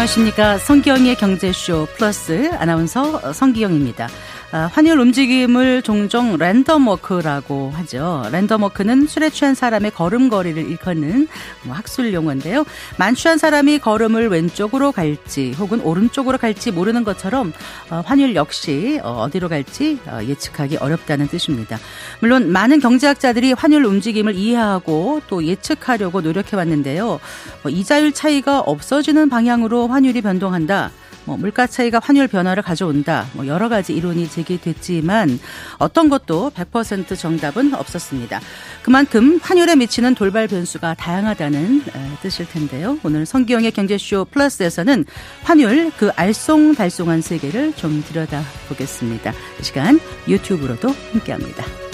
안녕하십니까. 0.00 0.56
성기영의 0.56 1.16
경제쇼 1.16 1.86
플러스 1.94 2.50
아나운서 2.54 3.34
성기영입니다. 3.34 4.08
아, 4.52 4.68
환율 4.72 4.98
움직임을 4.98 5.82
종종 5.82 6.36
랜덤워크라고 6.36 7.70
하죠. 7.70 8.24
랜덤워크는 8.32 9.06
술에 9.06 9.30
취한 9.30 9.54
사람의 9.54 9.92
걸음걸이를 9.92 10.68
일컫는 10.68 11.28
뭐 11.62 11.74
학술 11.76 12.12
용어인데요. 12.12 12.64
만취한 12.98 13.38
사람이 13.38 13.78
걸음을 13.78 14.28
왼쪽으로 14.28 14.90
갈지 14.90 15.52
혹은 15.52 15.80
오른쪽으로 15.80 16.36
갈지 16.36 16.72
모르는 16.72 17.04
것처럼 17.04 17.52
어, 17.90 18.02
환율 18.04 18.34
역시 18.34 18.98
어, 19.04 19.22
어디로 19.22 19.48
갈지 19.48 20.00
어, 20.06 20.18
예측하기 20.20 20.78
어렵다는 20.78 21.28
뜻입니다. 21.28 21.78
물론 22.20 22.50
많은 22.50 22.80
경제학자들이 22.80 23.52
환율 23.52 23.84
움직임을 23.84 24.34
이해하고 24.34 25.22
또 25.28 25.44
예측하려고 25.44 26.22
노력해 26.22 26.56
왔는데요. 26.56 27.20
뭐 27.62 27.70
이자율 27.70 28.10
차이가 28.10 28.58
없어지는 28.58 29.28
방향으로 29.28 29.86
환율이 29.86 30.22
변동한다. 30.22 30.90
뭐 31.30 31.36
물가 31.36 31.68
차이가 31.68 32.00
환율 32.02 32.26
변화를 32.26 32.60
가져온다. 32.60 33.24
뭐 33.34 33.46
여러 33.46 33.68
가지 33.68 33.94
이론이 33.94 34.28
제기됐지만 34.28 35.38
어떤 35.78 36.08
것도 36.08 36.50
100% 36.50 37.16
정답은 37.16 37.72
없었습니다. 37.72 38.40
그만큼 38.82 39.38
환율에 39.40 39.76
미치는 39.76 40.16
돌발 40.16 40.48
변수가 40.48 40.94
다양하다는 40.94 41.84
뜻일 42.20 42.48
텐데요. 42.48 42.98
오늘 43.04 43.26
성기영의 43.26 43.70
경제쇼 43.70 44.24
플러스에서는 44.32 45.04
환율 45.44 45.92
그 45.96 46.10
알쏭달쏭한 46.10 47.22
세계를 47.22 47.74
좀 47.74 48.02
들여다 48.02 48.42
보겠습니다. 48.68 49.32
이 49.60 49.62
시간 49.62 50.00
유튜브로도 50.26 50.88
함께합니다. 51.12 51.89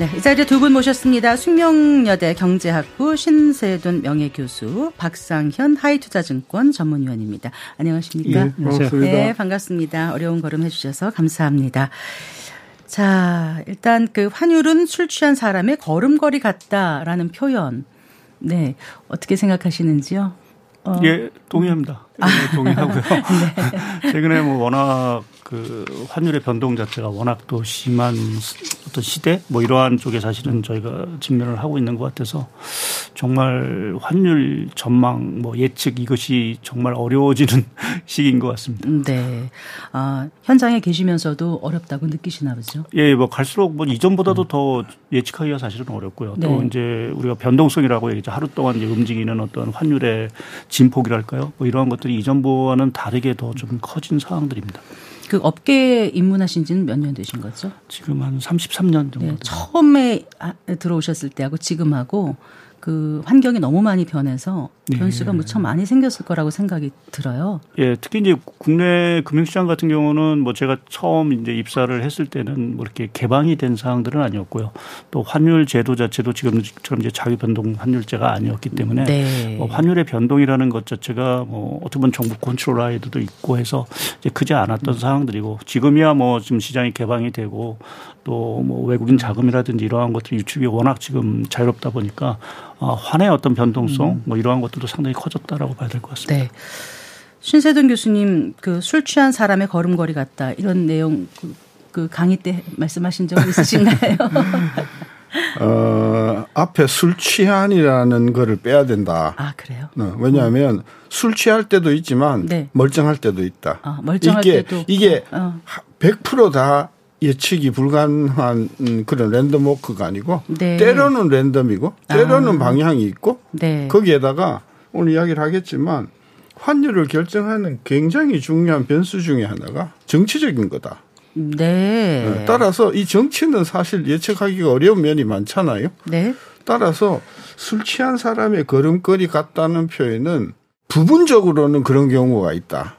네, 0.00 0.08
이 0.16 0.22
자리에 0.22 0.46
두 0.46 0.60
분 0.60 0.72
모셨습니다. 0.72 1.36
숙명여대 1.36 2.32
경제학부 2.34 3.16
신세돈 3.16 4.00
명예교수, 4.00 4.92
박상현 4.96 5.76
하이투자증권 5.76 6.72
전문위원입니다. 6.72 7.50
안녕하십니까? 7.76 8.46
예, 8.46 8.52
반갑습니다. 8.54 9.12
네, 9.12 9.32
반갑습니다. 9.34 10.12
어려운 10.14 10.40
걸음 10.40 10.62
해주셔서 10.62 11.10
감사합니다. 11.10 11.90
자, 12.86 13.62
일단 13.66 14.08
그 14.10 14.30
환율은 14.32 14.86
술 14.86 15.06
취한 15.06 15.34
사람의 15.34 15.76
걸음걸이 15.76 16.40
같다라는 16.40 17.28
표현. 17.28 17.84
네, 18.38 18.76
어떻게 19.08 19.36
생각하시는지요? 19.36 20.32
어. 20.84 21.00
예, 21.04 21.28
동의합니다. 21.50 22.06
아. 22.20 22.26
예, 22.26 22.56
동의하고요. 22.56 23.02
네. 24.02 24.12
최근에 24.12 24.40
뭐 24.40 24.62
워낙 24.64 25.24
그 25.44 25.84
환율의 26.08 26.40
변동 26.40 26.74
자체가 26.74 27.08
워낙 27.10 27.40
또 27.46 27.62
심한 27.62 28.14
어떤 28.88 29.02
시대 29.04 29.40
뭐 29.48 29.62
이러한 29.62 29.98
쪽에 29.98 30.18
사실은 30.20 30.62
저희가 30.62 31.06
직면을 31.20 31.58
하고 31.58 31.78
있는 31.78 31.96
것 31.96 32.04
같아서 32.06 32.48
정말 33.14 33.96
환율 34.00 34.68
전망 34.74 35.42
뭐 35.42 35.56
예측 35.58 36.00
이것이 36.00 36.56
정말 36.62 36.94
어려워지는 36.94 37.64
시기인 38.06 38.38
것 38.38 38.48
같습니다. 38.48 38.88
네. 39.12 39.50
아, 39.92 40.28
현장에 40.44 40.80
계시면서도 40.80 41.60
어렵다고 41.62 42.06
느끼시나 42.06 42.54
보죠? 42.54 42.84
예, 42.94 43.14
뭐 43.14 43.28
갈수록 43.28 43.76
뭐 43.76 43.86
이전보다도 43.86 44.42
음. 44.42 44.48
더 44.48 44.84
예측하기가 45.12 45.58
사실은 45.58 45.88
어렵고요. 45.90 46.34
네. 46.38 46.46
또 46.46 46.62
이제 46.62 47.12
우리가 47.14 47.34
변동성이라고 47.34 48.10
얘기죠. 48.12 48.30
하루 48.30 48.48
동안 48.48 48.76
이제 48.76 48.86
움직이는 48.86 49.38
어떤 49.40 49.68
환율의 49.70 50.30
진폭이랄까요? 50.68 51.52
뭐 51.58 51.66
이러한 51.66 51.88
것들이 51.88 52.16
이전보다는 52.16 52.92
다르게 52.92 53.34
더 53.34 53.50
좀 53.60 53.78
커진 53.82 54.18
상황들입니다. 54.18 54.80
그 55.30 55.38
업계에 55.42 56.08
입문하신 56.08 56.64
지는 56.64 56.86
몇 56.86 56.98
년 56.98 57.14
되신 57.14 57.40
거죠? 57.40 57.70
지금 57.88 58.20
한 58.22 58.38
33년 58.40 59.12
정도. 59.12 59.20
네, 59.20 59.36
처음에 59.42 60.24
들어오셨을 60.78 61.30
때하고 61.30 61.56
지금하고 61.56 62.34
그 62.80 63.20
환경이 63.26 63.60
너무 63.60 63.82
많이 63.82 64.06
변해서 64.06 64.70
네. 64.88 64.98
변수가 64.98 65.34
무척 65.34 65.60
많이 65.60 65.84
생겼을 65.84 66.24
거라고 66.24 66.50
생각이 66.50 66.90
들어요. 67.12 67.60
예, 67.78 67.94
특히 68.00 68.20
이제 68.20 68.34
국내 68.58 69.20
금융시장 69.24 69.66
같은 69.66 69.88
경우는 69.88 70.40
뭐 70.40 70.52
제가 70.54 70.78
처음 70.88 71.32
이제 71.32 71.52
입사를 71.52 72.02
했을 72.02 72.26
때는 72.26 72.76
뭐 72.76 72.84
이렇게 72.84 73.08
개방이 73.12 73.56
된 73.56 73.76
사항들은 73.76 74.20
아니었고요. 74.20 74.72
또 75.10 75.22
환율 75.22 75.66
제도 75.66 75.94
자체도 75.94 76.32
지금처럼 76.32 77.00
이제 77.00 77.10
자기 77.12 77.36
변동 77.36 77.74
환율제가 77.78 78.32
아니었기 78.32 78.70
때문에 78.70 79.04
네. 79.04 79.56
뭐 79.58 79.66
환율의 79.66 80.04
변동이라는 80.04 80.70
것 80.70 80.86
자체가 80.86 81.44
뭐 81.46 81.78
어떻게 81.82 82.00
보면 82.00 82.12
정부 82.12 82.34
컨트롤 82.38 82.80
하에도 82.80 83.20
있고 83.20 83.58
해서 83.58 83.86
이제 84.20 84.30
크지 84.30 84.54
않았던 84.54 84.94
음. 84.94 84.98
사항들이고 84.98 85.60
지금이야 85.66 86.14
뭐 86.14 86.40
지금 86.40 86.60
시장이 86.60 86.92
개방이 86.92 87.30
되고 87.30 87.78
또 88.24 88.60
뭐 88.62 88.84
외국인 88.86 89.16
자금이라든지 89.18 89.84
이러한 89.84 90.12
것들이 90.12 90.36
유출이 90.38 90.66
워낙 90.66 91.00
지금 91.00 91.44
자유롭다 91.48 91.90
보니까 91.90 92.36
어, 92.78 92.94
환의 92.94 93.28
어떤 93.28 93.54
변동성 93.54 94.08
음. 94.10 94.22
뭐 94.26 94.36
이러한 94.36 94.60
것들도 94.60 94.86
상당히 94.86 95.14
커졌다라고 95.14 95.74
봐야 95.74 95.88
될 95.88 96.00
것 96.02 96.10
같습니다. 96.10 96.34
네. 96.44 96.50
신세동 97.40 97.88
교수님 97.88 98.54
그 98.60 98.80
술 98.82 99.04
취한 99.04 99.32
사람의 99.32 99.68
걸음걸이 99.68 100.12
같다 100.12 100.52
이런 100.52 100.86
내용 100.86 101.26
그, 101.40 101.54
그 101.92 102.08
강의 102.10 102.36
때 102.36 102.62
말씀하신 102.76 103.28
적 103.28 103.38
있으신가요? 103.48 104.16
어, 105.60 106.44
앞에 106.54 106.86
술 106.86 107.16
취한이라는 107.16 108.32
거를 108.32 108.56
빼야 108.56 108.84
된다. 108.84 109.34
아, 109.36 109.52
그래요? 109.56 109.88
어, 109.98 110.14
왜냐하면 110.18 110.76
음. 110.76 110.82
술 111.08 111.34
취할 111.34 111.64
때도 111.64 111.92
있지만 111.94 112.46
네. 112.46 112.68
멀쩡할 112.72 113.16
때도 113.16 113.44
있다. 113.44 113.78
아, 113.82 114.00
멀쩡할 114.02 114.44
이게, 114.44 114.62
때도 114.62 114.84
이게 114.88 115.24
어. 115.30 115.60
100%다 116.00 116.90
예측이 117.22 117.70
불가능한 117.70 119.04
그런 119.06 119.30
랜덤 119.30 119.66
워크가 119.66 120.06
아니고 120.06 120.42
네. 120.46 120.76
때로는 120.76 121.28
랜덤이고 121.28 121.94
때로는 122.08 122.56
아. 122.56 122.58
방향이 122.58 123.02
있고 123.04 123.40
네. 123.52 123.88
거기에다가 123.88 124.62
오늘 124.92 125.12
이야기를 125.12 125.42
하겠지만 125.42 126.08
환율을 126.56 127.08
결정하는 127.08 127.80
굉장히 127.84 128.40
중요한 128.40 128.86
변수 128.86 129.20
중의 129.20 129.46
하나가 129.46 129.92
정치적인 130.06 130.68
거다. 130.68 131.02
네. 131.34 131.56
네. 131.56 132.44
따라서 132.46 132.92
이 132.92 133.06
정치는 133.06 133.64
사실 133.64 134.06
예측하기가 134.06 134.70
어려운 134.70 135.02
면이 135.02 135.24
많잖아요. 135.24 135.88
네. 136.04 136.34
따라서 136.64 137.20
술 137.56 137.84
취한 137.84 138.16
사람의 138.16 138.64
걸음걸이 138.64 139.28
같다는 139.28 139.86
표현은 139.86 140.52
부분적으로는 140.88 141.82
그런 141.82 142.08
경우가 142.08 142.52
있다. 142.52 142.96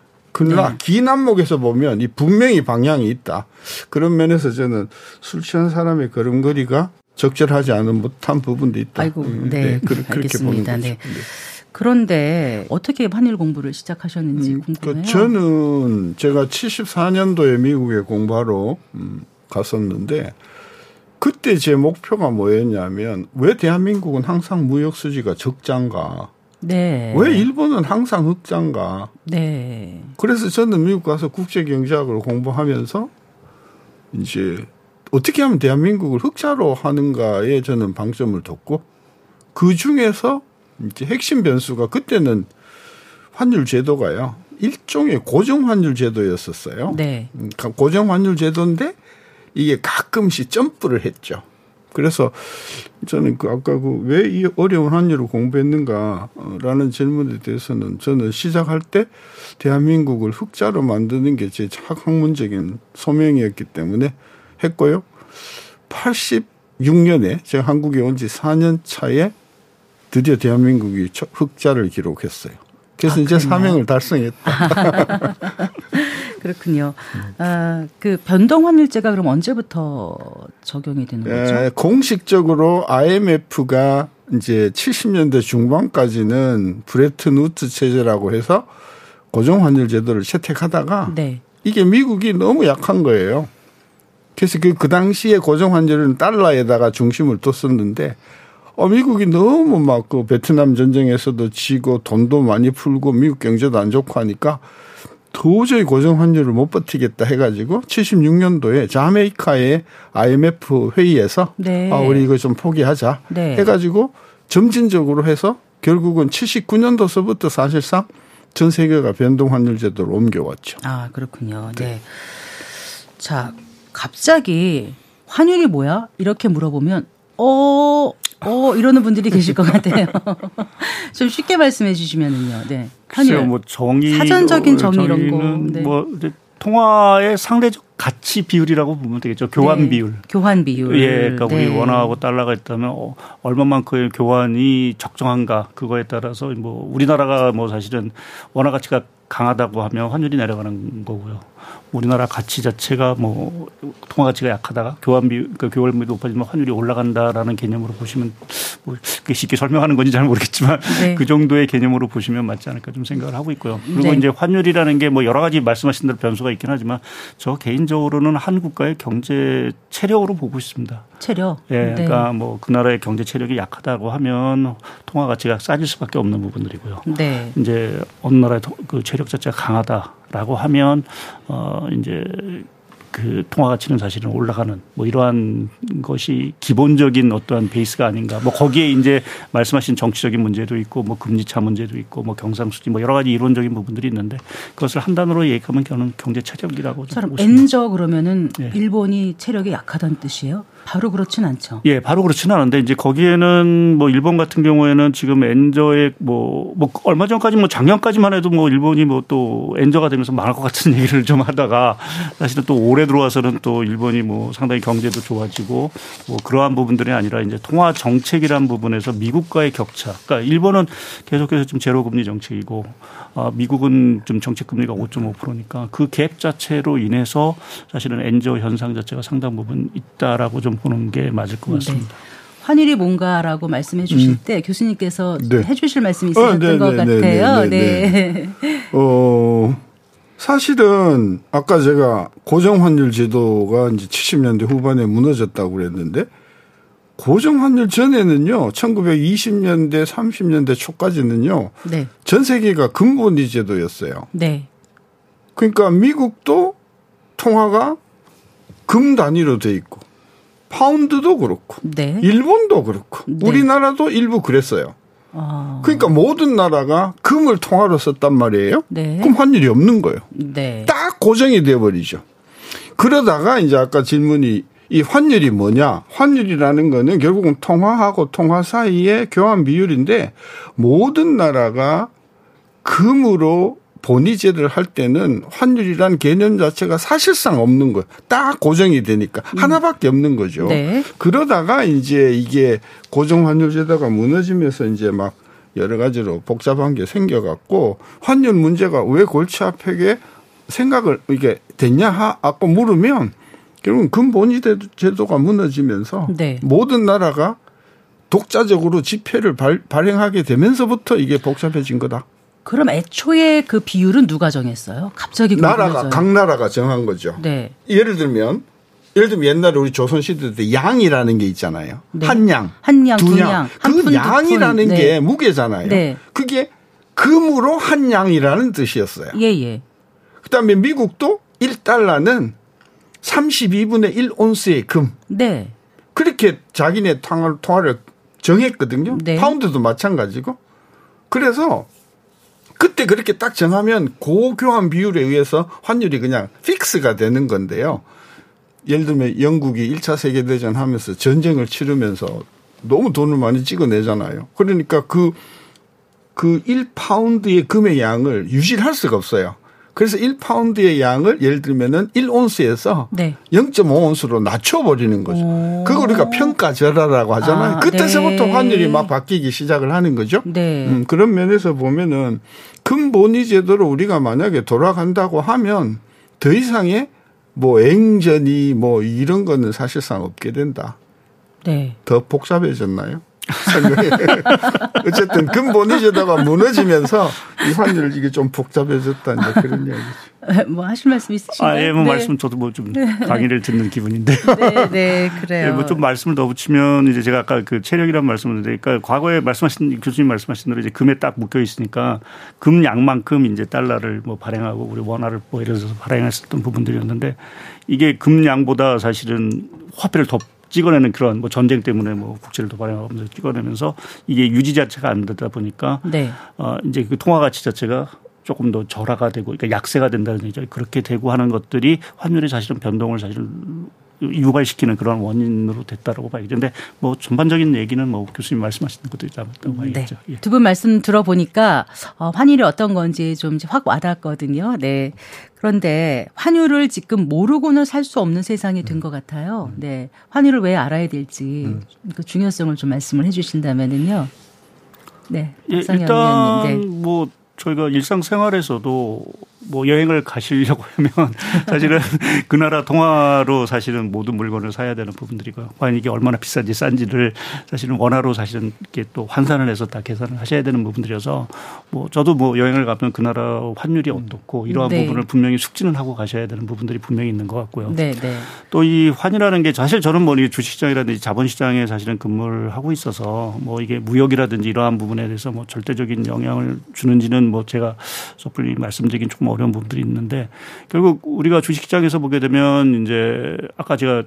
그러나 0.49 0.69
네. 0.69 0.75
기남목에서 0.79 1.57
보면 1.57 2.01
이 2.01 2.07
분명히 2.07 2.61
방향이 2.63 3.09
있다. 3.09 3.45
그런 3.89 4.15
면에서 4.15 4.51
저는 4.51 4.87
술 5.21 5.41
취한 5.41 5.69
사람의 5.69 6.11
걸음걸이가 6.11 6.91
적절하지 7.15 7.71
않은 7.73 8.01
못한 8.01 8.41
부분도 8.41 8.79
있다. 8.79 9.03
아이고, 9.03 9.21
음, 9.21 9.49
네, 9.49 9.63
네 9.63 9.79
그 9.85 9.93
렇게, 9.93 10.13
알겠습니다. 10.13 10.77
네. 10.77 10.81
네. 10.81 10.97
그런데 11.71 12.65
어떻게 12.69 13.07
환율 13.11 13.37
공부를 13.37 13.73
시작하셨는지 13.73 14.55
음, 14.55 14.61
궁금해요. 14.61 15.03
그 15.03 15.09
저는 15.09 16.15
제가 16.17 16.45
74년도에 16.47 17.59
미국에 17.59 17.99
공부하러 18.01 18.75
음, 18.95 19.21
갔었는데 19.49 20.33
그때 21.19 21.55
제 21.57 21.75
목표가 21.75 22.29
뭐였냐면 22.31 23.27
왜 23.35 23.55
대한민국은 23.55 24.23
항상 24.23 24.67
무역 24.67 24.95
수지가 24.95 25.35
적장가 25.35 26.31
네. 26.61 27.13
왜 27.17 27.37
일본은 27.37 27.83
항상 27.83 28.27
흑자인가? 28.27 29.09
네. 29.25 30.03
그래서 30.17 30.49
저는 30.49 30.85
미국 30.85 31.03
가서 31.03 31.27
국제 31.27 31.63
경제학을 31.63 32.19
공부하면서 32.19 33.09
이제 34.13 34.65
어떻게 35.11 35.41
하면 35.41 35.59
대한민국을 35.59 36.19
흑자로 36.19 36.73
하는가에 36.73 37.61
저는 37.61 37.93
방점을 37.93 38.39
뒀고 38.41 38.81
그 39.53 39.75
중에서 39.75 40.41
이제 40.85 41.05
핵심 41.05 41.43
변수가 41.43 41.87
그때는 41.87 42.45
환율 43.33 43.65
제도가요. 43.65 44.35
일종의 44.59 45.21
고정 45.25 45.67
환율 45.69 45.95
제도였었어요. 45.95 46.93
네. 46.95 47.29
음, 47.35 47.49
고정 47.75 48.11
환율 48.11 48.35
제도인데 48.35 48.93
이게 49.53 49.79
가끔씩 49.81 50.49
점프를 50.49 51.03
했죠. 51.03 51.41
그래서 51.93 52.31
저는 53.07 53.37
그 53.37 53.49
아까 53.49 53.77
그 53.79 54.03
왜 54.05 54.25
이 54.29 54.47
어려운 54.55 54.93
한율을 54.93 55.27
공부했는가라는 55.27 56.91
질문에 56.91 57.39
대해서는 57.39 57.99
저는 57.99 58.31
시작할 58.31 58.79
때 58.81 59.05
대한민국을 59.59 60.31
흑자로 60.31 60.81
만드는 60.81 61.35
게 61.35 61.49
제 61.49 61.67
학문적인 61.85 62.79
소명이었기 62.93 63.65
때문에 63.65 64.13
했고요. 64.63 65.03
86년에 65.89 67.43
제가 67.43 67.67
한국에 67.67 67.99
온 68.01 68.15
지 68.15 68.27
4년 68.27 68.79
차에 68.83 69.31
드디어 70.11 70.35
대한민국이 70.37 71.09
흑자를 71.33 71.89
기록했어요. 71.89 72.53
그래서 73.01 73.19
아, 73.19 73.23
이제 73.23 73.39
사명을 73.39 73.87
달성했다. 73.87 74.37
그렇군요. 76.39 76.93
아, 77.39 77.87
그 77.99 78.17
변동 78.23 78.67
환율제가 78.67 79.09
그럼 79.09 79.25
언제부터 79.25 80.17
적용이 80.63 81.07
되는 81.07 81.23
거죠? 81.23 81.55
에, 81.55 81.71
공식적으로 81.73 82.85
IMF가 82.87 84.07
이제 84.33 84.69
70년대 84.73 85.41
중반까지는 85.41 86.83
브레튼 86.85 87.37
우트 87.39 87.67
체제라고 87.67 88.33
해서 88.33 88.67
고정 89.31 89.65
환율 89.65 89.87
제도를 89.87 90.21
채택하다가 90.21 91.13
네. 91.15 91.41
이게 91.63 91.83
미국이 91.83 92.33
너무 92.33 92.67
약한 92.67 93.01
거예요. 93.01 93.47
그래서 94.35 94.59
그, 94.59 94.73
그 94.75 94.89
당시에 94.89 95.39
고정 95.39 95.73
환율은 95.75 96.17
달러에다가 96.17 96.91
중심을 96.91 97.39
뒀었는데 97.39 98.15
어, 98.81 98.87
미국이 98.87 99.27
너무 99.27 99.79
막 99.79 100.09
그 100.09 100.25
베트남 100.25 100.75
전쟁에서도 100.75 101.51
지고 101.51 101.99
돈도 101.99 102.41
많이 102.41 102.71
풀고 102.71 103.13
미국 103.13 103.39
경제도 103.39 103.77
안 103.77 103.91
좋고 103.91 104.19
하니까 104.19 104.59
도저히 105.31 105.83
고정 105.83 106.19
환율을 106.19 106.51
못 106.51 106.71
버티겠다 106.71 107.25
해가지고 107.25 107.81
76년도에 107.81 108.89
자메이카의 108.89 109.83
IMF 110.13 110.91
회의에서 110.97 111.53
네. 111.57 111.91
아 111.91 111.97
우리 111.99 112.23
이거 112.23 112.35
좀 112.37 112.55
포기하자 112.55 113.21
네. 113.29 113.55
해가지고 113.57 114.13
점진적으로 114.49 115.25
해서 115.25 115.57
결국은 115.81 116.29
79년도서부터 116.29 117.49
사실상 117.49 118.07
전 118.53 118.71
세계가 118.71 119.13
변동 119.13 119.53
환율 119.53 119.77
제도로 119.77 120.13
옮겨왔죠. 120.15 120.79
아, 120.83 121.09
그렇군요. 121.13 121.71
네. 121.77 122.01
자, 123.17 123.53
갑자기 123.93 124.93
환율이 125.27 125.67
뭐야? 125.67 126.07
이렇게 126.17 126.49
물어보면 126.49 127.05
어, 127.37 128.11
어 128.45 128.75
이러는 128.75 129.03
분들이 129.03 129.29
계실 129.29 129.53
것 129.53 129.63
같아요. 129.63 130.07
좀 131.13 131.29
쉽게 131.29 131.57
말씀해 131.57 131.93
주시면은요. 131.93 132.61
네. 132.67 132.89
글쎄요, 133.07 133.43
뭐 133.45 133.61
정의 133.65 134.15
사전적인 134.15 134.77
정의 134.77 135.05
이런 135.05 135.31
거. 135.31 135.71
네. 135.71 135.81
뭐 135.81 136.07
이제 136.15 136.31
통화의 136.59 137.37
상대적 137.37 137.83
가치 137.97 138.43
비율이라고 138.43 138.97
보면 138.97 139.19
되겠죠. 139.19 139.49
교환 139.49 139.83
네. 139.83 139.89
비율. 139.89 140.15
교환 140.29 140.63
비율. 140.63 140.99
예, 140.99 141.31
그러니까 141.31 141.45
우리 141.45 141.67
네. 141.67 141.77
원화하고 141.77 142.15
달러가 142.15 142.53
있다면 142.53 142.89
어, 142.89 143.15
얼마만큼의 143.43 144.09
교환이 144.09 144.95
적정한가 144.97 145.69
그거에 145.75 146.03
따라서 146.03 146.47
뭐 146.47 146.89
우리나라가 146.91 147.51
뭐 147.51 147.67
사실은 147.67 148.11
원화 148.53 148.71
가치가 148.71 149.01
강하다고 149.29 149.81
하면 149.83 150.09
환율이 150.09 150.37
내려가는 150.37 151.05
거고요. 151.05 151.39
우리나라 151.91 152.25
가치 152.25 152.61
자체가 152.61 153.15
뭐 153.17 153.67
통화 154.09 154.27
가치가 154.29 154.49
약하다가 154.51 154.97
교환 155.01 155.27
비그 155.27 155.69
교환 155.69 155.91
비율이 155.91 156.07
높아지면 156.07 156.45
환율이 156.47 156.71
올라간다라는 156.71 157.55
개념으로 157.57 157.93
보시면 157.93 158.31
뭐 158.83 158.95
그게 159.19 159.33
쉽게 159.33 159.55
설명하는 159.57 159.95
건지 159.97 160.11
잘 160.11 160.23
모르겠지만 160.23 160.79
네. 161.01 161.15
그 161.15 161.25
정도의 161.25 161.67
개념으로 161.67 162.07
보시면 162.07 162.45
맞지 162.45 162.69
않을까 162.69 162.91
좀 162.93 163.03
생각을 163.03 163.35
하고 163.35 163.51
있고요. 163.51 163.79
그리고 163.85 164.11
네. 164.11 164.17
이제 164.17 164.27
환율이라는 164.29 164.99
게 164.99 165.11
뭐 165.11 165.25
여러 165.25 165.41
가지 165.41 165.59
말씀하신 165.59 166.07
대로 166.07 166.17
변수가 166.17 166.51
있긴 166.51 166.69
하지만 166.69 166.99
저 167.37 167.55
개인적으로는 167.55 168.37
한 168.37 168.61
국가의 168.61 168.95
경제 168.97 169.71
체력으로 169.89 170.35
보고 170.35 170.57
있습니다. 170.57 171.03
체력. 171.19 171.57
예, 171.71 171.77
네. 171.77 171.93
그러니까 171.95 172.31
뭐 172.31 172.57
그 172.61 172.71
나라의 172.71 172.99
경제 173.01 173.23
체력이 173.25 173.57
약하다고 173.57 174.09
하면 174.11 174.75
통화 175.05 175.27
가치가 175.27 175.59
싸질 175.59 175.85
수밖에 175.87 176.17
없는 176.19 176.41
부분들이고요. 176.41 177.01
네. 177.17 177.51
이제 177.57 177.99
어느 178.21 178.35
나라의 178.37 178.61
도- 178.61 178.77
그 178.87 179.03
체력 179.03 179.27
자체가 179.27 179.55
강하다 179.57 180.13
라고 180.31 180.55
하면 180.55 181.03
어 181.47 181.87
이제 181.91 182.23
그 183.11 183.43
통화 183.49 183.69
가치는 183.69 183.97
사실은 183.97 184.31
올라가는 184.31 184.81
뭐 184.93 185.05
이러한 185.05 185.69
것이 186.01 186.53
기본적인 186.61 187.31
어떠한 187.31 187.69
베이스가 187.69 188.07
아닌가. 188.07 188.39
뭐 188.41 188.53
거기에 188.53 188.89
이제 188.89 189.21
말씀하신 189.51 189.97
정치적인 189.97 190.39
문제도 190.39 190.77
있고 190.77 191.03
뭐 191.03 191.17
금리차 191.17 191.59
문제도 191.59 191.97
있고 191.97 192.23
뭐 192.23 192.35
경상수지 192.35 192.89
뭐 192.89 193.01
여러 193.01 193.13
가지 193.13 193.31
이론적인 193.31 193.73
부분들이 193.73 194.07
있는데 194.07 194.37
그것을 194.75 195.01
한 195.01 195.13
단어로 195.13 195.47
얘기하면 195.49 195.83
저는 195.83 196.13
경제 196.15 196.41
체력이라고 196.41 197.03
있습니다. 197.03 197.43
엔저 197.43 197.89
그러면은 197.89 198.49
예. 198.61 198.71
일본이 198.73 199.35
체력이 199.37 199.71
약하다는 199.71 200.21
뜻이에요? 200.21 200.63
바로 200.85 201.09
그렇진 201.11 201.45
않죠. 201.45 201.81
예, 201.85 201.99
바로 201.99 202.21
그렇지는 202.21 202.55
않은데 202.55 202.79
이제 202.79 202.93
거기에는 202.93 203.95
뭐 203.97 204.09
일본 204.09 204.37
같은 204.37 204.61
경우에는 204.61 205.13
지금 205.13 205.43
엔저의 205.43 206.13
뭐, 206.17 206.73
뭐 206.75 206.89
얼마 207.05 207.27
전까지 207.27 207.57
뭐 207.57 207.67
작년까지만 207.67 208.33
해도 208.33 208.49
뭐 208.49 208.69
일본이 208.69 209.05
뭐 209.05 209.21
또 209.27 209.75
엔저가 209.77 210.09
되면서 210.09 210.31
망할 210.31 210.53
것 210.53 210.61
같은 210.61 210.93
얘기를 210.97 211.23
좀 211.23 211.41
하다가 211.41 211.97
사실은 212.37 212.63
또 212.65 212.75
올해 212.77 213.05
들어와서는 213.05 213.59
또 213.61 213.83
일본이 213.83 214.21
뭐 214.21 214.51
상당히 214.51 214.81
경제도 214.81 215.21
좋아지고 215.21 215.91
뭐 216.27 216.37
그러한 216.43 216.75
부분들이 216.75 217.11
아니라 217.11 217.41
이제 217.41 217.57
통화 217.61 217.93
정책이라는 217.93 218.67
부분에서 218.67 219.13
미국과의 219.13 219.71
격차. 219.71 220.13
그러니까 220.25 220.41
일본은 220.41 220.85
계속해서 221.25 221.65
좀 221.65 221.79
제로 221.79 222.03
금리 222.03 222.25
정책이고 222.25 222.85
아, 223.35 223.51
미국은 223.53 224.21
좀 224.25 224.41
정책 224.41 224.67
금리가 224.67 224.93
5.5%니까 224.93 225.87
그 225.91 226.11
갭 226.11 226.39
자체로 226.39 226.97
인해서 226.97 227.55
사실은 227.89 228.19
엔저 228.19 228.57
현상 228.57 228.93
자체가 228.93 229.21
상당 229.21 229.55
부분 229.55 229.89
있다라고 229.93 230.59
좀 230.59 230.70
보는 230.77 231.11
게 231.11 231.31
맞을 231.31 231.59
것 231.59 231.73
같습니다. 231.73 232.07
네. 232.07 232.15
환율이 232.61 232.95
뭔가라고 232.95 233.67
말씀해 233.67 234.05
주실 234.05 234.37
때 234.37 234.61
교수님께서 234.61 235.37
음. 235.41 235.49
네. 235.49 235.63
해 235.63 235.73
주실 235.73 236.01
말씀이 236.01 236.31
있으셨던 236.31 236.59
네, 236.59 236.77
것 236.77 236.91
네, 236.93 237.05
네, 237.05 237.15
같아요. 237.15 237.69
네, 237.69 238.49
네. 238.61 238.79
어, 238.93 239.75
사실은 240.37 241.41
아까 241.51 241.79
제가 241.81 242.29
고정 242.43 242.83
환율 242.83 243.11
제도가 243.11 243.89
이제 243.89 244.05
70년대 244.05 244.69
후반에 244.69 245.05
무너졌다고 245.05 245.71
그랬는데 245.71 246.25
고정 247.21 247.61
환율 247.61 247.87
전에는요, 247.87 248.69
1920년대, 248.69 250.07
30년대 250.07 250.75
초까지는요, 250.75 251.69
네. 251.91 252.07
전 252.23 252.43
세계가 252.43 252.87
근본위 252.93 253.47
제도였어요. 253.47 254.25
네. 254.31 254.67
그러니까 255.53 255.91
미국도 255.91 256.73
통화가 257.37 257.97
금 258.87 259.15
단위로 259.15 259.59
돼 259.59 259.71
있고, 259.75 259.99
파운드도 260.71 261.37
그렇고, 261.37 261.75
네. 261.81 262.19
일본도 262.21 262.83
그렇고, 262.83 263.23
네. 263.27 263.47
우리나라도 263.47 264.09
일부 264.09 264.41
그랬어요. 264.41 264.95
어. 265.33 265.81
그러니까 265.83 266.09
모든 266.09 266.55
나라가 266.55 267.13
금을 267.21 267.57
통화로 267.57 267.97
썼단 267.97 268.33
말이에요. 268.33 268.83
네. 268.89 269.19
그럼 269.21 269.33
환율이 269.35 269.67
없는 269.67 270.01
거예요. 270.01 270.19
네. 270.29 270.85
딱 270.87 271.19
고정이 271.19 271.63
돼 271.63 271.77
버리죠. 271.77 272.21
그러다가 272.95 273.59
이제 273.59 273.77
아까 273.77 274.03
질문이 274.03 274.63
이 274.89 275.01
환율이 275.01 275.51
뭐냐? 275.51 276.03
환율이라는 276.09 276.89
거는 276.89 277.19
결국은 277.19 277.55
통화하고 277.61 278.31
통화 278.31 278.61
사이의 278.61 279.27
교환 279.31 279.63
비율인데 279.63 280.33
모든 280.75 281.37
나라가 281.37 282.09
금으로 282.83 283.77
본위제를 284.01 284.67
할 284.67 284.85
때는 284.85 285.43
환율이란 285.49 286.17
개념 286.17 286.57
자체가 286.57 286.97
사실상 286.97 287.61
없는 287.61 287.93
거예요. 287.93 288.05
딱 288.27 288.59
고정이 288.59 289.03
되니까 289.03 289.41
하나밖에 289.45 290.07
없는 290.07 290.35
거죠. 290.35 290.67
네. 290.67 291.03
그러다가 291.17 291.83
이제 291.83 292.31
이게 292.33 292.79
고정 293.09 293.47
환율 293.47 293.71
제도가 293.71 294.09
무너지면서 294.09 294.85
이제 294.85 295.11
막 295.11 295.35
여러 295.77 295.97
가지로 295.97 296.41
복잡한 296.45 296.95
게 296.95 297.05
생겨갖고 297.05 297.99
환율 298.19 298.53
문제가 298.53 299.03
왜 299.03 299.23
골치 299.23 299.63
아프게 299.63 300.17
생각을 300.67 301.19
이게 301.29 301.59
됐냐 301.77 302.09
하고 302.09 302.67
물으면 302.67 303.33
결국은 303.83 304.09
근본위 304.09 304.61
제도가 304.95 305.37
무너지면서 305.37 306.27
네. 306.37 306.59
모든 306.61 307.05
나라가 307.05 307.57
독자적으로 308.29 309.01
지폐를 309.01 309.55
발, 309.55 309.81
발행하게 309.89 310.43
되면서부터 310.43 311.17
이게 311.17 311.37
복잡해진 311.37 311.99
거다. 311.99 312.25
그럼 312.71 312.87
애초에 312.87 313.63
그 313.67 313.81
비율은 313.81 314.27
누가 314.27 314.49
정했어요? 314.49 315.11
갑자기 315.13 315.57
나라가. 315.57 316.07
각 316.07 316.25
나라가 316.25 316.69
정한 316.69 317.05
거죠. 317.05 317.35
네. 317.41 317.73
예를 317.89 318.15
들면 318.15 318.63
예를 319.17 319.27
들면 319.27 319.43
옛날에 319.45 319.77
우리 319.77 319.91
조선 319.91 320.21
시대 320.21 320.55
때 320.55 320.71
양이라는 320.71 321.37
게 321.37 321.47
있잖아요. 321.47 321.99
네. 322.13 322.25
한 322.25 322.47
양, 322.47 322.71
한 322.79 323.05
양, 323.09 323.17
두두 323.17 323.39
양, 323.41 323.67
그 323.83 324.13
양이라는 324.13 324.87
푼. 324.87 324.95
게 324.95 325.03
네. 325.03 325.19
무게잖아요. 325.19 325.89
네. 325.89 326.15
그게 326.31 326.69
금으로 327.13 327.77
한 327.77 328.09
양이라는 328.09 328.71
뜻이었어요. 328.71 329.31
예, 329.41 329.47
예. 329.61 329.81
그다음에 330.41 330.75
미국도 330.75 331.41
1달러는 331.59 332.53
32분의 333.21 334.15
1 334.15 334.31
온스의 334.37 334.83
금. 334.87 335.11
네. 335.27 335.71
그렇게 336.13 336.59
자기네 336.71 337.19
통화- 337.19 337.57
통화를 337.61 337.99
정했거든요. 338.41 339.17
네. 339.25 339.35
파운드도 339.35 339.77
마찬가지고. 339.81 340.55
그래서 341.27 341.85
그때 342.81 343.05
그렇게 343.05 343.33
딱 343.33 343.53
정하면 343.53 344.15
그 344.17 344.39
교환 344.39 344.89
비율에 344.89 345.21
의해서 345.21 345.69
환율이 345.83 346.19
그냥 346.19 346.47
fix가 346.63 347.15
되는 347.15 347.45
건데요. 347.47 348.01
예를 348.87 349.05
들면 349.05 349.39
영국이 349.39 349.87
1차 349.93 350.17
세계대전 350.17 350.75
하면서 350.75 351.13
전쟁을 351.13 351.67
치르면서 351.67 352.41
너무 352.81 353.13
돈을 353.13 353.37
많이 353.37 353.63
찍어내잖아요. 353.63 354.47
그러니까 354.55 355.05
그, 355.05 355.29
그 356.33 356.63
1파운드의 356.63 357.67
금의 357.67 357.99
양을 357.99 358.49
유지를 358.49 358.83
할 358.83 358.95
수가 358.95 359.15
없어요. 359.15 359.57
그래서 359.93 360.17
1파운드의 360.17 360.99
양을 360.99 361.41
예를 361.41 361.61
들면은 361.61 362.07
1온스에서 362.09 363.07
네. 363.11 363.35
0.5온스로 363.51 364.41
낮춰버리는 364.41 365.23
거죠. 365.23 365.41
오. 365.43 365.83
그거 365.85 366.01
우리가 366.01 366.29
평가절하라고 366.29 367.35
하잖아요. 367.35 367.75
아, 367.75 367.79
그때서부터 367.79 368.45
네. 368.45 368.51
환율이 368.51 368.87
막 368.87 369.07
바뀌기 369.07 369.51
시작을 369.51 369.93
하는 369.93 370.15
거죠. 370.15 370.41
네. 370.45 370.87
음, 370.87 371.05
그런 371.05 371.33
면에서 371.33 371.73
보면은 371.73 372.39
근본위 372.83 373.45
제도로 373.47 373.87
우리가 373.87 374.19
만약에 374.19 374.61
돌아간다고 374.65 375.41
하면 375.41 375.99
더 376.39 376.51
이상의 376.51 377.09
뭐 377.53 377.81
앵전이 377.81 378.73
뭐 378.73 379.03
이런 379.03 379.45
거는 379.45 379.71
사실상 379.71 380.23
없게 380.23 380.51
된다. 380.51 380.97
네. 381.65 381.95
더 382.05 382.23
복잡해졌나요? 382.27 383.21
설명이. 383.71 384.09
어쨌든 385.07 385.45
근본위 385.47 385.99
제도가 385.99 386.43
무너지면서 386.43 387.29
이 387.67 387.73
환율 387.73 388.15
이게 388.15 388.29
좀 388.29 388.49
복잡해졌다 388.49 389.33
이제 389.33 389.61
그런 389.61 389.87
이야기죠. 389.87 390.31
뭐 390.69 390.85
하실 390.87 391.09
말씀 391.11 391.35
있으신가요? 391.35 391.77
아, 391.77 391.81
예, 391.81 391.91
뭐 391.91 392.03
네. 392.03 392.09
말씀 392.09 392.37
저도 392.37 392.57
뭐 392.57 392.71
좀 392.71 392.93
강의를 393.27 393.61
듣는 393.61 393.89
기분인데요. 393.89 394.37
네, 394.57 394.89
네, 394.89 395.31
그래요. 395.41 395.67
예, 395.69 395.71
뭐좀 395.71 395.99
말씀을 395.99 396.35
더 396.35 396.47
붙이면 396.47 397.07
이제 397.09 397.21
제가 397.21 397.39
아까 397.39 397.61
그 397.63 397.81
체력이란 397.81 398.25
말씀을 398.25 398.61
드리니까 398.61 398.81
그러니까 398.83 399.07
과거에 399.07 399.39
말씀하신 399.41 399.99
교수님 399.99 400.27
말씀하신 400.27 400.71
대로 400.71 400.79
이제 400.79 400.89
금에 400.89 401.15
딱 401.15 401.33
묶여 401.37 401.59
있으니까 401.59 402.19
금 402.59 402.83
양만큼 402.83 403.45
이제 403.47 403.65
달러를 403.65 404.21
뭐 404.23 404.37
발행하고 404.37 404.83
우리 404.91 405.01
원화를 405.01 405.41
뭐 405.49 405.61
예를 405.61 405.75
들어서 405.75 405.93
발행했었던 405.95 406.61
부분들이었는데 406.61 407.35
이게 407.87 408.17
금 408.17 408.45
양보다 408.45 408.97
사실은 408.99 409.69
화폐를 409.95 410.25
더 410.27 410.37
찍어내는 410.71 411.11
그런 411.11 411.39
뭐 411.39 411.49
전쟁 411.49 411.81
때문에 411.83 412.13
뭐 412.13 412.37
국채를 412.41 412.69
더 412.69 412.77
발행하면서 412.77 413.25
찍어내면서 413.27 413.95
이게 414.25 414.47
유지 414.49 414.73
자체가 414.73 415.09
안 415.09 415.25
되다 415.25 415.49
보니까 415.49 416.01
네. 416.03 416.31
어 416.57 416.77
이제 416.85 417.03
그 417.03 417.17
통화 417.17 417.39
가치 417.39 417.63
자체가 417.63 418.09
조금 418.43 418.71
더 418.71 418.87
절하가 418.87 419.29
되고 419.29 419.51
그러니까 419.51 419.69
약세가 419.69 420.09
된다는 420.09 420.41
얘기죠. 420.43 420.65
그렇게 420.69 421.01
되고 421.01 421.31
하는 421.31 421.49
것들이 421.49 421.99
환율의 422.17 422.49
사실은 422.49 422.79
변동을 422.79 423.19
사실은 423.19 423.89
유발시키는 424.21 424.97
그런 424.97 425.19
원인으로 425.19 425.83
됐다라고 425.83 426.29
봐야죠. 426.29 426.49
근데 426.49 426.71
뭐 426.99 427.15
전반적인 427.19 427.75
얘기는 427.75 428.07
뭐 428.07 428.25
교수님 428.25 428.61
말씀하시는 428.61 429.09
것들이 429.09 429.31
잘못다고 429.31 429.75
봐야겠죠. 429.75 430.15
네. 430.27 430.33
예. 430.33 430.37
두분 430.39 430.61
말씀 430.63 431.01
들어보니까 431.01 431.85
어, 432.17 432.29
환율이 432.29 432.61
어떤 432.63 432.93
건지 432.93 433.35
좀 433.35 433.57
확 433.67 433.87
와닿았거든요. 433.87 434.77
네. 434.79 435.11
그런데 435.55 436.27
환율을 436.35 436.89
지금 436.89 437.27
모르고는 437.29 437.85
살 437.85 438.03
수 438.03 438.19
없는 438.19 438.41
세상이 438.41 438.83
된 438.83 438.99
것 438.99 439.09
같아요. 439.11 439.71
네. 439.75 440.09
환율을 440.29 440.59
왜 440.61 440.75
알아야 440.75 441.07
될지 441.07 441.65
음. 441.65 441.81
그 442.15 442.23
중요성을 442.23 442.75
좀 442.75 442.89
말씀을 442.91 443.25
해 443.25 443.31
주신다면은요. 443.31 444.27
네. 445.29 445.53
예, 445.71 445.75
일단 445.77 446.63
네. 446.63 446.75
뭐 446.75 447.29
저희가 447.57 447.89
일상생활에서도 447.89 449.23
뭐 449.67 449.87
여행을 449.87 450.23
가시려고 450.23 450.83
하면 450.95 451.11
사실은 451.67 451.99
그 452.47 452.55
나라 452.55 452.83
동화로 452.83 453.65
사실은 453.65 454.11
모든 454.11 454.35
물건을 454.35 454.71
사야 454.71 454.95
되는 454.95 455.13
부분들이고 455.13 455.63
과연 455.77 455.95
이게 455.95 456.09
얼마나 456.09 456.37
비싼지 456.37 456.73
싼지를 456.73 457.33
사실은 457.67 457.97
원화로 457.97 458.33
사실은 458.33 458.73
이렇게 458.81 459.03
또 459.13 459.25
환산을 459.25 459.69
해서 459.69 459.85
다 459.85 460.01
계산을 460.01 460.39
하셔야 460.39 460.63
되는 460.63 460.83
부분들이어서 460.83 461.47
뭐 461.91 462.09
저도 462.09 462.35
뭐 462.35 462.57
여행을 462.57 462.85
가면 462.85 463.11
그 463.11 463.21
나라 463.21 463.61
환율이 463.75 464.09
어떻고 464.09 464.67
이러한 464.67 464.89
네. 464.89 465.05
부분을 465.05 465.23
분명히 465.23 465.57
숙지는 465.57 465.95
하고 465.95 466.15
가셔야 466.15 466.47
되는 466.47 466.65
부분들이 466.65 466.97
분명히 466.97 467.29
있는 467.29 467.47
것 467.47 467.57
같고요. 467.57 467.93
네, 467.95 468.11
네. 468.11 468.37
또이 468.69 469.09
환이라는 469.09 469.63
게 469.63 469.73
사실 469.73 470.01
저는 470.01 470.23
뭐 470.23 470.35
주식시장이라든지 470.35 471.19
자본시장에 471.19 471.87
사실은 471.87 472.17
근무를 472.17 472.69
하고 472.71 472.91
있어서 472.91 473.55
뭐 473.59 473.81
이게 473.81 473.99
무역이라든지 473.99 474.69
이러한 474.69 474.97
부분에 474.97 475.27
대해서 475.27 475.51
뭐 475.51 475.65
절대적인 475.67 476.25
영향을 476.25 476.79
주는지는 476.93 477.49
뭐 477.51 477.65
제가 477.65 477.95
섣불리 478.37 478.75
말씀드리긴 478.75 479.29
조금 479.29 479.50
어려운 479.51 479.71
부분들이 479.71 480.01
있는데 480.01 480.49
결국 480.89 481.21
우리가 481.23 481.61
주식시장에서 481.61 482.19
보게 482.19 482.39
되면 482.39 483.03
이제 483.03 483.57
아까 483.77 483.97
제가 483.97 484.23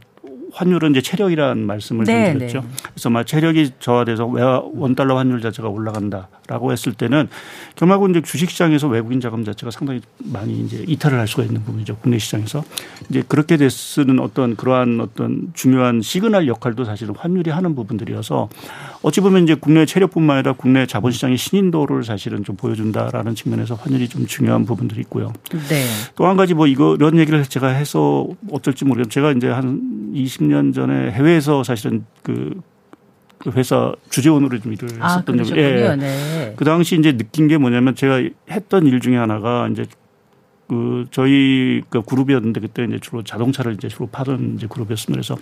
환율은 0.54 0.92
이제 0.92 1.00
체력이라는 1.00 1.66
말씀을 1.66 2.04
네, 2.04 2.32
드렸죠. 2.32 2.60
네. 2.60 2.66
그래서 2.92 3.10
막 3.10 3.26
체력이 3.26 3.72
저하돼서 3.80 4.26
원달러 4.74 5.16
환율 5.16 5.40
자체가 5.40 5.68
올라간다라고 5.68 6.70
했을 6.70 6.92
때는 6.92 7.28
결국은 7.74 8.10
이제 8.10 8.20
주식시장에서 8.22 8.86
외국인 8.88 9.20
자금 9.20 9.44
자체가 9.44 9.72
상당히 9.72 10.00
많이 10.18 10.60
이제 10.60 10.84
이탈을 10.86 11.18
할 11.18 11.26
수가 11.26 11.42
있는 11.42 11.64
부분이죠. 11.64 11.96
국내 11.96 12.18
시장에서 12.18 12.62
이제 13.10 13.24
그렇게 13.26 13.56
됐으는 13.56 14.20
어떤 14.20 14.54
그러한 14.54 15.00
어떤 15.00 15.50
중요한 15.54 16.00
시그널 16.00 16.46
역할도 16.46 16.84
사실은 16.84 17.14
환율이 17.16 17.50
하는 17.50 17.74
부분들이어서 17.74 18.48
어찌 19.02 19.20
보면 19.20 19.42
이제 19.42 19.54
국내 19.54 19.84
체력뿐만 19.86 20.36
아니라 20.36 20.52
국내 20.52 20.86
자본시장의 20.86 21.36
신인도를 21.36 22.04
사실은 22.04 22.44
좀 22.44 22.56
보여준다라는 22.56 23.34
측면에서 23.34 23.74
환율이 23.74 24.08
좀 24.08 24.26
중요한 24.26 24.64
부분들이 24.64 25.00
있고요. 25.00 25.32
네. 25.68 25.84
또 26.14 26.24
한 26.24 26.36
가지 26.36 26.54
뭐 26.54 26.66
이거 26.66 26.94
이런 26.94 27.18
얘기를 27.18 27.44
제가 27.44 27.68
해서 27.68 28.26
어쩔지 28.50 28.84
모르겠는데 28.84 29.12
제가 29.12 29.32
이제 29.32 29.48
한 29.48 30.12
20. 30.14 30.43
10년 30.44 30.74
전에 30.74 31.10
해외에서 31.12 31.64
사실은 31.64 32.04
그, 32.22 32.60
그 33.38 33.50
회사 33.50 33.94
주재원으로 34.10 34.58
좀 34.60 34.72
일을 34.72 34.88
아, 35.00 35.08
했었던 35.08 35.42
적이 35.44 35.60
예. 35.60 35.96
네. 35.96 36.54
그 36.56 36.64
당시 36.64 36.96
이제 36.98 37.16
느낀 37.16 37.48
게 37.48 37.58
뭐냐면 37.58 37.94
제가 37.94 38.22
했던 38.50 38.86
일 38.86 39.00
중에 39.00 39.16
하나가 39.16 39.68
이제 39.68 39.86
그 40.68 41.06
저희 41.10 41.82
그 41.90 42.02
그룹이었는데 42.02 42.60
그때 42.60 42.84
이제 42.84 42.98
주로 42.98 43.22
자동차를 43.22 43.74
이제 43.74 43.88
주로 43.88 44.06
파던 44.06 44.54
이제 44.56 44.66
그룹이었습니다. 44.66 45.20
그래서 45.20 45.36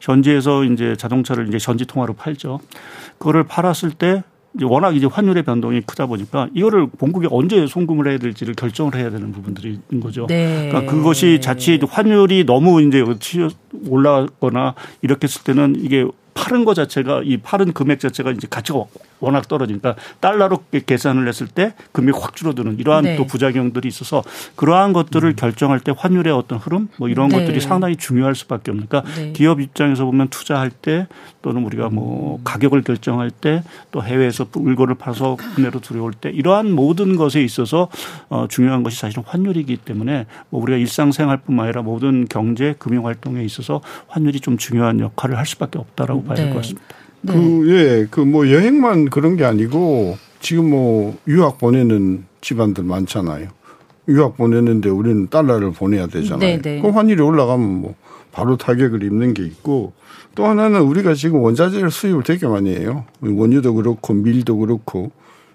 현지에서 0.00 0.64
이제 0.64 0.94
자동차를 0.96 1.48
이제 1.48 1.58
현지 1.60 1.84
통화로 1.84 2.14
팔죠. 2.14 2.60
그거를 3.18 3.44
팔았을 3.44 3.90
때 3.90 4.22
이제 4.58 4.66
워낙 4.68 4.96
이제 4.96 5.06
환율의 5.06 5.44
변동이 5.44 5.80
크다 5.82 6.06
보니까 6.06 6.48
이거를 6.52 6.88
본국에 6.88 7.28
언제 7.30 7.66
송금을 7.66 8.08
해야 8.08 8.18
될지를 8.18 8.54
결정을 8.54 8.96
해야 8.96 9.08
되는 9.10 9.30
부분들이 9.32 9.78
있는 9.88 10.02
거죠. 10.02 10.26
네. 10.26 10.68
그러니까 10.68 10.92
그것이 10.92 11.40
자칫 11.40 11.80
환율이 11.88 12.44
너무 12.44 12.82
이제 12.82 13.04
올라가거나 13.88 14.74
이렇게 15.02 15.24
했을 15.24 15.44
때는 15.44 15.76
이게 15.78 16.06
파는 16.34 16.64
것 16.64 16.74
자체가 16.74 17.22
이 17.24 17.36
파는 17.38 17.72
금액 17.72 18.00
자체가 18.00 18.32
이제 18.32 18.46
가치가 18.48 18.84
워낙 19.20 19.48
떨어지니까 19.48 19.96
달러로 20.20 20.64
계산을 20.86 21.26
했을 21.28 21.46
때 21.46 21.74
금액이 21.92 22.18
확 22.18 22.36
줄어드는 22.36 22.78
이러한 22.78 23.04
네. 23.04 23.16
또 23.16 23.26
부작용들이 23.26 23.88
있어서 23.88 24.22
그러한 24.56 24.92
것들을 24.92 25.28
음. 25.28 25.36
결정할 25.36 25.80
때 25.80 25.92
환율의 25.96 26.32
어떤 26.32 26.58
흐름 26.58 26.88
뭐 26.96 27.08
이런 27.08 27.28
네. 27.28 27.38
것들이 27.38 27.60
상당히 27.60 27.96
중요할 27.96 28.34
수밖에 28.34 28.70
없으니까 28.70 29.02
네. 29.16 29.32
기업 29.32 29.60
입장에서 29.60 30.04
보면 30.04 30.28
투자할 30.28 30.70
때 30.70 31.06
또는 31.42 31.64
우리가 31.64 31.88
뭐 31.88 32.36
음. 32.36 32.40
가격을 32.44 32.82
결정할 32.82 33.30
때 33.30 33.62
또 33.90 34.02
해외에서 34.02 34.46
물건을 34.52 34.94
팔아서 34.94 35.36
국내로 35.36 35.80
들어올 35.80 36.12
때 36.12 36.30
이러한 36.30 36.72
모든 36.72 37.16
것에 37.16 37.42
있어서 37.42 37.88
어 38.28 38.46
중요한 38.48 38.82
것이 38.82 38.98
사실은 38.98 39.24
환율이기 39.26 39.78
때문에 39.78 40.26
뭐 40.50 40.62
우리가 40.62 40.78
일상생활뿐만 40.78 41.66
아니라 41.66 41.82
모든 41.82 42.26
경제 42.28 42.74
금융 42.78 43.06
활동에 43.06 43.42
있어서 43.44 43.80
환율이 44.08 44.40
좀 44.40 44.58
중요한 44.58 45.00
역할을 45.00 45.38
할 45.38 45.46
수밖에 45.46 45.78
없다라고 45.78 46.24
봐야 46.24 46.36
될것 46.36 46.52
네. 46.52 46.58
같습니다. 46.60 46.94
네. 47.22 47.32
그, 47.32 47.70
예, 47.70 48.06
그 48.10 48.20
뭐 48.24 48.50
여행만 48.50 49.10
그런 49.10 49.36
게 49.36 49.44
아니고 49.44 50.16
지금 50.40 50.70
뭐 50.70 51.16
유학 51.26 51.58
보내는 51.58 52.24
집안들 52.40 52.84
많잖아요. 52.84 53.48
유학 54.08 54.36
보내는데 54.36 54.88
우리는 54.88 55.28
달러를 55.28 55.72
보내야 55.72 56.06
되잖아요. 56.06 56.38
네, 56.38 56.60
네. 56.62 56.80
그 56.80 56.88
환율이 56.88 57.20
올라가면 57.20 57.68
뭐 57.80 57.94
바로 58.32 58.56
타격을 58.56 59.02
입는 59.02 59.34
게 59.34 59.42
있고 59.44 59.92
또 60.34 60.46
하나는 60.46 60.80
우리가 60.82 61.14
지금 61.14 61.40
원자재를 61.42 61.90
수입을 61.90 62.22
되게 62.22 62.46
많이 62.46 62.70
해요. 62.70 63.04
원유도 63.20 63.74
그렇고 63.74 64.14
밀도 64.14 64.56
그렇고. 64.58 65.10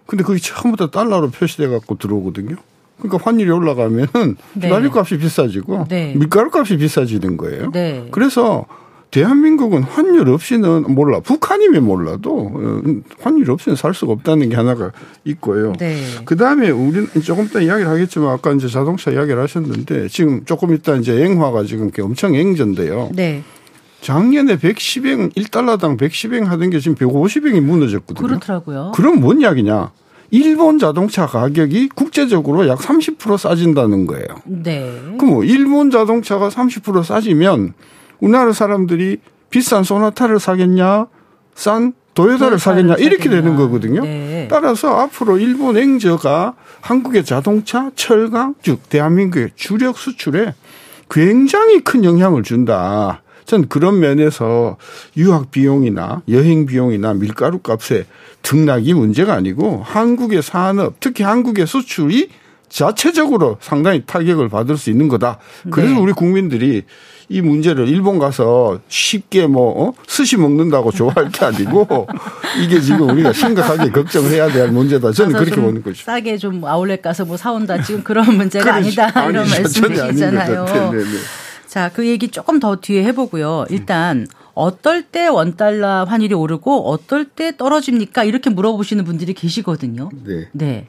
근데 0.05 0.23
그게 0.23 0.37
처음부터 0.39 0.89
달러로 0.91 1.29
표시돼 1.31 1.67
갖고 1.69 1.97
들어오거든요. 1.97 2.57
그러니까 2.99 3.23
환율이 3.23 3.49
올라가면은 3.49 4.35
네. 4.53 4.67
기관류 4.67 4.91
값이 4.93 5.17
비싸지고 5.17 5.85
네. 5.89 6.13
밀가루 6.15 6.51
값이 6.53 6.77
비싸지는 6.77 7.37
거예요. 7.37 7.71
네. 7.71 8.07
그래서 8.11 8.65
대한민국은 9.13 9.83
환율 9.83 10.27
없이는 10.29 10.85
몰라. 10.95 11.19
북한이면 11.19 11.83
몰라도 11.83 12.51
어, 12.51 12.81
환율 13.21 13.51
없이는 13.51 13.75
살 13.75 13.93
수가 13.93 14.11
없다는 14.13 14.49
게 14.49 14.55
하나가 14.55 14.91
있고요. 15.23 15.73
네. 15.77 16.01
그 16.25 16.35
다음에 16.35 16.71
우리는 16.71 17.07
조금 17.23 17.45
이따 17.45 17.61
이야기를 17.61 17.89
하겠지만 17.91 18.29
아까 18.29 18.51
이제 18.53 18.67
자동차 18.67 19.11
이야기를 19.11 19.39
하셨는데 19.43 20.07
지금 20.07 20.43
조금 20.45 20.73
이따 20.73 20.95
이제 20.95 21.25
앵화가 21.25 21.63
지금 21.65 21.91
엄청 22.01 22.33
앵전데요. 22.33 23.11
네. 23.13 23.43
작년에 24.01 24.57
110행, 24.57 25.31
1달러당 25.35 25.99
110행 25.99 26.45
하던 26.45 26.71
게 26.71 26.79
지금 26.79 26.95
150행이 26.95 27.61
무너졌거든요. 27.61 28.27
그렇더라고요. 28.27 28.93
그럼 28.95 29.21
뭔 29.21 29.41
이야기냐? 29.41 29.91
일본 30.31 30.79
자동차 30.79 31.27
가격이 31.27 31.89
국제적으로 31.89 32.67
약 32.67 32.79
30% 32.79 33.37
싸진다는 33.37 34.07
거예요. 34.07 34.25
네. 34.45 34.91
그럼 35.19 35.35
뭐 35.35 35.43
일본 35.43 35.91
자동차가 35.91 36.49
30% 36.49 37.03
싸지면 37.03 37.75
우리나라 38.23 38.53
사람들이 38.53 39.17
비싼 39.49 39.83
소나타를 39.83 40.39
사겠냐, 40.39 41.07
싼 41.55 41.91
도요타를 42.13 42.57
사겠냐 42.57 42.93
이렇게 42.95 43.23
사겠냐. 43.23 43.41
되는 43.41 43.57
거거든요. 43.57 44.01
네. 44.01 44.47
따라서 44.49 44.95
앞으로 44.97 45.37
일본 45.37 45.75
행저가 45.75 46.53
한국의 46.79 47.25
자동차, 47.25 47.91
철강, 47.95 48.55
즉 48.63 48.87
대한민국의 48.87 49.49
주력 49.55 49.97
수출에 49.97 50.53
굉장히 51.09 51.81
큰 51.81 52.05
영향을 52.05 52.43
준다. 52.43 53.21
전 53.45 53.67
그런 53.67 53.99
면에서 53.99 54.77
유학 55.17 55.51
비용이나 55.51 56.21
여행 56.29 56.65
비용이나 56.65 57.13
밀가루 57.15 57.59
값의 57.59 58.05
등락이 58.41 58.93
문제가 58.93 59.33
아니고 59.33 59.83
한국의 59.83 60.41
산업, 60.43 61.01
특히 61.01 61.25
한국의 61.25 61.67
수출이 61.67 62.29
자체적으로 62.73 63.57
상당히 63.61 64.01
타격을 64.03 64.49
받을 64.49 64.77
수 64.77 64.89
있는 64.89 65.07
거다. 65.07 65.37
그래서 65.69 65.93
네. 65.93 65.99
우리 65.99 66.11
국민들이 66.11 66.81
이 67.29 67.41
문제를 67.41 67.87
일본 67.87 68.17
가서 68.17 68.79
쉽게 68.87 69.45
뭐 69.45 69.83
어? 69.83 69.93
스시 70.07 70.37
먹는다고 70.37 70.89
좋아할 70.91 71.29
게 71.29 71.45
아니고 71.45 72.07
이게 72.59 72.81
지금 72.81 73.09
우리가 73.09 73.31
심각하게 73.31 73.91
걱정해야 73.91 74.51
될 74.51 74.71
문제다. 74.71 75.11
저는 75.11 75.33
그렇게 75.33 75.61
보는 75.61 75.83
거죠. 75.83 76.03
싸게 76.03 76.37
좀 76.37 76.65
아울렛 76.65 77.03
가서 77.03 77.25
뭐 77.25 77.37
사온다. 77.37 77.79
지금 77.83 78.03
그런 78.03 78.25
문제가 78.35 78.73
아니다. 78.73 79.07
이런 79.29 79.47
말씀이시잖아요. 79.47 80.65
네, 80.65 80.97
네, 80.97 80.97
네. 80.97 81.17
자, 81.67 81.91
그 81.93 82.07
얘기 82.07 82.29
조금 82.29 82.59
더 82.59 82.77
뒤에 82.77 83.03
해보고요. 83.03 83.65
일단 83.69 84.25
어떨 84.55 85.03
때 85.03 85.27
원달러 85.27 86.05
환율이 86.05 86.33
오르고 86.33 86.89
어떨 86.89 87.25
때 87.25 87.55
떨어집니까? 87.55 88.23
이렇게 88.23 88.49
물어보시는 88.49 89.05
분들이 89.05 89.33
계시거든요. 89.33 90.09
네. 90.25 90.49
네. 90.53 90.87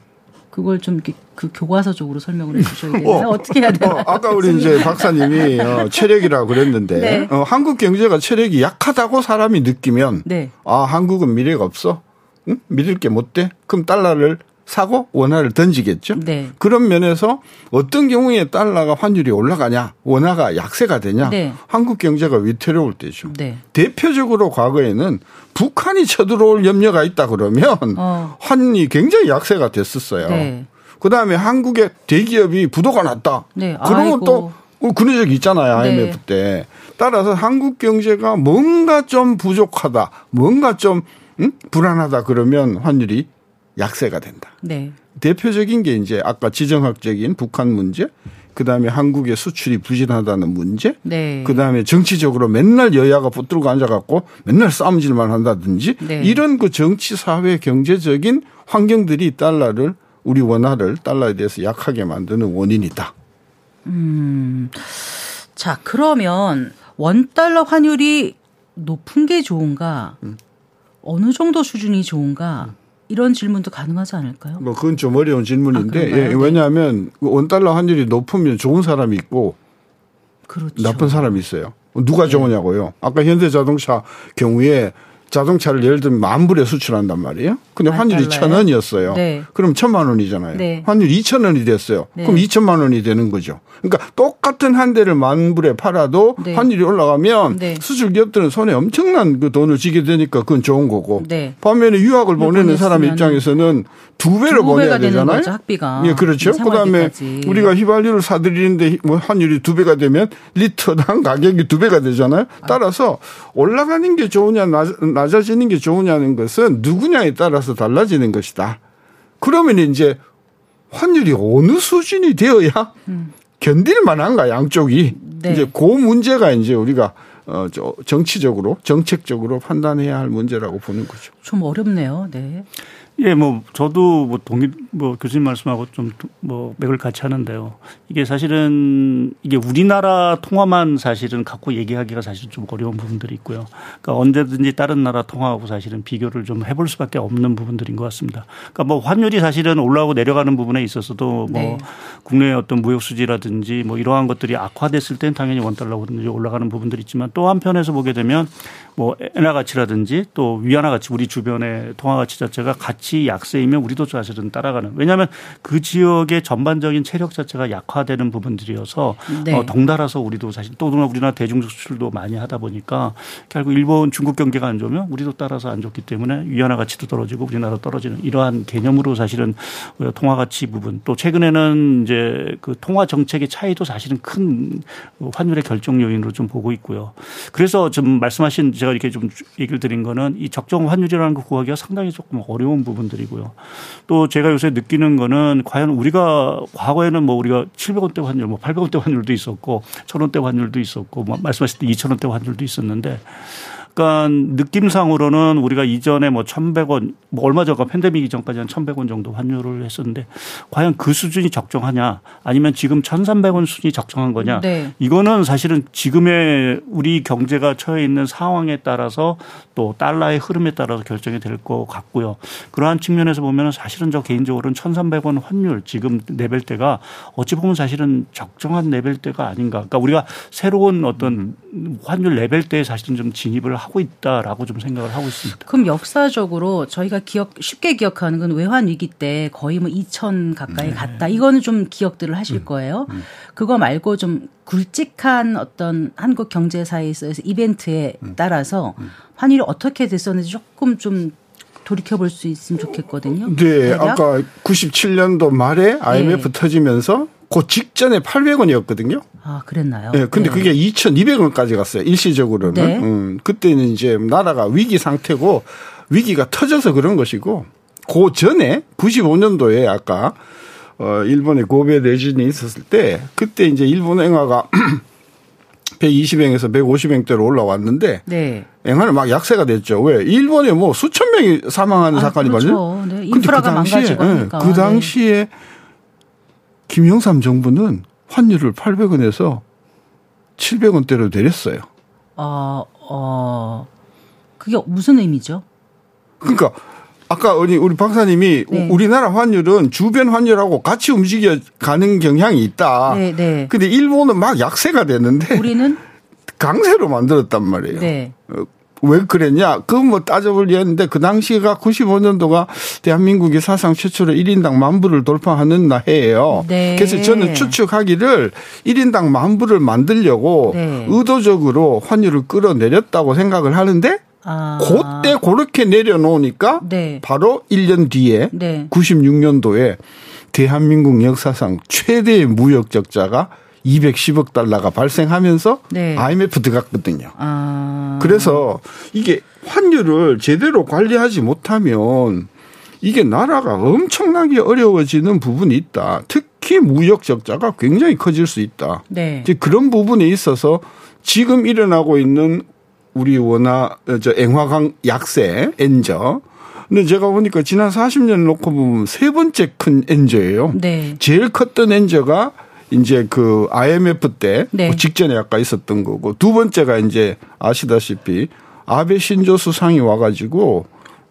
그걸 0.55 0.79
좀그 0.79 1.11
교과서적으로 1.53 2.21
설명을 2.21 2.57
해주셔야겠네요. 2.59 3.27
어, 3.27 3.37
떻게 3.39 3.59
해야 3.59 3.71
되나? 3.73 3.93
어, 3.93 4.03
아까 4.07 4.29
우리 4.29 4.55
이제 4.55 4.79
박사님이 4.81 5.59
어, 5.59 5.89
체력이라고 5.89 6.47
그랬는데 6.47 6.99
네. 7.01 7.27
어, 7.29 7.43
한국 7.45 7.77
경제가 7.77 8.19
체력이 8.19 8.61
약하다고 8.61 9.21
사람이 9.21 9.59
느끼면 9.61 10.21
네. 10.23 10.51
아 10.63 10.83
한국은 10.85 11.33
미래가 11.35 11.65
없어. 11.65 12.03
응? 12.47 12.61
믿을 12.69 12.99
게 12.99 13.09
못 13.09 13.33
돼? 13.33 13.49
그럼 13.67 13.83
달러를 13.85 14.39
사고 14.65 15.07
원화를 15.11 15.51
던지겠죠. 15.51 16.19
네. 16.21 16.49
그런 16.57 16.87
면에서 16.87 17.41
어떤 17.71 18.07
경우에 18.07 18.45
달러가 18.45 18.95
환율이 18.95 19.29
올라가냐, 19.31 19.93
원화가 20.03 20.55
약세가 20.55 20.99
되냐, 20.99 21.29
네. 21.29 21.53
한국 21.67 21.97
경제가 21.99 22.37
위태로울 22.37 22.93
때죠. 22.93 23.31
네. 23.37 23.57
대표적으로 23.73 24.49
과거에는 24.49 25.19
북한이 25.53 26.05
쳐들어올 26.05 26.65
염려가 26.65 27.03
있다 27.03 27.27
그러면 27.27 27.77
어. 27.97 28.35
환이 28.39 28.89
굉장히 28.89 29.29
약세가 29.29 29.71
됐었어요. 29.71 30.29
네. 30.29 30.65
그 30.99 31.09
다음에 31.09 31.35
한국의 31.35 31.91
대기업이 32.07 32.67
부도가 32.67 33.03
났다. 33.03 33.45
네. 33.53 33.77
그런 33.85 34.09
것도 34.09 34.51
그런 34.95 35.15
적이 35.15 35.35
있잖아요. 35.35 35.77
IMF 35.77 36.17
네. 36.17 36.23
때. 36.25 36.65
따라서 36.97 37.33
한국 37.33 37.77
경제가 37.77 38.35
뭔가 38.35 39.05
좀 39.05 39.37
부족하다, 39.37 40.09
뭔가 40.31 40.77
좀 40.77 41.01
응? 41.39 41.51
불안하다 41.69 42.23
그러면 42.23 42.77
환율이 42.77 43.27
약세가 43.77 44.19
된다. 44.19 44.51
네. 44.61 44.91
대표적인 45.19 45.83
게 45.83 45.95
이제 45.95 46.21
아까 46.23 46.49
지정학적인 46.49 47.35
북한 47.35 47.71
문제, 47.71 48.07
그 48.53 48.63
다음에 48.63 48.87
한국의 48.87 49.35
수출이 49.35 49.79
부진하다는 49.79 50.53
문제, 50.53 50.95
네. 51.03 51.43
그 51.45 51.55
다음에 51.55 51.83
정치적으로 51.83 52.47
맨날 52.47 52.93
여야가 52.93 53.29
붙들고 53.29 53.69
앉아갖고 53.69 54.23
맨날 54.45 54.71
싸움질만 54.71 55.31
한다든지 55.31 55.95
네. 55.99 56.21
이런 56.23 56.57
그 56.57 56.69
정치, 56.69 57.15
사회, 57.15 57.57
경제적인 57.57 58.43
환경들이 58.65 59.35
달러를 59.35 59.95
우리 60.23 60.41
원화를 60.41 60.97
달러에 60.97 61.33
대해서 61.33 61.63
약하게 61.63 62.05
만드는 62.05 62.53
원인이다. 62.53 63.13
음. 63.87 64.69
자, 65.53 65.79
그러면 65.83 66.73
원 66.97 67.29
달러 67.33 67.63
환율이 67.63 68.35
높은 68.75 69.25
게 69.25 69.41
좋은가? 69.41 70.17
음. 70.23 70.37
어느 71.01 71.31
정도 71.31 71.61
수준이 71.61 72.03
좋은가? 72.03 72.69
음. 72.69 72.84
이런 73.07 73.33
질문도 73.33 73.71
가능하지 73.71 74.15
않을까요? 74.15 74.59
뭐 74.59 74.73
그건 74.73 74.97
좀 74.97 75.15
어려운 75.15 75.43
질문인데 75.43 76.13
아, 76.13 76.17
예, 76.17 76.33
왜냐하면 76.33 77.11
원달러 77.19 77.73
환율이 77.73 78.05
높으면 78.05 78.57
좋은 78.57 78.81
사람이 78.81 79.15
있고 79.17 79.55
그렇죠. 80.47 80.81
나쁜 80.81 81.09
사람이 81.09 81.39
있어요. 81.39 81.73
누가 81.93 82.23
네. 82.23 82.29
좋으냐고요. 82.29 82.93
아까 83.01 83.23
현대자동차 83.23 84.03
경우에 84.35 84.91
자동차를 85.29 85.83
예를 85.83 85.99
들면 85.99 86.19
만 86.19 86.47
불에 86.47 86.65
수출한단 86.65 87.19
말이에요. 87.19 87.57
근데 87.73 87.91
아, 87.91 87.95
환율이 87.95 88.29
천 88.29 88.51
원이었어요. 88.51 89.13
네. 89.15 89.43
그럼 89.53 89.73
천만 89.73 90.07
원이잖아요. 90.07 90.57
네. 90.57 90.83
환율 90.85 91.09
이천 91.09 91.43
원이 91.43 91.65
됐어요. 91.65 92.07
네. 92.13 92.23
그럼 92.23 92.37
이천만 92.37 92.79
원이 92.79 93.03
되는 93.03 93.29
거죠. 93.31 93.59
그러니까 93.81 94.09
똑같은 94.15 94.75
한 94.75 94.93
대를 94.93 95.13
만 95.15 95.53
불에 95.55 95.73
팔아도 95.75 96.37
네. 96.43 96.53
환율이 96.55 96.81
올라가면 96.83 97.57
네. 97.57 97.75
수출 97.81 98.13
기업들은 98.13 98.49
손에 98.49 98.73
엄청난 98.73 99.39
그 99.39 99.51
돈을 99.51 99.77
지게 99.77 100.03
되니까 100.03 100.39
그건 100.39 100.61
좋은 100.61 100.87
거고. 100.87 101.23
네. 101.27 101.55
반면에 101.59 101.99
유학을 101.99 102.37
보내는 102.37 102.77
사람 102.77 103.03
입장에서는 103.03 103.83
두 104.17 104.39
배로 104.39 104.61
두 104.61 104.63
보내야 104.63 104.97
되잖아요. 104.97 105.37
거죠, 105.37 105.51
학비가. 105.51 106.03
예, 106.05 106.13
그렇죠. 106.13 106.53
그다음에 106.53 107.09
우리가 107.47 107.75
휘발유를 107.75 108.21
사들이는데 108.21 108.99
뭐 109.03 109.17
환율이 109.17 109.59
두 109.59 109.75
배가 109.75 109.95
되면 109.95 110.29
리터당 110.53 111.21
가격이 111.21 111.67
두 111.67 111.79
배가 111.79 111.99
되잖아요. 111.99 112.45
따라서 112.67 113.17
올라가는 113.53 114.15
게 114.15 114.29
좋으냐 114.29 114.65
낮아지는 115.25 115.67
게 115.67 115.77
좋으냐는 115.77 116.35
것은 116.35 116.79
누구냐에 116.81 117.33
따라서 117.33 117.73
달라지는 117.73 118.31
것이다. 118.31 118.79
그러면 119.39 119.79
이제 119.79 120.17
환율이 120.91 121.33
어느 121.33 121.79
수준이 121.79 122.35
되어야 122.35 122.93
음. 123.07 123.33
견딜 123.59 124.01
만한가 124.03 124.49
양쪽이 124.49 125.15
네. 125.41 125.51
이제 125.51 125.67
그 125.73 125.83
문제가 125.83 126.51
이제 126.51 126.73
우리가 126.73 127.13
어, 127.47 127.67
저 127.71 127.93
정치적으로 128.05 128.77
정책적으로 128.83 129.59
판단해야 129.59 130.17
할 130.17 130.29
문제라고 130.29 130.79
보는 130.79 131.07
거죠. 131.07 131.31
좀 131.41 131.61
어렵네요. 131.63 132.27
네. 132.31 132.63
예, 133.19 133.33
뭐 133.33 133.63
저도 133.73 134.25
뭐 134.25 134.39
동의 134.43 134.71
뭐 134.91 135.15
교수님 135.17 135.43
말씀하고 135.43 135.87
좀 135.91 136.11
뭐 136.45 136.75
맥을 136.77 136.97
같이 136.97 137.23
하는데요. 137.23 137.75
이게 138.07 138.23
사실은 138.23 139.33
이게 139.41 139.57
우리나라 139.57 140.37
통화만 140.41 140.97
사실은 140.97 141.43
갖고 141.43 141.73
얘기하기가 141.73 142.21
사실 142.21 142.49
좀 142.51 142.67
어려운 142.69 142.97
부분들이 142.97 143.33
있고요. 143.35 143.65
그러니까 144.01 144.15
언제든지 144.15 144.73
다른 144.73 145.03
나라 145.03 145.23
통화하고 145.23 145.65
사실은 145.65 146.03
비교를 146.03 146.45
좀 146.45 146.63
해볼 146.63 146.87
수밖에 146.87 147.17
없는 147.17 147.55
부분들인 147.55 147.95
것 147.95 148.03
같습니다. 148.05 148.45
그러니까 148.73 148.83
뭐 148.83 148.99
환율이 148.99 149.39
사실은 149.39 149.79
올라오고 149.79 150.13
내려가는 150.13 150.55
부분에 150.55 150.83
있어서도 150.83 151.47
뭐 151.49 151.61
네. 151.61 151.77
국내 152.23 152.53
어떤 152.53 152.81
무역 152.81 153.01
수지라든지 153.01 153.83
뭐 153.85 153.97
이러한 153.97 154.27
것들이 154.27 154.55
악화됐을 154.55 155.17
땐 155.17 155.33
당연히 155.33 155.61
원 155.61 155.75
달러든지 155.75 156.27
올라가는 156.27 156.69
부분들이 156.69 157.01
있지만 157.01 157.31
또 157.33 157.49
한편에서 157.49 157.91
보게 157.91 158.13
되면 158.13 158.47
뭐 158.95 159.15
엔화 159.35 159.53
가치라든지 159.53 160.25
또 160.33 160.57
위안화 160.57 160.89
가치 160.89 161.11
우리 161.11 161.27
주변의 161.27 161.95
통화 161.97 162.15
가치 162.15 162.37
자체가 162.39 162.73
같이 162.73 163.04
약세이면 163.27 163.83
우리도 163.83 164.05
사실은 164.05 164.51
따라가는 164.51 164.93
왜냐하면 164.95 165.27
그 165.61 165.81
지역의 165.81 166.43
전반적인 166.43 167.03
체력 167.03 167.31
자체가 167.31 167.71
약화되는 167.71 168.31
부분들이어서 168.31 169.15
네. 169.43 169.53
어, 169.53 169.65
덩달아서 169.65 170.19
우리도 170.21 170.51
사실 170.51 170.73
또 170.77 170.87
우리나라 170.87 171.31
대중 171.33 171.61
수출도 171.61 172.11
많이 172.11 172.35
하다 172.35 172.57
보니까 172.57 173.13
결국 173.49 173.73
일본 173.73 174.11
중국 174.11 174.35
경제가 174.35 174.67
안 174.67 174.79
좋으면 174.79 175.07
우리도 175.09 175.33
따라서 175.33 175.69
안 175.69 175.81
좋기 175.81 176.01
때문에 176.01 176.45
위안화 176.47 176.77
가치도 176.77 177.07
떨어지고 177.07 177.45
우리나라 177.45 177.77
떨어지는 177.77 178.23
이러한 178.23 178.65
개념으로 178.65 179.15
사실은 179.15 179.53
통화 180.15 180.35
가치 180.35 180.67
부분 180.67 181.01
또 181.03 181.15
최근에는 181.15 182.03
이제 182.03 182.55
그 182.61 182.75
통화 182.79 183.05
정책의 183.05 183.49
차이도 183.49 183.83
사실은 183.83 184.17
큰 184.21 184.81
환율의 185.33 185.63
결정 185.63 186.01
요인으로 186.01 186.31
좀 186.31 186.47
보고 186.47 186.71
있고요. 186.71 187.13
그래서 187.51 187.91
좀 187.91 188.19
말씀하신 188.19 188.73
제가 188.73 188.91
이렇게 188.91 189.09
좀 189.09 189.29
얘기를 189.59 189.79
드린 189.79 190.03
거는 190.03 190.35
이 190.37 190.49
적정 190.49 190.89
환율이라는 190.89 191.33
거 191.33 191.43
구하기가 191.43 191.75
상당히 191.75 192.11
조금 192.11 192.41
어려운 192.47 192.83
부분 192.83 192.94
들이고요. 193.09 193.51
또 194.07 194.27
제가 194.27 194.51
요새 194.51 194.69
느끼는 194.71 195.17
거는 195.17 195.63
과연 195.65 195.89
우리가 195.89 196.61
과거에는 196.73 197.23
뭐 197.23 197.35
우리가 197.35 197.65
700원대 197.75 198.23
환율, 198.23 198.47
뭐 198.47 198.59
800원대 198.59 198.99
환율도 198.99 199.33
있었고 199.33 199.83
1000원대 200.07 200.41
환율도 200.41 200.79
있었고 200.79 201.23
뭐 201.23 201.37
말씀하실 201.41 201.79
때 201.79 201.87
2000원대 201.87 202.29
환율도 202.29 202.63
있었는데 202.63 203.19
그러니까 203.95 204.27
느낌상으로는 204.29 205.57
우리가 205.57 205.85
이전에 205.85 206.29
뭐 206.29 206.43
1,100원, 206.43 207.15
뭐 207.29 207.45
얼마 207.45 207.65
전까 207.65 207.85
팬데믹 207.85 208.23
이전까지 208.25 208.59
한 208.59 208.67
1,100원 208.67 209.07
정도 209.07 209.31
환율을 209.31 209.83
했었는데 209.85 210.27
과연 210.69 210.95
그 210.97 211.13
수준이 211.13 211.49
적정하냐 211.49 212.19
아니면 212.43 212.73
지금 212.73 213.01
1,300원 213.01 213.65
수준이 213.65 213.91
적정한 213.93 214.33
거냐 214.33 214.59
네. 214.61 214.91
이거는 214.99 215.45
사실은 215.45 215.83
지금의 215.93 216.81
우리 216.87 217.23
경제가 217.23 217.75
처해 217.77 218.03
있는 218.03 218.25
상황에 218.25 218.77
따라서 218.83 219.37
또 219.73 219.95
달러의 219.97 220.39
흐름에 220.39 220.71
따라서 220.71 221.03
결정이 221.03 221.39
될 221.39 221.55
것 221.63 221.85
같고요. 221.85 222.35
그러한 222.71 222.99
측면에서 222.99 223.41
보면 223.41 223.71
사실은 223.71 224.11
저 224.11 224.21
개인적으로는 224.21 224.75
1,300원 224.75 225.41
환율 225.41 225.81
지금 225.85 226.19
레벨대가 226.27 226.99
어찌 227.35 227.55
보면 227.55 227.75
사실은 227.75 228.25
적정한 228.33 228.89
레벨대가 228.89 229.47
아닌가. 229.47 229.77
그러니까 229.79 229.97
우리가 229.97 230.25
새로운 230.51 231.05
어떤 231.05 231.55
환율 232.03 232.35
레벨대에 232.35 232.83
사실은 232.83 233.15
좀 233.15 233.31
진입을 233.31 233.75
하고 233.85 233.99
있다라고 233.99 234.65
좀 234.65 234.79
생각을 234.79 235.13
하고 235.13 235.27
있습니다. 235.27 235.65
그럼 235.67 235.85
역사적으로 235.85 236.87
저희가 236.87 237.19
기억 237.19 237.51
쉽게 237.59 237.95
기억하는 237.95 238.39
건 238.39 238.51
외환 238.51 238.87
위기 238.87 239.07
때 239.07 239.49
거의 239.53 239.79
뭐 239.79 239.89
2천 239.89 240.55
가까이 240.55 240.89
네. 240.89 240.93
갔다. 240.93 241.27
이거는 241.27 241.61
좀 241.61 241.85
기억들을 241.89 242.35
하실 242.35 242.57
음. 242.57 242.65
거예요. 242.65 243.07
음. 243.11 243.23
그거 243.53 243.77
말고 243.77 244.17
좀 244.17 244.47
굵직한 244.65 245.55
어떤 245.57 246.11
한국 246.15 246.49
경제사에 246.49 247.07
있어서 247.09 247.41
이벤트에 247.45 248.15
음. 248.23 248.33
따라서 248.35 248.95
음. 248.99 249.11
환율이 249.35 249.63
어떻게 249.67 250.07
됐었는지 250.07 250.49
조금 250.49 250.97
좀 250.97 251.31
돌이켜 251.83 252.17
볼 252.17 252.31
수 252.31 252.47
있으면 252.47 252.79
좋겠거든요. 252.79 253.55
네, 253.55 253.63
대략? 253.63 254.01
아까 254.01 254.41
97년도 254.63 255.51
말에 255.51 255.99
IMF 256.01 256.51
네. 256.51 256.59
터지면서 256.59 257.27
그 257.49 257.67
직전에 257.67 258.19
800원이었거든요. 258.19 259.21
아, 259.43 259.61
그랬나요? 259.65 260.11
네, 260.11 260.25
근데 260.25 260.49
네. 260.49 260.55
그게 260.55 260.73
2,200원까지 260.73 261.75
갔어요. 261.77 262.03
일시적으로는. 262.03 262.73
네. 262.73 262.97
음, 262.97 263.39
그때는 263.43 263.85
이제 263.85 264.17
나라가 264.17 264.65
위기 264.65 264.97
상태고 264.97 265.63
위기가 266.09 266.47
터져서 266.49 266.93
그런 266.93 267.15
것이고 267.15 267.65
그 268.07 268.31
전에 268.33 268.83
95년도에 268.97 269.87
아까 269.87 270.33
어 270.97 271.23
일본의 271.23 271.65
고베 271.65 271.99
내진이 271.99 272.45
있었을 272.47 272.83
때 272.83 273.21
그때 273.35 273.65
이제 273.65 273.85
일본 273.85 274.19
eng화가 274.21 274.69
120행에서 275.99 276.71
150행대로 276.73 277.43
올라왔는데 277.43 278.21
네. 278.25 278.65
eng화는 278.85 279.13
막 279.13 279.29
약세가 279.29 279.65
됐죠. 279.65 280.01
왜? 280.01 280.23
일본에 280.23 280.71
뭐 280.71 280.93
수천 280.93 281.31
명이 281.31 281.61
사망하는 281.69 282.19
아, 282.19 282.21
사건이 282.21 282.49
그렇죠. 282.49 282.67
많아요. 282.67 283.05
네. 283.07 283.25
인프라가 283.25 283.69
그 283.69 283.75
당시에, 283.75 284.15
망가지고 284.15 284.23
네. 284.23 284.47
그 284.61 284.73
당시에 284.73 285.33
네. 285.33 285.49
김영삼 286.95 287.41
정부는 287.41 288.05
환율을 288.29 288.71
800원에서 288.71 289.59
700원대로 290.55 291.29
내렸어요. 291.35 291.81
어, 292.37 292.85
어, 293.09 293.85
그게 294.57 294.77
무슨 294.85 295.19
의미죠? 295.19 295.61
그러니까 296.39 296.71
아까 297.27 297.53
우리 297.53 297.75
우리 297.75 297.97
박사님이 297.97 298.65
네. 298.69 298.87
우리나라 298.89 299.29
환율은 299.29 299.91
주변 299.91 300.29
환율하고 300.29 300.83
같이 300.83 301.11
움직여 301.11 301.57
가는 301.79 302.19
경향이 302.19 302.63
있다. 302.63 303.15
네, 303.15 303.35
네. 303.35 303.67
근데 303.67 303.87
일본은 303.87 304.37
막 304.37 304.57
약세가 304.57 305.03
되는데 305.03 305.57
우리는 305.57 305.97
강세로 306.57 307.09
만들었단 307.09 307.61
말이에요. 307.61 307.99
네. 307.99 308.31
어, 309.05 309.09
왜 309.09 309.21
그랬냐? 309.27 309.79
그건 309.85 310.07
뭐 310.07 310.19
따져보려는데 310.21 311.07
그 311.07 311.19
당시가 311.19 311.75
95년도가 311.75 312.67
대한민국이 313.01 313.61
사상 313.61 313.93
최초로 313.93 314.33
1인당 314.33 314.75
만 314.75 315.01
불을 315.01 315.23
돌파하는 315.23 315.89
해예요. 316.07 316.65
네. 316.67 316.95
그래서 316.97 317.21
저는 317.21 317.53
추측하기를 317.53 318.51
1인당 318.85 319.29
만 319.29 319.57
불을 319.57 319.79
만들려고 319.79 320.71
네. 320.73 321.05
의도적으로 321.09 322.01
환율을 322.05 322.43
끌어내렸다고 322.47 323.35
생각을 323.35 323.77
하는데 323.77 324.19
아. 324.43 324.79
그때 324.81 325.35
그렇게 325.43 325.85
내려놓으니까 325.85 326.81
네. 326.87 327.19
바로 327.21 327.61
1년 327.71 328.09
뒤에 328.09 328.49
네. 328.51 328.87
96년도에 328.89 329.97
대한민국 330.51 331.23
역사상 331.23 331.79
최대의 331.87 332.45
무역 332.45 332.89
적자가 332.89 333.49
210억 333.85 334.53
달러가 334.53 334.89
발생하면서 334.89 335.79
네. 335.91 336.17
IMF 336.17 336.61
들어갔거든요. 336.61 337.31
아. 337.37 338.19
그래서 338.21 338.79
이게 339.13 339.41
환율을 339.65 340.39
제대로 340.39 340.85
관리하지 340.85 341.41
못하면 341.41 342.47
이게 343.01 343.23
나라가 343.23 343.75
엄청나게 343.75 344.59
어려워지는 344.59 345.39
부분이 345.39 345.75
있다. 345.75 346.23
특히 346.27 346.79
무역 346.79 347.23
적자가 347.23 347.75
굉장히 347.77 348.15
커질 348.15 348.47
수 348.47 348.59
있다. 348.59 349.03
네. 349.09 349.41
이제 349.43 349.53
그런 349.53 349.89
부분에 349.91 350.27
있어서 350.27 350.79
지금 351.21 351.67
일어나고 351.67 352.17
있는 352.17 352.63
우리 353.13 353.37
원화 353.37 353.97
어, 354.07 354.19
저 354.19 354.33
앵화강 354.35 354.93
약세 355.05 355.71
엔저. 355.77 356.41
근데 356.87 357.05
제가 357.05 357.29
보니까 357.29 357.63
지난 357.63 357.89
40년 357.89 358.45
놓고 358.45 358.71
보면 358.71 359.05
세 359.05 359.31
번째 359.31 359.73
큰 359.77 360.03
엔저예요. 360.07 360.73
네. 360.75 361.15
제일 361.19 361.49
컸던 361.49 361.91
엔저가 361.91 362.51
이제 362.95 363.27
그 363.29 363.67
IMF 363.71 364.33
때 364.33 364.67
네. 364.71 364.89
그 364.89 364.95
직전에 364.95 365.35
아까 365.35 365.57
있었던 365.57 366.03
거고 366.03 366.33
두 366.37 366.53
번째가 366.53 366.97
이제 366.99 367.37
아시다시피 367.59 368.47
아베 368.85 369.17
신조 369.17 369.57
수상이 369.57 369.99
와가지고 369.99 370.85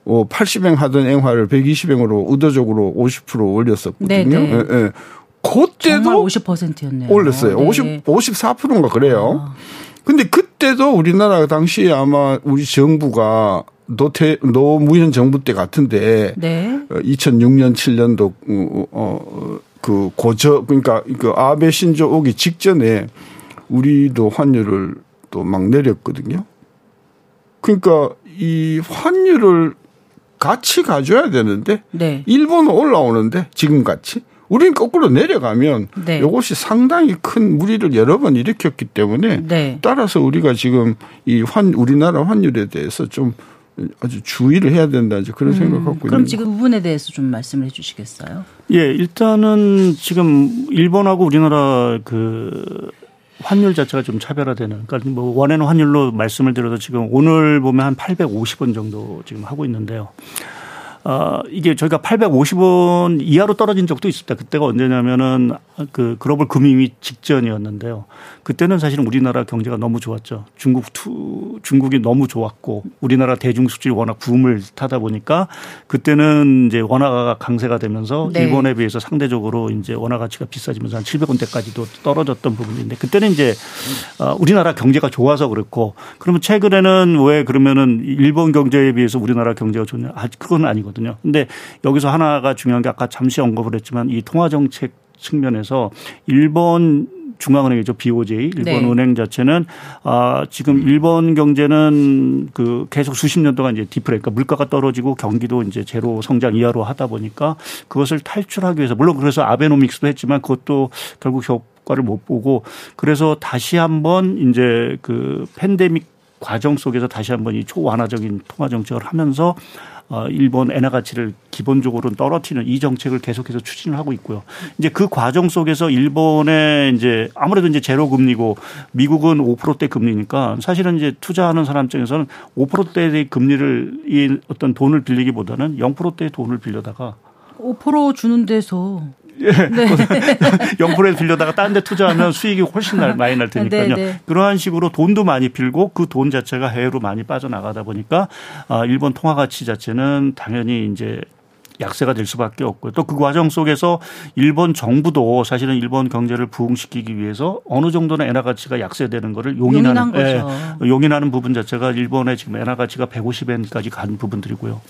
어 0.06 0.28
80행 0.28 0.76
하던 0.76 1.06
앵화를 1.06 1.48
120행으로 1.48 2.30
의도적으로 2.30 2.94
50% 2.96 3.54
올렸었거든요. 3.54 4.06
네, 4.08 4.24
네. 4.24 4.36
예, 4.36 4.58
예. 4.58 4.64
정말 4.64 4.92
그때도 5.42 6.26
50%였네요. 6.26 7.10
올렸어요. 7.10 7.56
50 7.56 8.04
54%인가 8.04 8.88
그래요. 8.88 9.46
아. 9.46 9.54
근데 10.04 10.24
그때도 10.24 10.90
우리나라 10.90 11.46
당시에 11.46 11.92
아마 11.92 12.38
우리 12.44 12.64
정부가 12.64 13.64
노태 13.86 14.38
노무현 14.42 15.12
정부 15.12 15.44
때 15.44 15.52
같은데 15.52 16.34
네. 16.36 16.80
2006년 16.90 17.74
7년도 17.74 18.32
어 18.92 19.58
그 19.84 20.08
고저 20.16 20.64
그러니까 20.66 21.02
그 21.18 21.28
아베 21.36 21.70
신조 21.70 22.10
오기 22.10 22.32
직전에 22.34 23.06
우리도 23.68 24.30
환율을 24.30 24.94
또 25.30 25.44
막 25.44 25.68
내렸거든요. 25.68 26.46
그러니까 27.60 28.08
이 28.38 28.80
환율을 28.82 29.74
같이 30.38 30.82
가져야 30.82 31.28
되는데 31.28 31.82
네. 31.90 32.22
일본은 32.24 32.70
올라오는데 32.70 33.48
지금 33.52 33.84
같이 33.84 34.22
우리는 34.48 34.72
거꾸로 34.72 35.10
내려가면 35.10 35.88
네. 36.06 36.18
이것이 36.18 36.54
상당히 36.54 37.14
큰 37.20 37.58
무리를 37.58 37.94
여러 37.94 38.18
번 38.18 38.36
일으켰기 38.36 38.86
때문에 38.86 39.42
네. 39.46 39.78
따라서 39.82 40.18
우리가 40.20 40.54
지금 40.54 40.94
이 41.26 41.42
환 41.42 41.74
우리나라 41.74 42.22
환율에 42.24 42.66
대해서 42.66 43.06
좀 43.06 43.34
아주 44.00 44.22
주의를 44.22 44.72
해야 44.72 44.86
된다 44.88 45.18
이제 45.18 45.32
그런 45.34 45.52
생각 45.52 45.78
갖고 45.84 45.92
음, 45.92 45.98
그럼 45.98 46.14
있는 46.20 46.26
지금 46.26 46.44
부분에 46.46 46.80
대해서 46.80 47.10
좀 47.12 47.26
말씀을 47.26 47.66
해 47.66 47.70
주시겠어요? 47.70 48.44
예, 48.72 48.78
일단은 48.78 49.94
지금 49.98 50.66
일본하고 50.70 51.24
우리나라 51.24 51.98
그 52.04 52.90
환율 53.42 53.74
자체가 53.74 54.02
좀 54.02 54.18
차별화되는. 54.18 54.84
그러니까 54.86 55.10
뭐 55.10 55.36
원엔 55.36 55.66
환율로 55.66 56.12
말씀을 56.12 56.54
드려도 56.54 56.78
지금 56.78 57.08
오늘 57.10 57.60
보면 57.60 57.84
한 57.84 57.96
850원 57.96 58.74
정도 58.74 59.22
지금 59.26 59.44
하고 59.44 59.64
있는데요. 59.66 60.08
어, 61.04 61.40
이게 61.50 61.74
저희가 61.74 61.98
850원 61.98 63.18
이하로 63.20 63.54
떨어진 63.54 63.86
적도 63.86 64.08
있습니다. 64.08 64.34
그때가 64.36 64.64
언제냐면은 64.64 65.52
그 65.92 66.16
글로벌 66.18 66.48
금융위기 66.48 66.92
직전이었는데요. 67.02 68.06
그때는 68.44 68.78
사실은 68.78 69.06
우리나라 69.06 69.44
경제가 69.44 69.78
너무 69.78 69.98
좋았죠. 69.98 70.44
중국 70.56 70.92
투, 70.92 71.58
중국이 71.62 72.00
너무 72.00 72.28
좋았고 72.28 72.84
우리나라 73.00 73.34
대중 73.34 73.66
수출이 73.66 73.92
워낙 73.94 74.18
붐을 74.18 74.60
타다 74.74 74.98
보니까 74.98 75.48
그때는 75.86 76.66
이제 76.68 76.80
원화가 76.80 77.38
강세가 77.38 77.78
되면서 77.78 78.30
네. 78.32 78.42
일본에 78.42 78.74
비해서 78.74 79.00
상대적으로 79.00 79.70
이제 79.70 79.94
원화 79.94 80.18
가치가 80.18 80.44
비싸지면서 80.44 80.98
한 80.98 81.04
700원대까지도 81.04 82.02
떨어졌던 82.02 82.54
부분인데 82.54 82.96
그때는 82.96 83.30
이제 83.30 83.54
어, 84.20 84.36
우리나라 84.38 84.74
경제가 84.74 85.08
좋아서 85.08 85.48
그렇고 85.48 85.94
그러면 86.18 86.42
최근에는 86.42 87.24
왜 87.26 87.44
그러면은 87.44 88.02
일본 88.04 88.52
경제에 88.52 88.92
비해서 88.92 89.18
우리나라 89.18 89.54
경제가 89.54 89.86
좋냐? 89.86 90.12
아, 90.14 90.28
그건 90.38 90.66
아니거든요. 90.66 91.16
근데 91.22 91.46
여기서 91.84 92.10
하나가 92.10 92.54
중요한 92.54 92.82
게 92.82 92.90
아까 92.90 93.06
잠시 93.06 93.40
언급을 93.40 93.74
했지만 93.74 94.10
이 94.10 94.20
통화 94.20 94.50
정책 94.50 94.92
측면에서 95.16 95.90
일본 96.26 97.08
중앙은행이죠 97.38 97.94
BOJ 97.94 98.36
일본 98.36 98.64
네. 98.64 98.84
은행 98.84 99.14
자체는 99.14 99.66
아 100.02 100.46
지금 100.50 100.82
일본 100.82 101.34
경제는 101.34 102.50
그 102.52 102.86
계속 102.90 103.16
수십 103.16 103.40
년 103.40 103.54
동안 103.54 103.74
이제 103.74 103.84
디프레 103.84 104.18
그러니까 104.18 104.30
물가가 104.30 104.68
떨어지고 104.68 105.14
경기도 105.14 105.62
이제 105.62 105.84
제로 105.84 106.22
성장 106.22 106.54
이하로 106.54 106.84
하다 106.84 107.06
보니까 107.06 107.56
그것을 107.88 108.20
탈출하기 108.20 108.78
위해서 108.78 108.94
물론 108.94 109.16
그래서 109.16 109.42
아베노믹스도 109.42 110.06
했지만 110.06 110.42
그것도 110.42 110.90
결국 111.20 111.48
효과를 111.48 112.02
못 112.02 112.24
보고 112.24 112.64
그래서 112.96 113.36
다시 113.40 113.76
한번 113.76 114.38
이제 114.50 114.96
그 115.02 115.46
팬데믹 115.56 116.14
과정 116.40 116.76
속에서 116.76 117.08
다시 117.08 117.32
한번 117.32 117.54
이 117.54 117.64
초완화적인 117.64 118.42
통화 118.46 118.68
정책을 118.68 119.02
하면서 119.04 119.50
어, 119.50 119.54
일본 120.30 120.70
엔화 120.70 120.90
가치를 120.90 121.34
기본적으로는 121.50 122.16
떨어뜨리는 122.16 122.66
이 122.66 122.78
정책을 122.78 123.18
계속해서 123.20 123.60
추진을 123.60 123.98
하고 123.98 124.12
있고요. 124.12 124.42
이제 124.78 124.88
그 124.88 125.08
과정 125.08 125.48
속에서 125.48 125.90
일본의 125.90 126.94
이제 126.94 127.28
아무래도 127.34 127.66
이제 127.66 127.80
제로 127.80 128.08
금리고 128.08 128.56
미국은 128.92 129.38
5%대 129.38 129.88
금리니까 129.88 130.58
사실은 130.60 130.96
이제 130.96 131.14
투자하는 131.20 131.64
사람 131.64 131.86
입장에서는 131.86 132.26
5%대의 132.56 133.28
금리를 133.28 134.04
이 134.06 134.38
어떤 134.48 134.74
돈을 134.74 135.02
빌리기보다는 135.02 135.78
0%대의 135.78 136.30
돈을 136.30 136.58
빌려다가 136.58 137.16
5% 137.58 138.14
주는 138.14 138.46
데서 138.46 139.02
0%에 140.78 141.16
빌려다가 141.16 141.54
딴 141.54 141.74
데 141.74 141.80
투자하면 141.80 142.30
수익이 142.32 142.60
훨씬 142.62 142.98
날, 143.00 143.16
많이 143.16 143.36
날 143.36 143.50
테니까요. 143.50 143.88
네, 143.88 143.94
네. 143.96 144.20
그러한 144.26 144.56
식으로 144.58 144.90
돈도 144.90 145.24
많이 145.24 145.48
빌고 145.48 145.88
그 145.88 146.06
돈 146.06 146.30
자체가 146.30 146.68
해외로 146.68 147.00
많이 147.00 147.24
빠져나가다 147.24 147.82
보니까 147.82 148.28
아, 148.68 148.84
일본 148.84 149.12
통화 149.14 149.34
가치 149.34 149.64
자체는 149.64 150.32
당연히 150.36 150.88
이제 150.92 151.20
약세가 151.80 152.12
될 152.14 152.24
수밖에 152.24 152.62
없고요. 152.62 152.92
또 152.92 153.02
그 153.02 153.16
과정 153.16 153.50
속에서 153.50 153.98
일본 154.36 154.74
정부도 154.74 155.42
사실은 155.42 155.74
일본 155.74 156.08
경제를 156.08 156.46
부흥시키기 156.46 157.18
위해서 157.18 157.58
어느 157.68 157.90
정도는 157.90 158.28
엔화 158.28 158.42
가치가 158.42 158.78
약세되는 158.78 159.32
거를 159.32 159.58
용인하는 159.58 160.12
용인한 160.12 160.12
거죠. 160.12 160.78
예, 160.84 160.88
용인하는 160.88 161.32
부분 161.32 161.52
자체가 161.52 161.90
일본의 161.90 162.36
지금 162.36 162.56
엔화 162.56 162.76
가치가 162.76 163.06
150엔까지 163.06 163.90
간 163.90 164.16
부분들이고요. 164.18 164.80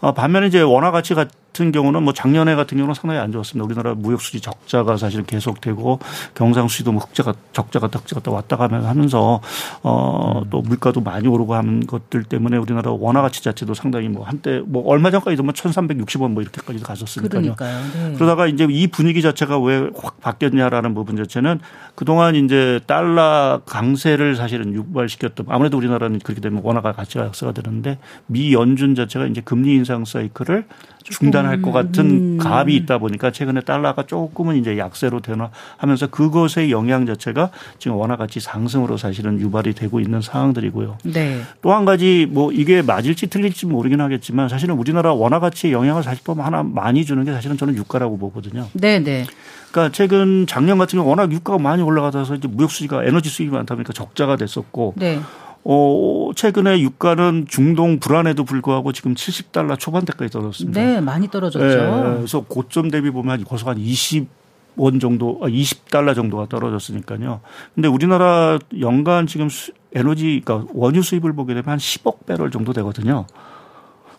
어, 0.00 0.12
반면에 0.14 0.46
이제 0.46 0.62
원화 0.62 0.90
가치 0.92 1.12
같은 1.50 1.72
경우는 1.72 2.02
뭐 2.02 2.12
작년에 2.12 2.54
같은 2.54 2.78
경우는 2.78 2.94
상당히 2.94 3.20
안 3.20 3.32
좋았습니다. 3.32 3.64
우리나라 3.64 3.94
무역 3.94 4.20
수지 4.20 4.40
적자가 4.40 4.96
사실 4.96 5.24
계속되고 5.24 5.98
경상 6.34 6.68
수지도 6.68 6.92
뭐 6.92 7.02
흑자가 7.02 7.34
적자가 7.52 7.88
덕자가 7.88 8.30
왔다 8.30 8.56
가면 8.56 8.84
하면서 8.84 9.40
어또 9.82 10.62
물가도 10.62 11.00
많이 11.00 11.28
오르고 11.28 11.54
하는 11.54 11.86
것들 11.86 12.24
때문에 12.24 12.56
우리나라 12.56 12.92
원화 12.92 13.22
가치 13.22 13.42
자체도 13.42 13.74
상당히 13.74 14.08
뭐 14.08 14.24
한때 14.24 14.62
뭐 14.64 14.86
얼마 14.86 15.10
전까지도 15.10 15.42
뭐 15.42 15.52
1,360원 15.52 16.30
뭐 16.30 16.42
이렇게까지도 16.42 16.86
갔었으니까요. 16.86 17.42
네. 17.42 18.14
그러다가 18.14 18.46
이제 18.46 18.66
이 18.70 18.86
분위기 18.86 19.22
자체가 19.22 19.58
왜 19.58 19.90
확 20.02 20.20
바뀌었냐라는 20.20 20.94
부분 20.94 21.16
자체는 21.16 21.60
그동안 21.94 22.34
이제 22.34 22.80
달러 22.86 23.60
강세를 23.66 24.36
사실은 24.36 24.72
유발시켰던 24.74 25.46
아무래도 25.48 25.76
우리나라는 25.76 26.20
그렇게 26.20 26.40
되면 26.40 26.60
원화가 26.62 26.92
가치가 26.92 27.26
약세가 27.26 27.52
되는데 27.52 27.98
미 28.26 28.52
연준 28.52 28.94
자체가 28.94 29.26
이제 29.26 29.40
금리 29.40 29.74
인상 29.74 30.04
사이클을 30.04 30.66
중단할 31.10 31.60
것 31.60 31.72
같은 31.72 32.04
음. 32.34 32.38
가압이 32.38 32.74
있다 32.76 32.98
보니까 32.98 33.30
최근에 33.32 33.62
달러가 33.62 34.04
조금은 34.06 34.56
이제 34.56 34.78
약세로 34.78 35.20
변화하면서 35.20 36.06
그것의 36.08 36.70
영향 36.70 37.04
자체가 37.06 37.50
지금 37.78 37.96
원화 37.96 38.16
가치 38.16 38.40
상승으로 38.40 38.96
사실은 38.96 39.40
유발이 39.40 39.74
되고 39.74 40.00
있는 40.00 40.20
상황들이고요. 40.20 40.98
네. 41.04 41.40
또 41.62 41.70
한 41.70 41.84
가지 41.84 42.26
뭐 42.30 42.52
이게 42.52 42.82
맞을지 42.82 43.28
틀릴지 43.28 43.66
모르긴 43.66 44.00
하겠지만 44.00 44.48
사실은 44.48 44.74
우리나라 44.76 45.12
원화 45.12 45.40
가치에 45.40 45.72
영향을 45.72 46.02
사실 46.02 46.22
또 46.24 46.34
하나 46.34 46.62
많이 46.62 47.04
주는 47.04 47.24
게 47.24 47.32
사실은 47.32 47.56
저는 47.56 47.74
유가라고 47.76 48.18
보거든요. 48.18 48.66
네, 48.72 48.98
네. 49.02 49.24
그러니까 49.70 49.92
최근 49.92 50.46
작년 50.48 50.78
같은 50.78 50.98
경우 50.98 51.08
워낙 51.08 51.30
유가가 51.32 51.58
많이 51.58 51.82
올라가서 51.82 52.34
이제 52.34 52.48
무역 52.48 52.70
수지가 52.70 53.04
에너지 53.04 53.28
수익이 53.28 53.52
많다 53.52 53.74
보니까 53.74 53.92
적자가 53.92 54.36
됐었고 54.36 54.94
네. 54.96 55.20
어, 55.64 56.30
최근에 56.34 56.80
유가는 56.80 57.46
중동 57.48 57.98
불안에도 58.00 58.44
불구하고 58.44 58.92
지금 58.92 59.14
70달러 59.14 59.78
초반대까지 59.78 60.32
떨어졌습니다. 60.32 60.80
네, 60.80 61.00
많이 61.00 61.28
떨어졌죠. 61.28 61.64
네, 61.64 62.16
그래서 62.16 62.40
고점 62.40 62.90
대비 62.90 63.10
보면 63.10 63.44
거기서 63.44 63.70
한 63.70 63.78
20 63.78 64.40
원 64.76 64.98
정도, 65.00 65.38
20달러 65.42 66.10
아, 66.10 66.14
정도가 66.14 66.46
떨어졌으니까요. 66.46 67.40
근데 67.74 67.88
우리나라 67.88 68.58
연간 68.80 69.26
지금 69.26 69.48
에너지, 69.92 70.40
그러니까 70.42 70.72
원유 70.74 71.02
수입을 71.02 71.34
보게 71.34 71.54
되면 71.54 71.68
한 71.68 71.78
10억 71.78 72.24
배럴 72.24 72.50
정도 72.50 72.72
되거든요. 72.72 73.26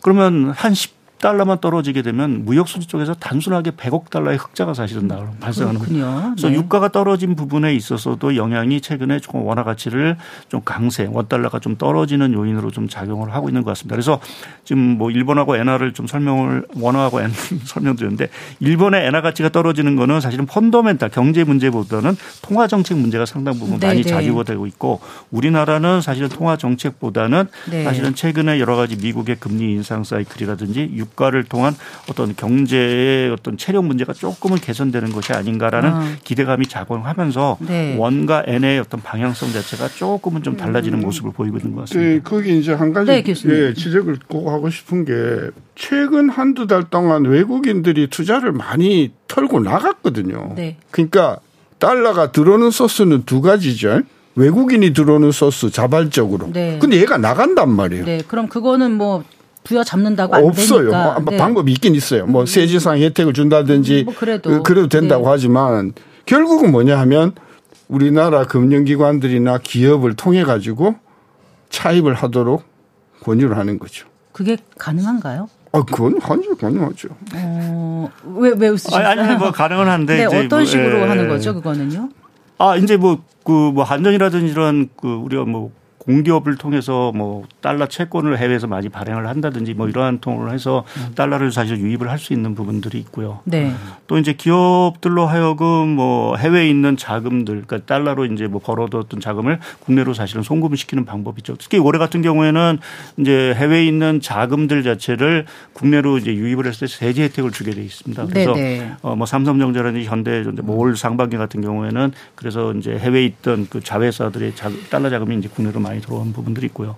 그러면 0.01 0.51
한 0.51 0.73
10, 0.73 0.93
달러만 1.21 1.59
떨어지게 1.59 2.01
되면 2.01 2.43
무역 2.45 2.67
수지 2.67 2.87
쪽에서 2.87 3.13
단순하게 3.13 3.71
100억 3.71 4.09
달러의 4.09 4.37
흑자가 4.37 4.73
사실은 4.73 5.07
나 5.07 5.31
발생하는 5.39 5.79
거예요. 5.79 6.33
그래서 6.35 6.49
네. 6.49 6.55
유가가 6.55 6.89
떨어진 6.89 7.35
부분에 7.35 7.73
있어서도 7.75 8.35
영향이 8.35 8.81
최근에 8.81 9.19
조금 9.19 9.43
원화 9.43 9.63
가치를 9.63 10.17
좀 10.49 10.61
강세, 10.65 11.05
원 11.05 11.27
달러가 11.27 11.59
좀 11.59 11.77
떨어지는 11.77 12.33
요인으로 12.33 12.71
좀 12.71 12.89
작용을 12.89 13.33
하고 13.33 13.49
있는 13.49 13.63
것 13.63 13.69
같습니다. 13.71 13.95
그래서 13.95 14.19
지금 14.65 14.81
뭐 14.97 15.11
일본하고 15.11 15.55
엔화를 15.55 15.93
좀 15.93 16.07
설명을 16.07 16.65
원화하고 16.75 17.21
엔 17.21 17.31
설명드렸는데 17.65 18.29
일본의 18.59 19.05
엔화 19.05 19.21
가치가 19.21 19.49
떨어지는 19.49 19.95
거는 19.95 20.21
사실은 20.21 20.45
펀더멘탈 20.47 21.09
경제 21.09 21.43
문제보다는 21.43 22.15
통화 22.41 22.67
정책 22.67 22.97
문제가 22.97 23.25
상당 23.25 23.59
부분 23.59 23.79
네 23.79 23.87
많이 23.87 24.01
네. 24.01 24.09
좌지우되고 24.09 24.65
있고 24.67 24.99
우리나라는 25.29 26.01
사실은 26.01 26.29
통화 26.29 26.57
정책보다는 26.57 27.47
네. 27.69 27.83
사실은 27.83 28.15
최근에 28.15 28.59
여러 28.59 28.75
가지 28.75 28.95
미국의 28.95 29.37
금리 29.39 29.71
인상 29.71 30.03
사이클이라든지 30.03 30.89
국가를 31.11 31.43
통한 31.43 31.75
어떤 32.09 32.35
경제의 32.35 33.31
어떤 33.31 33.57
체력 33.57 33.85
문제가 33.85 34.13
조금은 34.13 34.57
개선되는 34.57 35.11
것이 35.11 35.33
아닌가라는 35.33 35.89
아. 35.89 36.15
기대감이 36.23 36.67
작용하면서 36.67 37.57
네. 37.61 37.95
원과 37.97 38.43
N의 38.47 38.79
어떤 38.79 39.01
방향성 39.01 39.51
자체가 39.51 39.89
조금은 39.89 40.43
좀 40.43 40.57
달라지는 40.57 40.99
음. 40.99 41.01
모습을 41.01 41.31
보이고 41.31 41.57
있는 41.57 41.75
것 41.75 41.81
같습니다. 41.81 42.09
네, 42.09 42.21
거기 42.23 42.59
이제 42.59 42.73
한 42.73 42.93
가지 42.93 43.11
네, 43.11 43.23
예, 43.27 43.73
지적을 43.73 44.19
꼭 44.27 44.49
하고 44.49 44.69
싶은 44.69 45.05
게 45.05 45.51
최근 45.75 46.29
한두 46.29 46.67
달 46.67 46.89
동안 46.89 47.23
외국인들이 47.25 48.07
투자를 48.07 48.51
많이 48.51 49.11
털고 49.27 49.59
나갔거든요. 49.59 50.53
네. 50.55 50.77
그러니까 50.91 51.39
달러가 51.79 52.31
들어오는 52.31 52.69
소스는 52.71 53.23
두 53.25 53.41
가지죠. 53.41 54.01
외국인이 54.35 54.93
들어오는 54.93 55.31
소스 55.31 55.71
자발적으로. 55.71 56.51
네. 56.53 56.77
근데 56.79 56.97
얘가 56.97 57.17
나간단 57.17 57.69
말이에요. 57.69 58.05
네. 58.05 58.21
그럼 58.27 58.47
그거는 58.47 58.93
뭐 58.93 59.23
부여 59.63 59.83
잡는다고 59.83 60.35
안 60.35 60.43
없어요. 60.45 60.91
되니까. 60.91 61.19
뭐 61.19 61.31
네. 61.31 61.37
방법이 61.37 61.71
있긴 61.73 61.95
있어요. 61.95 62.25
뭐 62.25 62.41
음. 62.41 62.45
세제상 62.45 62.97
혜택을 62.97 63.33
준다든지 63.33 64.03
뭐 64.03 64.13
그래도. 64.17 64.63
그래도 64.63 64.87
된다고 64.87 65.25
네. 65.25 65.29
하지만 65.29 65.93
결국은 66.25 66.71
뭐냐 66.71 66.99
하면 66.99 67.33
우리나라 67.87 68.45
금융기관들이나 68.45 69.59
기업을 69.59 70.15
통해 70.15 70.43
가지고 70.43 70.95
차입을 71.69 72.13
하도록 72.13 72.63
권유를 73.23 73.57
하는 73.57 73.79
거죠. 73.79 74.07
그게 74.31 74.57
가능한가요? 74.77 75.49
아, 75.73 75.83
그건 75.83 76.19
완전 76.27 76.57
가능하죠. 76.57 77.09
어, 77.33 78.11
왜, 78.35 78.51
왜 78.57 78.67
웃으셨어요? 78.69 79.07
아니, 79.07 79.21
아니, 79.21 79.37
뭐 79.37 79.51
가능은 79.51 79.87
한데. 79.87 80.17
네, 80.25 80.25
어떤 80.25 80.49
뭐, 80.49 80.65
식으로 80.65 80.99
예. 80.99 81.03
하는 81.03 81.29
거죠, 81.29 81.53
그거는요? 81.53 82.09
아, 82.57 82.75
이제 82.75 82.97
뭐, 82.97 83.23
그, 83.45 83.51
뭐, 83.51 83.83
한전이라든지 83.83 84.51
이런, 84.51 84.89
그, 84.99 85.07
우리가 85.07 85.45
뭐, 85.45 85.71
공기업을 86.05 86.55
통해서 86.57 87.11
뭐 87.13 87.43
달러 87.61 87.87
채권을 87.87 88.37
해외에서 88.39 88.65
많이 88.67 88.89
발행을 88.89 89.27
한다든지 89.27 89.73
뭐 89.75 89.87
이러한 89.87 90.19
통을 90.19 90.51
해서 90.51 90.83
달러를 91.15 91.51
사실 91.51 91.77
유입을 91.77 92.09
할 92.09 92.21
수 92.21 92.33
있는 92.33 92.53
부분들이 92.53 92.99
있고요. 92.99 93.39
네. 93.45 93.73
또 94.05 94.19
이제 94.19 94.33
기업들로 94.33 95.25
하여금 95.25 95.87
뭐 95.89 96.35
해외에 96.37 96.69
있는 96.69 96.95
자금들 96.95 97.63
그러니까 97.65 97.79
달러로 97.79 98.25
이제 98.25 98.45
뭐 98.45 98.61
벌어뒀던 98.63 99.19
자금을 99.19 99.59
국내로 99.79 100.13
사실은 100.13 100.43
송금을 100.43 100.77
시키는 100.77 101.05
방법이죠. 101.05 101.55
특히 101.57 101.79
올해 101.79 101.97
같은 101.97 102.21
경우에는 102.21 102.77
이제 103.17 103.55
해외에 103.55 103.85
있는 103.85 104.21
자금들 104.21 104.83
자체를 104.83 105.45
국내로 105.73 106.19
이제 106.19 106.31
유입을 106.35 106.67
했을 106.67 106.87
때 106.87 106.93
세제 106.93 107.23
혜택을 107.23 107.49
주게 107.51 107.71
돼 107.71 107.81
있습니다. 107.83 108.27
그래서 108.27 108.53
어 109.01 109.15
뭐 109.15 109.25
삼성전자라든지 109.25 110.05
현대전자 110.07 110.61
뭐 110.61 110.77
올 110.77 110.95
상반기 110.95 111.37
같은 111.37 111.61
경우에는 111.61 112.11
그래서 112.35 112.73
이제 112.73 112.97
해외에 112.97 113.25
있던 113.25 113.67
그 113.69 113.81
자회사들의 113.81 114.53
달러 114.91 115.09
자금이 115.09 115.37
이제 115.37 115.47
국내로 115.49 115.79
많이 115.79 115.90
많이 115.91 116.01
들어온 116.01 116.31
부분들이 116.31 116.67
있고요. 116.67 116.95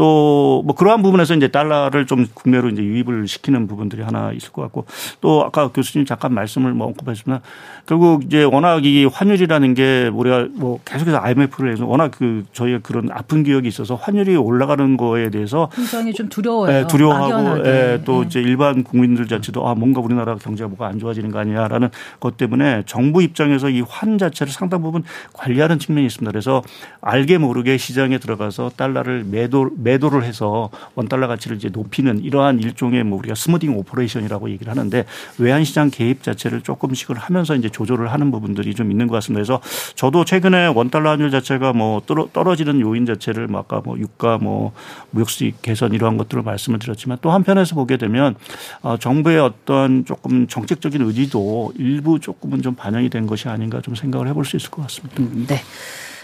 또 0.00 0.40
뭐 0.64 0.74
그러한 0.74 1.02
부분에서 1.02 1.34
이제 1.34 1.48
달러를 1.48 2.06
좀 2.06 2.26
국내로 2.32 2.68
이제 2.70 2.82
유입을 2.82 3.28
시키는 3.28 3.66
부분들이 3.66 4.02
하나 4.02 4.32
있을 4.32 4.52
것 4.52 4.62
같고 4.62 4.86
또 5.20 5.44
아까 5.44 5.68
교수님 5.68 6.06
잠깐 6.06 6.34
말씀을 6.34 6.72
뭐 6.72 6.86
언급했지만 6.88 7.40
결국 7.86 8.24
이제 8.24 8.44
워낙 8.44 8.84
이 8.84 9.04
환율이라는 9.04 9.74
게 9.74 10.10
우리가 10.12 10.48
뭐 10.52 10.80
계속해서 10.84 11.18
IMF를 11.18 11.72
해서 11.72 11.86
워낙 11.86 12.10
그 12.16 12.44
저희의 12.52 12.80
그런 12.82 13.08
아픈 13.10 13.42
기억이 13.42 13.68
있어서 13.68 13.94
환율이 13.94 14.36
올라가는 14.36 14.96
거에 14.96 15.30
대해서 15.30 15.68
굉장히 15.74 16.12
좀 16.12 16.28
두려워요. 16.28 16.74
예, 16.74 16.86
두려워하고 16.86 17.66
예, 17.66 18.02
또 18.04 18.22
예. 18.22 18.26
이제 18.26 18.40
일반 18.40 18.84
국민들 18.84 19.26
자체도 19.26 19.66
아 19.66 19.74
뭔가 19.74 20.00
우리나라 20.00 20.36
경제가 20.36 20.68
뭐가 20.68 20.86
안 20.86 20.98
좋아지는 20.98 21.30
거 21.30 21.38
아니냐라는 21.38 21.88
것 22.20 22.36
때문에 22.36 22.82
정부 22.86 23.22
입장에서 23.22 23.68
이 23.68 23.82
환 23.90 24.18
자체를 24.18 24.52
상당 24.52 24.82
부분 24.82 25.02
관리하는 25.32 25.78
측면이 25.78 26.06
있습니다. 26.06 26.30
그래서 26.30 26.62
알게 27.00 27.38
모르게 27.38 27.76
시장에 27.76 28.18
들어 28.18 28.30
들어가서 28.30 28.70
달러를 28.76 29.24
매도 29.24 29.70
매 29.76 29.89
도를 29.98 30.24
해서 30.24 30.70
원 30.94 31.08
달러 31.08 31.26
가치를 31.28 31.56
이제 31.56 31.68
높이는 31.68 32.22
이러한 32.22 32.60
일종의 32.60 33.04
뭐 33.04 33.18
우리가 33.18 33.34
smoothing 33.34 33.76
operation이라고 33.76 34.50
얘기를 34.50 34.70
하는데 34.70 35.04
외환 35.38 35.64
시장 35.64 35.90
개입 35.90 36.22
자체를 36.22 36.62
조금씩을 36.62 37.16
하면서 37.16 37.54
이제 37.54 37.68
조절을 37.68 38.12
하는 38.12 38.30
부분들이 38.30 38.74
좀 38.74 38.90
있는 38.90 39.06
것 39.06 39.14
같습니다. 39.14 39.38
그래서 39.38 39.60
저도 39.94 40.24
최근에 40.24 40.68
원 40.68 40.90
달러 40.90 41.10
환율 41.10 41.30
자체가 41.30 41.72
뭐 41.72 42.02
떨어지는 42.32 42.80
요인 42.80 43.06
자체를 43.06 43.48
뭐 43.48 43.60
아까 43.60 43.80
뭐 43.84 43.98
유가 43.98 44.38
뭐 44.38 44.72
무역 45.10 45.30
수익 45.30 45.62
개선 45.62 45.92
이러한 45.92 46.16
것들을 46.16 46.42
말씀을 46.42 46.78
드렸지만 46.78 47.18
또 47.20 47.30
한편에서 47.30 47.74
보게 47.74 47.96
되면 47.96 48.36
어 48.82 48.96
정부의 48.96 49.40
어떤 49.40 50.04
조금 50.04 50.46
정책적인 50.46 51.02
의지도 51.02 51.72
일부 51.76 52.20
조금은 52.20 52.62
좀 52.62 52.74
반영이 52.74 53.10
된 53.10 53.26
것이 53.26 53.48
아닌가 53.48 53.80
좀 53.80 53.94
생각을 53.94 54.28
해볼 54.28 54.44
수 54.44 54.56
있을 54.56 54.70
것 54.70 54.82
같습니다. 54.82 55.22
네. 55.46 55.60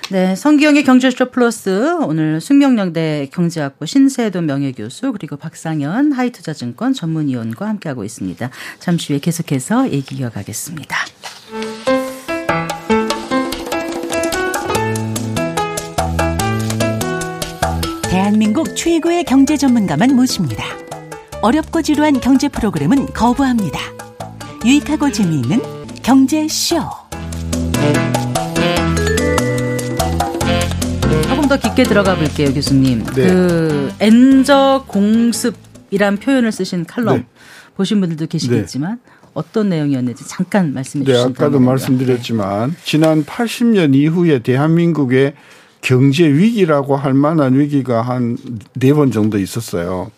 네, 0.09 0.37
성기영의 0.37 0.85
경제쇼 0.85 1.33
플러스 1.33 1.97
오늘 2.05 2.40
숙명여대 2.40 3.29
경제학부 3.33 3.87
신세도 3.87 4.40
명예교수 4.40 5.11
그리고 5.11 5.37
박상현 5.37 6.12
하이투자증권 6.12 6.92
전문위원과 6.92 7.66
함께하고 7.66 8.05
있습니다. 8.05 8.49
잠시 8.79 9.12
후에 9.12 9.19
계속해서 9.19 9.90
얘기 9.90 10.16
이어가겠습니다. 10.16 10.97
대한민국 18.09 18.77
최고의 18.77 19.25
경제 19.25 19.57
전문가만 19.57 20.14
모십니다. 20.14 20.64
어렵고 21.42 21.83
지루한 21.83 22.21
경제 22.21 22.49
프로그램은 22.49 23.07
거부합니다. 23.07 23.81
유익하고 24.64 25.11
재미있는 25.11 25.61
경제쇼. 26.05 27.06
더 31.57 31.69
깊게 31.69 31.85
들어가 31.85 32.16
볼게요, 32.16 32.53
교수님. 32.53 33.05
네. 33.05 33.27
그 33.29 33.90
엔저 34.01 34.85
공습이란 34.88 36.19
표현을 36.19 36.53
쓰신 36.53 36.85
칼럼 36.85 37.16
네. 37.19 37.27
보신 37.77 38.01
분들도 38.01 38.27
계시겠지만 38.27 38.99
네. 39.05 39.12
어떤 39.35 39.69
내용이었는지 39.71 40.27
잠깐 40.27 40.73
말씀해 40.75 41.05
주시죠. 41.05 41.25
네, 41.29 41.31
아까도 41.31 41.61
말씀드렸지만 41.61 42.75
지난 42.85 43.25
80년 43.25 43.95
이후에 43.95 44.40
대한민국의 44.40 45.35
경제 45.83 46.27
위기라고 46.27 46.97
할 46.97 47.14
만한 47.14 47.59
위기가 47.59 48.03
한 48.03 48.37
네 48.79 48.92
번 48.92 49.11
정도 49.11 49.38
있었어요. 49.38 50.11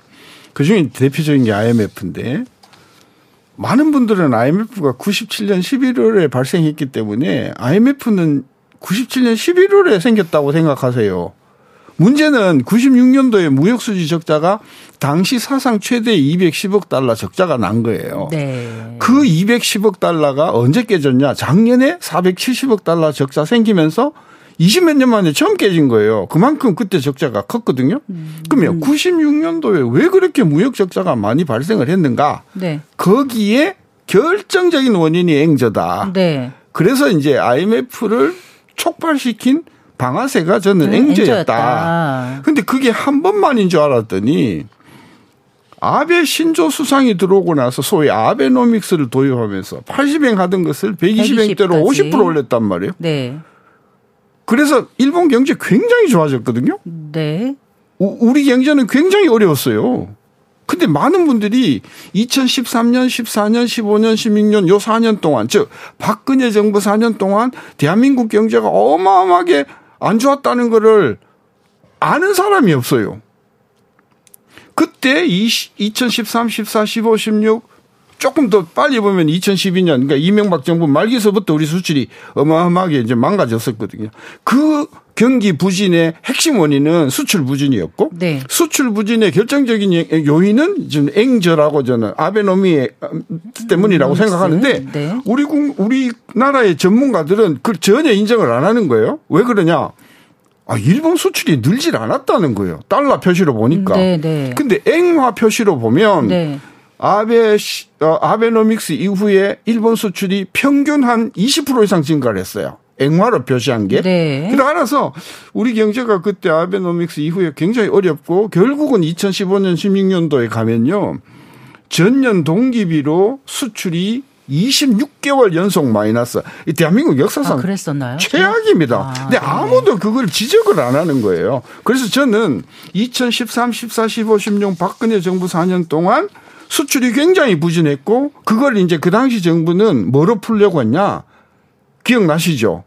그 0.54 0.64
중에 0.64 0.88
대표적인 0.92 1.44
게 1.44 1.52
IMF인데 1.52 2.44
많은 3.56 3.90
분들은 3.92 4.34
IMF가 4.34 4.94
97년 4.94 5.60
11월에 5.60 6.30
발생했기 6.30 6.86
때문에 6.86 7.52
IMF는 7.56 8.44
97년 8.80 9.34
11월에 9.34 10.00
생겼다고 10.00 10.52
생각하세요. 10.52 11.32
문제는 11.96 12.62
96년도에 12.64 13.48
무역수지 13.48 14.06
적자가 14.06 14.60
당시 15.00 15.38
사상 15.38 15.80
최대 15.80 16.16
210억 16.16 16.88
달러 16.88 17.14
적자가 17.14 17.56
난 17.56 17.82
거예요. 17.82 18.28
네. 18.30 18.96
그 18.98 19.22
210억 19.22 19.98
달러가 19.98 20.52
언제 20.52 20.84
깨졌냐? 20.84 21.34
작년에 21.34 21.98
470억 21.98 22.84
달러 22.84 23.10
적자 23.10 23.44
생기면서 23.44 24.12
20몇 24.60 24.96
년 24.96 25.10
만에 25.10 25.32
처음 25.32 25.56
깨진 25.56 25.88
거예요. 25.88 26.26
그만큼 26.26 26.74
그때 26.74 27.00
적자가 27.00 27.42
컸거든요. 27.42 28.00
음. 28.10 28.42
그러면 28.48 28.80
96년도에 28.80 29.92
왜 29.92 30.08
그렇게 30.08 30.42
무역 30.42 30.74
적자가 30.74 31.16
많이 31.16 31.44
발생을 31.44 31.88
했는가? 31.88 32.42
네. 32.54 32.80
거기에 32.96 33.76
결정적인 34.06 34.94
원인이 34.94 35.32
앵저다. 35.32 36.12
네. 36.12 36.52
그래서 36.72 37.08
이제 37.08 37.36
IMF를 37.38 38.34
촉발시킨 38.78 39.64
방아쇠가 39.98 40.60
저는 40.60 40.90
네, 40.90 40.96
앵저였다. 40.98 42.40
근데 42.44 42.62
그게 42.62 42.88
한 42.88 43.20
번만인 43.20 43.68
줄 43.68 43.80
알았더니 43.80 44.64
아베 45.80 46.24
신조 46.24 46.70
수상이 46.70 47.16
들어오고 47.16 47.54
나서 47.54 47.82
소위 47.82 48.08
아베노믹스를 48.10 49.10
도입하면서 49.10 49.80
80행 49.80 50.36
하던 50.36 50.64
것을 50.64 50.96
120행대로 50.96 51.84
50% 51.84 52.24
올렸단 52.24 52.64
말이에요. 52.64 52.92
네. 52.98 53.38
그래서 54.44 54.86
일본 54.96 55.28
경제 55.28 55.54
굉장히 55.60 56.08
좋아졌거든요. 56.08 56.78
네. 57.12 57.54
우리 57.98 58.44
경제는 58.44 58.86
굉장히 58.86 59.28
어려웠어요. 59.28 60.08
근데 60.68 60.86
많은 60.86 61.26
분들이 61.26 61.80
2013년, 62.14 63.06
14년, 63.06 63.64
15년, 63.64 64.14
16년 64.14 64.68
요 64.68 64.76
4년 64.76 65.22
동안 65.22 65.48
즉 65.48 65.70
박근혜 65.96 66.50
정부 66.50 66.78
4년 66.78 67.16
동안 67.16 67.50
대한민국 67.78 68.28
경제가 68.28 68.68
어마어마하게 68.68 69.64
안 69.98 70.18
좋았다는 70.18 70.68
거를 70.68 71.16
아는 72.00 72.34
사람이 72.34 72.74
없어요. 72.74 73.22
그때 74.74 75.24
2013, 75.24 76.50
14, 76.50 76.84
15, 76.84 77.16
16 77.16 77.66
조금 78.18 78.50
더 78.50 78.66
빨리 78.66 79.00
보면 79.00 79.28
2012년 79.28 79.86
그러니까 79.86 80.16
이명박 80.16 80.66
정부 80.66 80.86
말기서부터 80.86 81.54
우리 81.54 81.64
수출이 81.64 82.08
어마어마하게 82.34 82.98
이제 83.00 83.14
망가졌었거든요. 83.14 84.10
그 84.44 84.86
경기 85.18 85.52
부진의 85.52 86.14
핵심 86.24 86.60
원인은 86.60 87.10
수출 87.10 87.44
부진이었고 87.44 88.10
네. 88.12 88.40
수출 88.48 88.94
부진의 88.94 89.32
결정적인 89.32 89.92
요인은 90.24 90.88
지금 90.88 91.08
앵저라고 91.12 91.82
저는 91.82 92.12
아베노미 92.16 92.86
때문이라고 93.68 94.12
음, 94.12 94.16
생각하는데 94.16 94.86
네. 94.92 95.18
우리 95.24 95.42
우리 95.76 96.12
나라의 96.36 96.76
전문가들은 96.76 97.58
그 97.62 97.80
전혀 97.80 98.12
인정을 98.12 98.48
안 98.48 98.62
하는 98.62 98.86
거예요. 98.86 99.18
왜 99.28 99.42
그러냐? 99.42 99.90
아, 100.68 100.78
일본 100.78 101.16
수출이 101.16 101.62
늘질 101.64 101.96
않았다는 101.96 102.54
거예요. 102.54 102.78
달러 102.86 103.18
표시로 103.18 103.54
보니까. 103.54 103.96
네, 103.96 104.20
네. 104.20 104.52
근데 104.56 104.78
앵화 104.86 105.32
표시로 105.32 105.80
보면 105.80 106.28
네. 106.28 106.60
아베 106.96 107.56
어, 108.02 108.18
아베노믹스 108.20 108.92
이후에 108.92 109.58
일본 109.64 109.96
수출이 109.96 110.46
평균 110.52 111.02
한 111.02 111.32
20% 111.32 111.82
이상 111.82 112.02
증가를 112.02 112.38
했어요. 112.38 112.76
앵화로 112.98 113.44
표시한 113.44 113.88
게. 113.88 114.00
네. 114.00 114.48
그래 114.50 114.62
알아서 114.62 115.12
우리 115.52 115.74
경제가 115.74 116.20
그때 116.20 116.50
아베노믹스 116.50 117.20
이후에 117.20 117.52
굉장히 117.56 117.88
어렵고 117.88 118.48
결국은 118.48 119.02
2015년 119.02 119.74
16년도에 119.74 120.48
가면요. 120.48 121.18
전년 121.88 122.44
동기비로 122.44 123.40
수출이 123.46 124.22
26개월 124.48 125.54
연속 125.54 125.86
마이너스. 125.90 126.40
이 126.66 126.72
대한민국 126.72 127.18
역사상 127.18 127.58
아, 127.58 127.60
최악입니다. 128.16 128.96
아, 128.96 129.12
근데 129.12 129.36
아무도 129.36 129.98
그걸 129.98 130.26
지적을 130.26 130.80
안 130.80 130.94
하는 130.96 131.20
거예요. 131.22 131.62
그래서 131.84 132.08
저는 132.08 132.62
2013, 132.94 133.72
14, 133.72 134.08
15, 134.08 134.38
16 134.38 134.78
박근혜 134.78 135.20
정부 135.20 135.46
4년 135.46 135.88
동안 135.88 136.28
수출이 136.68 137.12
굉장히 137.12 137.60
부진했고 137.60 138.32
그걸 138.44 138.78
이제 138.78 138.98
그 138.98 139.10
당시 139.10 139.42
정부는 139.42 140.10
뭐로 140.10 140.40
풀려고 140.40 140.80
했냐? 140.80 141.24
기억나시죠? 142.04 142.84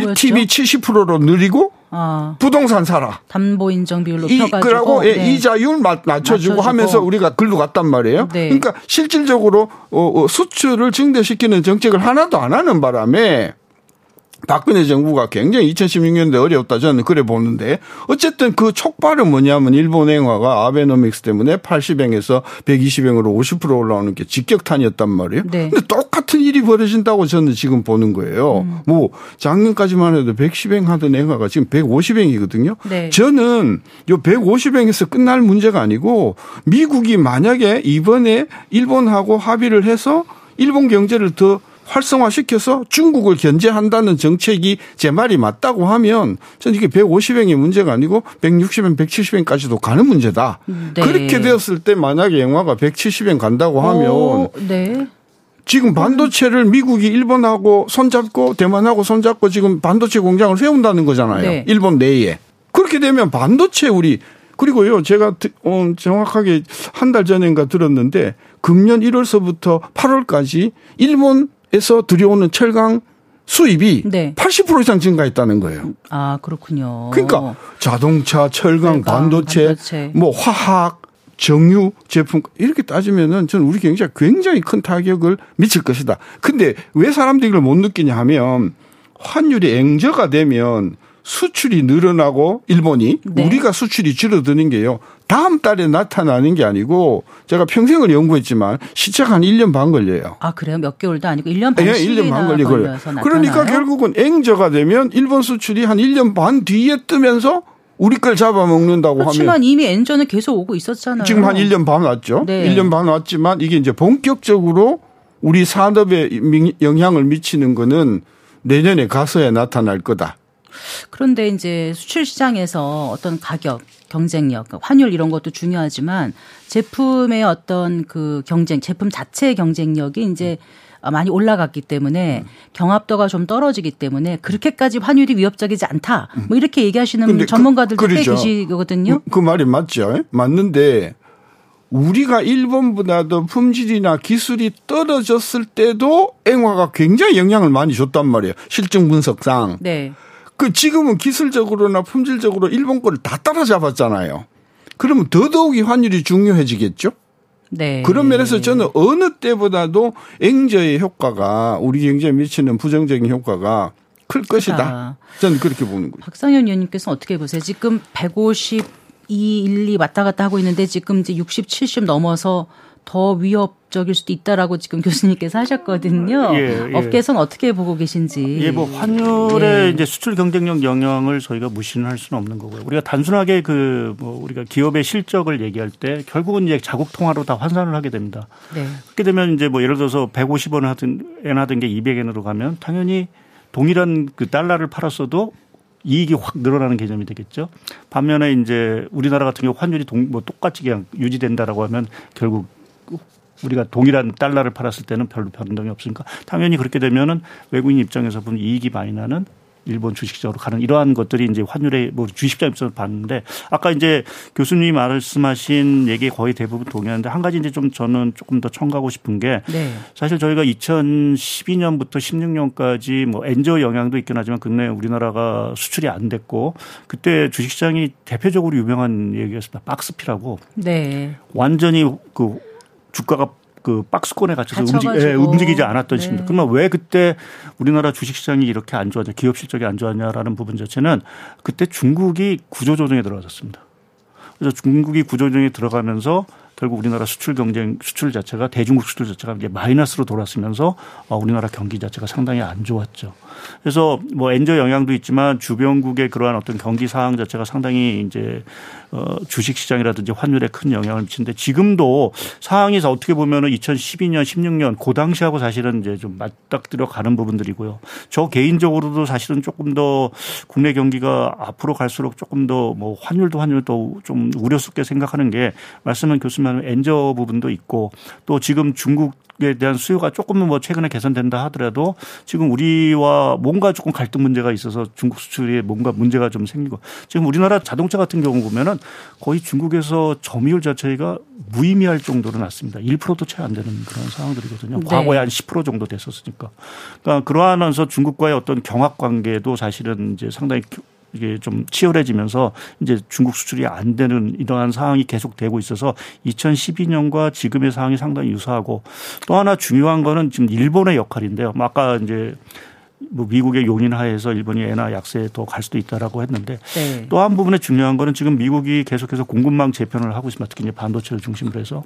뭐였죠? 0.00 0.10
LTV 0.10 0.46
70%로 0.46 1.18
늘리고 1.18 1.72
아. 1.90 2.34
부동산 2.40 2.84
사라. 2.84 3.20
담보 3.28 3.70
인정 3.70 4.02
비율 4.02 4.20
높여가지고 4.20 4.60
그러고 4.60 5.06
예, 5.06 5.14
네. 5.14 5.32
이자율 5.32 5.78
맞춰주고, 5.78 6.02
맞춰주고, 6.06 6.60
하면서 6.60 7.00
우리가 7.00 7.30
글로 7.36 7.56
갔단 7.56 7.86
말이에요. 7.86 8.28
네. 8.32 8.48
그러니까 8.48 8.74
실질적으로 8.88 9.70
어, 9.90 10.22
어, 10.22 10.26
수출을 10.26 10.90
증대시키는 10.90 11.62
정책을 11.62 12.04
하나도 12.04 12.38
안 12.38 12.52
하는 12.52 12.80
바람에 12.80 13.54
박근혜 14.46 14.84
정부가 14.84 15.28
굉장히 15.28 15.72
2016년도에 15.72 16.40
어려웠다 16.40 16.78
저는 16.78 17.04
그래 17.04 17.22
보는데 17.22 17.78
어쨌든 18.08 18.52
그 18.52 18.72
촉발은 18.72 19.30
뭐냐면 19.30 19.74
일본 19.74 20.08
행화가 20.08 20.66
아베노믹스 20.66 21.22
때문에 21.22 21.56
80행에서 21.58 22.42
120행으로 22.64 23.24
50% 23.24 23.76
올라오는 23.76 24.14
게 24.14 24.24
직격탄이었단 24.24 25.08
말이에요. 25.08 25.42
네. 25.50 25.70
근데 25.70 25.86
똑같은 25.86 26.40
일이 26.40 26.62
벌어진다고 26.62 27.26
저는 27.26 27.52
지금 27.54 27.82
보는 27.82 28.12
거예요. 28.12 28.60
음. 28.60 28.78
뭐 28.86 29.10
작년까지만 29.38 30.16
해도 30.16 30.34
110행 30.34 30.86
하던 30.86 31.14
행화가 31.14 31.48
지금 31.48 31.66
150행이거든요. 31.68 32.76
네. 32.88 33.10
저는 33.10 33.82
요 34.10 34.22
150행에서 34.22 35.08
끝날 35.08 35.40
문제가 35.40 35.80
아니고 35.80 36.36
미국이 36.64 37.16
만약에 37.16 37.82
이번에 37.84 38.46
일본하고 38.70 39.38
합의를 39.38 39.84
해서 39.84 40.24
일본 40.56 40.88
경제를 40.88 41.30
더 41.30 41.60
활성화시켜서 41.84 42.84
중국을 42.88 43.36
견제한다는 43.36 44.16
정책이 44.16 44.78
제 44.96 45.10
말이 45.10 45.36
맞다고 45.36 45.86
하면 45.86 46.36
저는 46.58 46.76
이게 46.76 46.88
150행이 46.88 47.54
문제가 47.56 47.92
아니고 47.92 48.22
160행, 48.40 48.96
170행까지도 48.96 49.80
가는 49.80 50.06
문제다. 50.06 50.60
네. 50.66 51.00
그렇게 51.02 51.40
되었을 51.40 51.80
때 51.80 51.94
만약에 51.94 52.40
영화가 52.40 52.76
170행 52.76 53.38
간다고 53.38 53.80
하면 53.80 54.10
오, 54.10 54.52
네. 54.68 55.06
지금 55.66 55.94
반도체를 55.94 56.66
미국이 56.66 57.06
일본하고 57.06 57.86
손잡고 57.88 58.54
대만하고 58.54 59.02
손잡고 59.02 59.48
지금 59.48 59.80
반도체 59.80 60.20
공장을 60.20 60.56
세운다는 60.56 61.06
거잖아요. 61.06 61.42
네. 61.42 61.64
일본 61.66 61.98
내에. 61.98 62.38
그렇게 62.72 62.98
되면 62.98 63.30
반도체 63.30 63.88
우리 63.88 64.18
그리고요 64.56 65.02
제가 65.02 65.34
어, 65.64 65.92
정확하게 65.96 66.62
한 66.92 67.12
달 67.12 67.24
전인가 67.24 67.64
들었는데 67.64 68.34
금년 68.60 69.00
1월서부터 69.00 69.80
8월까지 69.94 70.72
일본 70.98 71.48
에서 71.74 72.02
들여오는 72.06 72.50
철강 72.52 73.00
수입이 73.46 74.04
네. 74.06 74.32
80% 74.36 74.80
이상 74.80 75.00
증가했다는 75.00 75.60
거예요. 75.60 75.92
아, 76.08 76.38
그렇군요. 76.40 77.10
그러니까 77.10 77.56
자동차, 77.78 78.48
철강, 78.48 79.02
철강 79.02 79.02
반도체, 79.02 79.66
반도체, 79.66 80.12
뭐 80.14 80.30
화학, 80.30 81.02
정유 81.36 81.92
제품 82.06 82.42
이렇게 82.58 82.82
따지면은 82.82 83.48
저는 83.48 83.66
우리 83.66 83.80
경제가 83.80 84.12
굉장히 84.16 84.60
큰 84.60 84.82
타격을 84.82 85.36
미칠 85.56 85.82
것이다. 85.82 86.18
근데 86.40 86.74
왜 86.94 87.10
사람들이 87.10 87.48
이걸 87.48 87.60
못 87.60 87.74
느끼냐 87.76 88.16
하면 88.18 88.74
환율이 89.18 89.76
앵저가 89.76 90.30
되면 90.30 90.96
수출이 91.24 91.82
늘어나고 91.82 92.62
일본이 92.68 93.20
네. 93.24 93.44
우리가 93.44 93.72
수출이 93.72 94.14
줄어드는 94.14 94.70
게요. 94.70 95.00
다음 95.26 95.58
달에 95.60 95.86
나타나는 95.86 96.54
게 96.54 96.64
아니고 96.64 97.24
제가 97.46 97.64
평생을 97.64 98.10
연구했지만 98.10 98.78
시차가 98.94 99.34
한 99.34 99.42
1년 99.42 99.72
반 99.72 99.90
걸려요. 99.90 100.36
아, 100.40 100.52
그래요? 100.52 100.78
몇 100.78 100.98
개월도 100.98 101.26
아니고 101.26 101.50
1년 101.50 101.74
반 101.74 101.84
네, 101.86 101.92
1년 101.92 102.30
반 102.30 102.46
걸려 102.46 102.68
걸려서 102.68 103.12
그러니까 103.22 103.64
결국은 103.64 104.12
앵저가 104.16 104.70
되면 104.70 105.10
일본 105.12 105.42
수출이 105.42 105.84
한 105.84 105.98
1년 105.98 106.34
반 106.34 106.64
뒤에 106.64 106.98
뜨면서 107.06 107.62
우리 107.96 108.16
걸 108.16 108.36
잡아먹는다고 108.36 109.20
하면. 109.20 109.32
그렇지만 109.32 109.62
이미 109.62 109.86
엔저는 109.86 110.26
계속 110.26 110.58
오고 110.58 110.74
있었잖아요. 110.74 111.24
지금 111.24 111.44
한 111.44 111.54
1년 111.56 111.86
반 111.86 112.02
왔죠. 112.02 112.44
네. 112.46 112.68
1년 112.68 112.90
반 112.90 113.06
왔지만 113.06 113.60
이게 113.60 113.76
이제 113.76 113.92
본격적으로 113.92 115.00
우리 115.40 115.64
산업에 115.64 116.28
영향을 116.80 117.24
미치는 117.24 117.74
거는 117.74 118.22
내년에 118.62 119.06
가서야 119.06 119.50
나타날 119.50 120.00
거다. 120.00 120.36
그런데 121.10 121.48
이제 121.48 121.92
수출 121.94 122.24
시장에서 122.24 123.10
어떤 123.10 123.40
가격, 123.40 123.82
경쟁력, 124.08 124.68
환율 124.80 125.12
이런 125.12 125.30
것도 125.30 125.50
중요하지만 125.50 126.32
제품의 126.68 127.42
어떤 127.44 128.04
그 128.04 128.42
경쟁, 128.46 128.80
제품 128.80 129.10
자체의 129.10 129.54
경쟁력이 129.54 130.24
이제 130.24 130.58
많이 131.10 131.30
올라갔기 131.30 131.82
때문에 131.82 132.44
경합도가 132.72 133.28
좀 133.28 133.46
떨어지기 133.46 133.90
때문에 133.90 134.38
그렇게까지 134.40 134.98
환율이 134.98 135.36
위협적이지 135.36 135.84
않다. 135.84 136.28
뭐 136.48 136.56
이렇게 136.56 136.84
얘기하시는 136.84 137.38
그 137.38 137.46
전문가들도 137.46 138.00
그, 138.00 138.14
꽤 138.14 138.22
계시거든요. 138.22 139.20
그, 139.20 139.30
그 139.30 139.38
말이 139.40 139.64
맞죠. 139.64 140.22
맞는데 140.30 141.14
우리가 141.90 142.42
일본보다도 142.42 143.46
품질이나 143.46 144.16
기술이 144.16 144.72
떨어졌을 144.86 145.64
때도 145.64 146.32
앵화가 146.44 146.90
굉장히 146.92 147.38
영향을 147.38 147.70
많이 147.70 147.94
줬단 147.94 148.26
말이에요. 148.26 148.54
실증 148.68 149.08
분석상. 149.08 149.78
네. 149.80 150.12
그 150.56 150.72
지금은 150.72 151.18
기술적으로나 151.18 152.02
품질적으로 152.02 152.68
일본 152.68 153.02
거를 153.02 153.18
다 153.18 153.36
따라잡았잖아요. 153.36 154.44
그러면 154.96 155.28
더더욱이 155.28 155.82
환율이 155.82 156.22
중요해지겠죠? 156.22 157.10
네. 157.70 158.02
그런 158.02 158.28
면에서 158.28 158.60
저는 158.60 158.88
어느 158.94 159.34
때보다도 159.34 160.12
앵저의 160.40 161.00
효과가 161.00 161.78
우리 161.80 162.02
경제에 162.02 162.30
미치는 162.30 162.78
부정적인 162.78 163.28
효과가 163.28 163.92
클 164.28 164.42
것이다. 164.42 165.18
저는 165.40 165.58
그렇게 165.58 165.84
보는 165.84 166.12
거예요. 166.12 166.20
박상현 166.20 166.66
의원님께서는 166.66 167.16
어떻게 167.16 167.36
보세요? 167.36 167.60
지금 167.60 168.00
150, 168.12 168.84
2, 169.28 169.64
1, 169.64 169.88
2 169.88 169.96
왔다 169.96 170.24
갔다 170.24 170.44
하고 170.44 170.58
있는데 170.58 170.86
지금 170.86 171.20
이제 171.20 171.34
60, 171.34 171.66
70 171.68 172.04
넘어서 172.04 172.66
더 173.04 173.32
위협적일 173.32 174.14
수도 174.14 174.32
있다라고 174.32 174.78
지금 174.78 175.02
교수님께서 175.02 175.58
하셨거든요. 175.58 176.50
예, 176.54 176.90
예. 176.90 176.94
업계에서는 176.94 177.40
어떻게 177.40 177.72
보고 177.72 177.96
계신지. 177.96 178.58
예, 178.62 178.70
뭐 178.70 178.86
환율의 178.86 179.86
예. 179.86 179.90
이제 179.90 180.04
수출 180.04 180.34
경쟁력 180.34 180.82
영향을 180.82 181.40
저희가 181.40 181.68
무시는 181.68 182.08
할 182.10 182.18
수는 182.18 182.40
없는 182.40 182.58
거고요. 182.58 182.82
우리가 182.86 183.02
단순하게 183.02 183.62
그 183.62 184.14
뭐 184.18 184.42
우리가 184.42 184.64
기업의 184.68 185.04
실적을 185.04 185.60
얘기할 185.60 185.90
때 185.90 186.22
결국은 186.26 186.64
이제 186.64 186.78
자국 186.78 187.12
통화로 187.12 187.44
다 187.44 187.54
환산을 187.54 187.94
하게 187.94 188.10
됩니다. 188.10 188.48
네. 188.74 188.86
그렇게 189.06 189.22
되면 189.22 189.54
이제 189.54 189.68
뭐 189.68 189.82
예를 189.82 189.96
들어서 189.96 190.28
150원 190.32 190.82
하든 190.82 191.40
엔 191.44 191.58
하던 191.58 191.80
게 191.80 191.88
200엔으로 191.88 192.42
가면 192.42 192.78
당연히 192.80 193.28
동일한 193.72 194.28
그 194.34 194.48
달러를 194.48 194.86
팔았어도 194.86 195.52
이익이 196.04 196.34
확 196.34 196.58
늘어나는 196.58 196.96
개념이 196.96 197.24
되겠죠. 197.24 197.68
반면에 198.10 198.52
이제 198.52 199.06
우리나라 199.10 199.44
같은 199.46 199.62
경우 199.62 199.74
환율이 199.76 200.04
동, 200.04 200.30
뭐 200.30 200.42
똑같이 200.44 200.82
그냥 200.82 201.06
유지된다라고 201.18 201.82
하면 201.84 202.06
결국 202.34 202.66
우리가 203.62 203.84
동일한 203.84 204.32
달러를 204.34 204.72
팔았을 204.72 205.04
때는 205.04 205.28
별로 205.28 205.50
변동이 205.50 205.88
없으니까 205.88 206.24
당연히 206.46 206.76
그렇게 206.76 206.98
되면은 206.98 207.40
외국인 207.70 207.98
입장에서 207.98 208.40
보면 208.40 208.60
이익이 208.60 208.90
많이 208.90 209.12
나는 209.12 209.46
일본 209.86 210.14
주식시장으로 210.14 210.58
가는 210.58 210.80
이러한 210.80 211.14
것들이 211.14 211.46
이제 211.50 211.62
환율의 211.66 212.12
뭐 212.14 212.26
주식시장 212.26 212.70
입장에서 212.70 212.94
봤는데 212.94 213.42
아까 213.70 213.90
이제 213.90 214.24
교수님이 214.54 214.92
말씀하신 214.92 216.08
얘기에 216.08 216.30
거의 216.30 216.54
대부분 216.54 216.86
동의하는데 216.86 217.28
한 217.28 217.42
가지 217.42 217.58
이제 217.58 217.70
좀 217.70 217.90
저는 217.90 218.32
조금 218.34 218.60
더 218.60 218.68
첨가하고 218.68 219.10
싶은 219.10 219.40
게 219.40 219.62
네. 219.70 219.92
사실 220.14 220.38
저희가 220.38 220.64
2012년부터 220.64 222.12
16년까지 222.12 223.26
뭐 223.26 223.44
엔저 223.44 223.80
영향도 223.80 224.18
있긴 224.18 224.36
하지만 224.36 224.58
근래 224.58 224.88
우리나라가 224.88 225.74
수출이 225.76 226.08
안 226.08 226.28
됐고 226.28 226.74
그때 227.06 227.50
주식시장이 227.50 228.12
대표적으로 228.24 228.76
유명한 228.76 229.34
얘기였습니다. 229.34 229.80
박스피라고. 229.84 230.58
네. 230.74 231.36
완전히 231.52 232.10
그 232.32 232.58
주가가 233.14 233.50
그 233.82 234.02
박스권에 234.10 234.54
갇혀서 234.54 234.80
움직, 234.80 235.10
예, 235.16 235.34
움직이지 235.34 235.82
않았던 235.82 236.18
네. 236.18 236.22
시입니다. 236.22 236.46
그러면 236.46 236.70
왜 236.74 236.88
그때 236.88 237.36
우리나라 237.78 238.12
주식시장이 238.12 238.66
이렇게 238.66 238.96
안 238.96 239.10
좋았냐, 239.10 239.32
기업 239.36 239.58
실적이 239.58 239.84
안 239.84 239.98
좋았냐라는 239.98 240.56
부분 240.56 240.76
자체는 240.76 241.20
그때 241.62 241.84
중국이 241.84 242.60
구조조정에 242.70 243.20
들어갔었습니다. 243.20 243.80
그래서 244.58 244.74
중국이 244.74 245.22
구조조정에 245.22 245.68
들어가면서 245.68 246.46
결국 246.76 246.98
우리나라 246.98 247.24
수출 247.24 247.54
경쟁 247.54 247.98
수출 248.02 248.32
자체가 248.32 248.68
대중국 248.68 249.06
수출 249.06 249.26
자체가 249.26 249.54
이제 249.54 249.68
마이너스로 249.68 250.24
돌았으면서 250.24 250.96
어, 251.28 251.36
우리나라 251.36 251.68
경기 251.68 251.98
자체가 251.98 252.26
상당히 252.26 252.62
안 252.62 252.84
좋았죠. 252.84 253.32
그래서 253.82 254.18
뭐 254.34 254.52
엔저 254.52 254.78
영향도 254.78 255.12
있지만 255.12 255.60
주변국의 255.60 256.30
그러한 256.30 256.56
어떤 256.56 256.76
경기 256.78 257.06
상황 257.06 257.36
자체가 257.36 257.64
상당히 257.64 258.24
이제 258.26 258.64
어 259.03 259.03
주식 259.48 259.76
시장이라든지 259.76 260.32
환율에 260.32 260.68
큰 260.68 260.92
영향을 260.92 261.22
미치는데 261.22 261.54
지금도 261.54 262.32
상황에서 262.60 263.10
어떻게 263.10 263.34
보면 263.34 263.64
은 263.64 263.70
2012년 263.70 264.42
16년 264.42 264.98
그 264.98 265.14
당시하고 265.14 265.58
사실은 265.58 266.00
이제 266.00 266.16
좀 266.16 266.36
맞닥뜨려 266.38 267.06
가는 267.06 267.36
부분들이고요. 267.36 267.98
저 268.30 268.48
개인적으로도 268.48 269.26
사실은 269.26 269.62
조금 269.62 269.94
더 269.94 270.30
국내 270.66 270.92
경기가 270.92 271.54
앞으로 271.58 271.94
갈수록 271.94 272.36
조금 272.36 272.66
더 272.66 272.94
뭐 272.94 273.16
환율도 273.20 273.60
환율도 273.60 274.20
좀 274.24 274.50
우려스럽게 274.56 275.04
생각하는 275.04 275.50
게 275.50 275.72
말씀한 276.02 276.38
교수님 276.40 276.82
엔저 276.84 277.34
부분도 277.36 277.70
있고 277.70 278.10
또 278.46 278.60
지금 278.60 278.94
중국 278.94 279.34
에 279.62 279.74
대한 279.74 279.94
수요가 279.94 280.30
조금은 280.30 280.66
뭐 280.66 280.80
최근에 280.80 281.06
개선된다 281.06 281.62
하더라도 281.66 282.16
지금 282.44 282.72
우리와 282.72 283.56
뭔가 283.60 283.92
조금 283.92 284.10
갈등 284.10 284.42
문제가 284.42 284.72
있어서 284.72 285.06
중국 285.14 285.38
수출에 285.38 285.80
뭔가 285.80 286.10
문제가 286.10 286.50
좀 286.50 286.66
생기고 286.66 286.98
지금 287.28 287.46
우리나라 287.46 287.78
자동차 287.78 288.18
같은 288.18 288.42
경우 288.42 288.60
보면은 288.60 288.98
거의 289.40 289.60
중국에서 289.60 290.36
점유율 290.40 290.80
자체가 290.80 291.38
무의미할 291.72 292.20
정도로 292.20 292.58
났습니다. 292.58 293.00
1%도 293.00 293.44
채 293.44 293.62
안 293.62 293.72
되는 293.72 294.04
그런 294.04 294.28
상황들이거든요. 294.28 295.00
네. 295.00 295.06
과거에 295.06 295.38
한 295.38 295.48
10% 295.48 295.84
정도 295.84 296.06
됐었으니까. 296.06 296.70
그러니까 297.22 297.44
그러하면서 297.44 298.08
중국과의 298.08 298.54
어떤 298.54 298.82
경합 298.82 299.18
관계도 299.18 299.76
사실은 299.76 300.34
이제 300.34 300.50
상당히 300.50 300.82
이게 301.32 301.58
좀 301.58 301.84
치열해지면서 301.90 302.72
이제 303.00 303.18
중국 303.28 303.56
수출이 303.56 303.86
안 303.86 304.14
되는 304.14 304.54
이러한 304.58 304.92
상황이 304.92 305.24
계속되고 305.24 305.78
있어서 305.80 306.14
2012년과 306.46 307.52
지금의 307.52 307.90
상황이 307.90 308.16
상당히 308.16 308.50
유사하고 308.50 309.02
또 309.46 309.56
하나 309.56 309.74
중요한 309.74 310.22
거는 310.22 310.50
지금 310.50 310.68
일본의 310.70 311.16
역할인데요. 311.16 311.72
뭐 311.74 311.86
아까 311.86 312.16
이제 312.16 312.54
뭐 313.30 313.46
미국의 313.48 313.86
용인하에서 313.86 314.52
일본이 314.52 314.82
엔화 314.82 315.12
약세에 315.12 315.48
더 315.52 315.64
갈 315.64 315.82
수도 315.82 315.98
있다라고 315.98 316.42
했는데 316.42 316.78
네. 316.94 317.26
또한 317.28 317.56
부분에 317.56 317.78
중요한 317.78 318.16
거는 318.16 318.34
지금 318.34 318.56
미국이 318.58 319.04
계속해서 319.04 319.44
공급망 319.44 319.92
재편을 319.92 320.34
하고 320.34 320.48
있습니다. 320.48 320.68
특히 320.68 320.84
이제 320.84 320.90
반도체를 320.90 321.40
중심으로 321.40 321.80
해서 321.80 322.02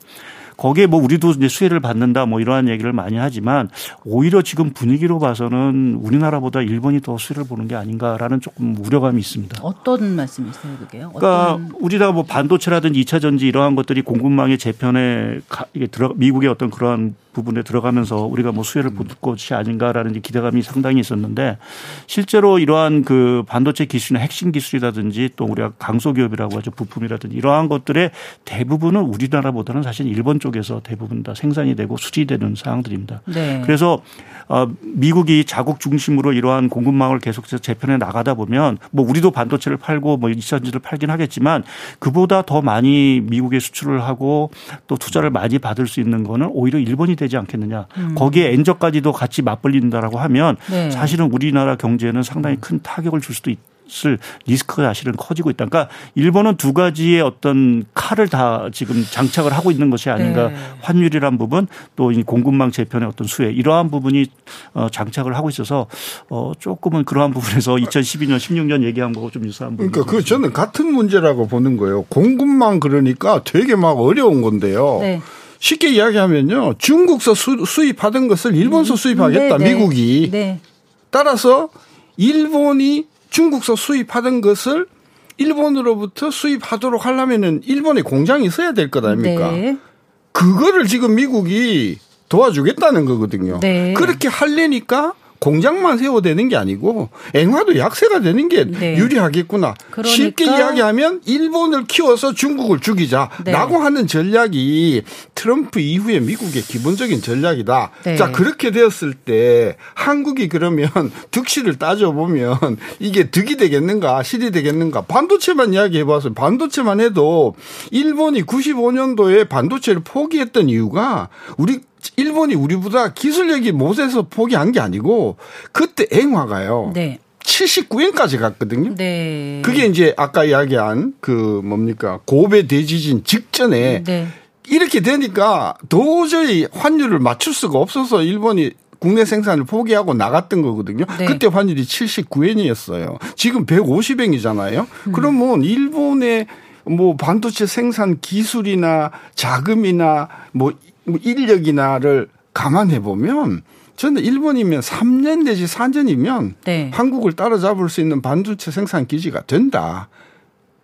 거기에 0.58 0.86
뭐 0.86 1.00
우리도 1.00 1.30
이제 1.30 1.48
수혜를 1.48 1.80
받는다 1.80 2.26
뭐 2.26 2.40
이러한 2.40 2.68
얘기를 2.68 2.92
많이 2.92 3.16
하지만 3.16 3.70
오히려 4.04 4.42
지금 4.42 4.70
분위기로 4.70 5.18
봐서는 5.20 6.00
우리나라보다 6.02 6.60
일본이 6.60 7.00
더 7.00 7.16
수혜를 7.16 7.44
보는 7.48 7.68
게 7.68 7.76
아닌가라는 7.76 8.40
조금 8.40 8.76
우려감이 8.76 9.18
있습니다. 9.20 9.60
어떤 9.62 10.16
말씀이세요, 10.16 10.76
그게요? 10.80 11.12
그러니까 11.14 11.60
우리가 11.80 12.12
뭐 12.12 12.24
반도체라든지 12.24 13.00
2차 13.04 13.22
전지 13.22 13.46
이러한 13.46 13.76
것들이 13.76 14.02
공급망의 14.02 14.58
재편에 14.58 15.40
이게 15.74 15.86
들어 15.86 16.12
미국의 16.16 16.50
어떤 16.50 16.70
그러한 16.70 17.14
부분에 17.38 17.62
들어가면서 17.62 18.24
우리가 18.24 18.50
뭐 18.50 18.64
수혜를 18.64 18.94
볼 18.94 19.06
것이 19.20 19.54
아닌가라는 19.54 20.20
기대감이 20.20 20.62
상당히 20.62 20.98
있었는데 20.98 21.58
실제로 22.06 22.58
이러한 22.58 23.04
그 23.04 23.44
반도체 23.46 23.84
기술이나 23.84 24.20
핵심 24.20 24.50
기술이라든지 24.50 25.30
또 25.36 25.44
우리가 25.44 25.72
강소기업이라고 25.78 26.56
하죠 26.56 26.72
부품이라든지 26.72 27.36
이러한 27.36 27.68
것들의 27.68 28.10
대부분은 28.44 29.02
우리나라보다는 29.02 29.84
사실 29.84 30.06
일본 30.06 30.40
쪽 30.40 30.47
에서 30.56 30.80
대부분 30.82 31.22
다 31.22 31.34
생산이 31.34 31.76
되고 31.76 31.96
수지되는 31.96 32.54
상황들입니다. 32.56 33.22
네. 33.26 33.62
그래서 33.64 34.02
어, 34.48 34.66
미국이 34.80 35.44
자국 35.44 35.78
중심으로 35.78 36.32
이러한 36.32 36.68
공급망을 36.68 37.18
계속해서 37.18 37.58
재편해 37.58 37.98
나가다 37.98 38.34
보면 38.34 38.78
뭐 38.90 39.08
우리도 39.08 39.30
반도체를 39.30 39.76
팔고 39.76 40.16
뭐 40.16 40.30
이차전지를 40.30 40.80
팔긴 40.80 41.10
하겠지만 41.10 41.64
그보다 41.98 42.42
더 42.42 42.62
많이 42.62 43.20
미국에 43.22 43.60
수출을 43.60 44.02
하고 44.02 44.50
또 44.86 44.96
투자를 44.96 45.30
많이 45.30 45.58
받을 45.58 45.86
수 45.86 46.00
있는 46.00 46.24
거는 46.24 46.48
오히려 46.52 46.78
일본이 46.78 47.14
되지 47.14 47.36
않겠느냐. 47.36 47.86
음. 47.98 48.14
거기에 48.14 48.52
엔저까지도 48.54 49.12
같이 49.12 49.42
맞벌린다라고 49.42 50.18
하면 50.18 50.56
네. 50.70 50.90
사실은 50.90 51.30
우리나라 51.30 51.76
경제는 51.76 52.22
상당히 52.22 52.56
큰 52.58 52.80
타격을 52.82 53.20
줄 53.20 53.34
수도 53.34 53.50
있다. 53.50 53.62
것을 53.88 54.18
리스크가 54.46 54.88
사실은 54.88 55.14
커지고 55.16 55.50
있다. 55.50 55.66
그러니까 55.66 55.92
일본은 56.14 56.56
두 56.56 56.72
가지의 56.72 57.22
어떤 57.22 57.84
칼을 57.94 58.28
다 58.28 58.68
지금 58.72 59.04
장착을 59.08 59.52
하고 59.52 59.70
있는 59.70 59.90
것이 59.90 60.10
아닌가. 60.10 60.48
네. 60.48 60.56
환율이란 60.82 61.38
부분 61.38 61.66
또 61.96 62.08
이 62.18 62.22
공급망 62.22 62.70
재편의 62.70 63.08
어떤 63.08 63.26
수혜 63.26 63.50
이러한 63.50 63.90
부분이 63.90 64.26
어, 64.74 64.88
장착을 64.90 65.36
하고 65.36 65.48
있어서 65.48 65.86
어 66.28 66.52
조금은 66.58 67.04
그러한 67.04 67.32
부분에서 67.32 67.74
2012년 67.76 68.36
16년 68.38 68.82
얘기한 68.82 69.12
거하고 69.12 69.30
좀 69.30 69.44
유사한 69.44 69.76
부분. 69.76 69.92
그러니까 69.92 70.10
그 70.10 70.24
저는 70.24 70.52
같은 70.52 70.92
문제라고 70.92 71.48
보는 71.48 71.76
거예요. 71.76 72.02
공급망 72.04 72.80
그러니까 72.80 73.42
되게 73.44 73.76
막 73.76 73.98
어려운 74.00 74.42
건데요. 74.42 74.98
네. 75.00 75.20
쉽게 75.60 75.90
이야기하면요. 75.90 76.74
중국서 76.78 77.34
수, 77.34 77.64
수입하던 77.64 78.28
것을 78.28 78.54
일본서 78.54 78.94
음. 78.94 78.96
수입하겠다. 78.96 79.58
네, 79.58 79.64
네. 79.64 79.74
미국이. 79.74 80.28
네. 80.30 80.60
따라서 81.10 81.68
일본이 82.16 83.06
중국서 83.38 83.76
수입하던 83.76 84.40
것을 84.40 84.86
일본으로부터 85.36 86.28
수입하도록 86.32 87.06
하려면은 87.06 87.60
일본에 87.64 88.02
공장이 88.02 88.44
있어야 88.46 88.72
될 88.72 88.90
것 88.90 89.04
아닙니까? 89.04 89.52
네. 89.52 89.76
그거를 90.32 90.86
지금 90.88 91.14
미국이 91.14 91.98
도와주겠다는 92.28 93.04
거거든요. 93.04 93.60
네. 93.60 93.94
그렇게 93.94 94.26
하려니까 94.26 95.14
공장만 95.38 95.98
세워되는 95.98 96.48
게 96.48 96.56
아니고 96.56 97.10
앵화도 97.34 97.78
약세가 97.78 98.20
되는 98.20 98.48
게 98.48 98.64
네. 98.64 98.96
유리하겠구나. 98.96 99.74
그러니까. 99.90 100.14
쉽게 100.14 100.44
이야기하면 100.44 101.20
일본을 101.26 101.84
키워서 101.86 102.34
중국을 102.34 102.80
죽이자라고 102.80 103.42
네. 103.44 103.54
하는 103.54 104.06
전략이 104.06 105.02
트럼프 105.34 105.80
이후에 105.80 106.20
미국의 106.20 106.62
기본적인 106.62 107.22
전략이다. 107.22 107.90
네. 108.04 108.16
자 108.16 108.32
그렇게 108.32 108.70
되었을 108.70 109.14
때 109.14 109.76
한국이 109.94 110.48
그러면 110.48 110.90
득실을 111.30 111.76
따져보면 111.76 112.76
이게 112.98 113.30
득이 113.30 113.56
되겠는가 113.56 114.22
실이 114.22 114.50
되겠는가 114.50 115.02
반도체만 115.02 115.74
이야기해봐서 115.74 116.32
반도체만 116.32 117.00
해도 117.00 117.54
일본이 117.90 118.42
95년도에 118.42 119.48
반도체를 119.48 120.02
포기했던 120.04 120.68
이유가 120.68 121.28
우리 121.56 121.80
일본이 122.16 122.54
우리보다 122.54 123.12
기술력이 123.12 123.72
못해서 123.72 124.22
포기한 124.22 124.72
게 124.72 124.80
아니고 124.80 125.36
그때 125.72 126.06
앵화가요. 126.10 126.92
네. 126.94 127.18
79엔까지 127.40 128.38
갔거든요. 128.38 128.94
네. 128.94 129.62
그게 129.64 129.86
이제 129.86 130.14
아까 130.16 130.44
이야기한 130.44 131.14
그 131.20 131.60
뭡니까 131.64 132.20
고베 132.26 132.66
대지진 132.66 133.24
직전에 133.24 134.04
네. 134.04 134.28
이렇게 134.68 135.00
되니까 135.00 135.74
도저히 135.88 136.66
환율을 136.70 137.18
맞출 137.20 137.54
수가 137.54 137.78
없어서 137.78 138.22
일본이 138.22 138.72
국내 138.98 139.24
생산을 139.24 139.64
포기하고 139.64 140.14
나갔던 140.14 140.62
거거든요. 140.62 141.06
네. 141.18 141.24
그때 141.24 141.46
환율이 141.46 141.84
79엔이었어요. 141.84 143.18
지금 143.36 143.64
150엔이잖아요. 143.64 144.86
음. 145.06 145.12
그러면 145.12 145.62
일본의 145.62 146.46
뭐 146.84 147.16
반도체 147.16 147.66
생산 147.66 148.18
기술이나 148.20 149.10
자금이나 149.34 150.28
뭐 150.52 150.72
인력이나를 151.22 152.28
감안해 152.54 153.00
보면 153.00 153.62
저는 153.96 154.22
일본이면 154.22 154.80
3년 154.80 155.44
내지 155.44 155.64
4년이면 155.64 156.54
네. 156.64 156.90
한국을 156.94 157.32
따라잡을 157.32 157.88
수 157.88 158.00
있는 158.00 158.22
반도체 158.22 158.70
생산 158.70 159.06
기지가 159.06 159.42
된다. 159.42 160.08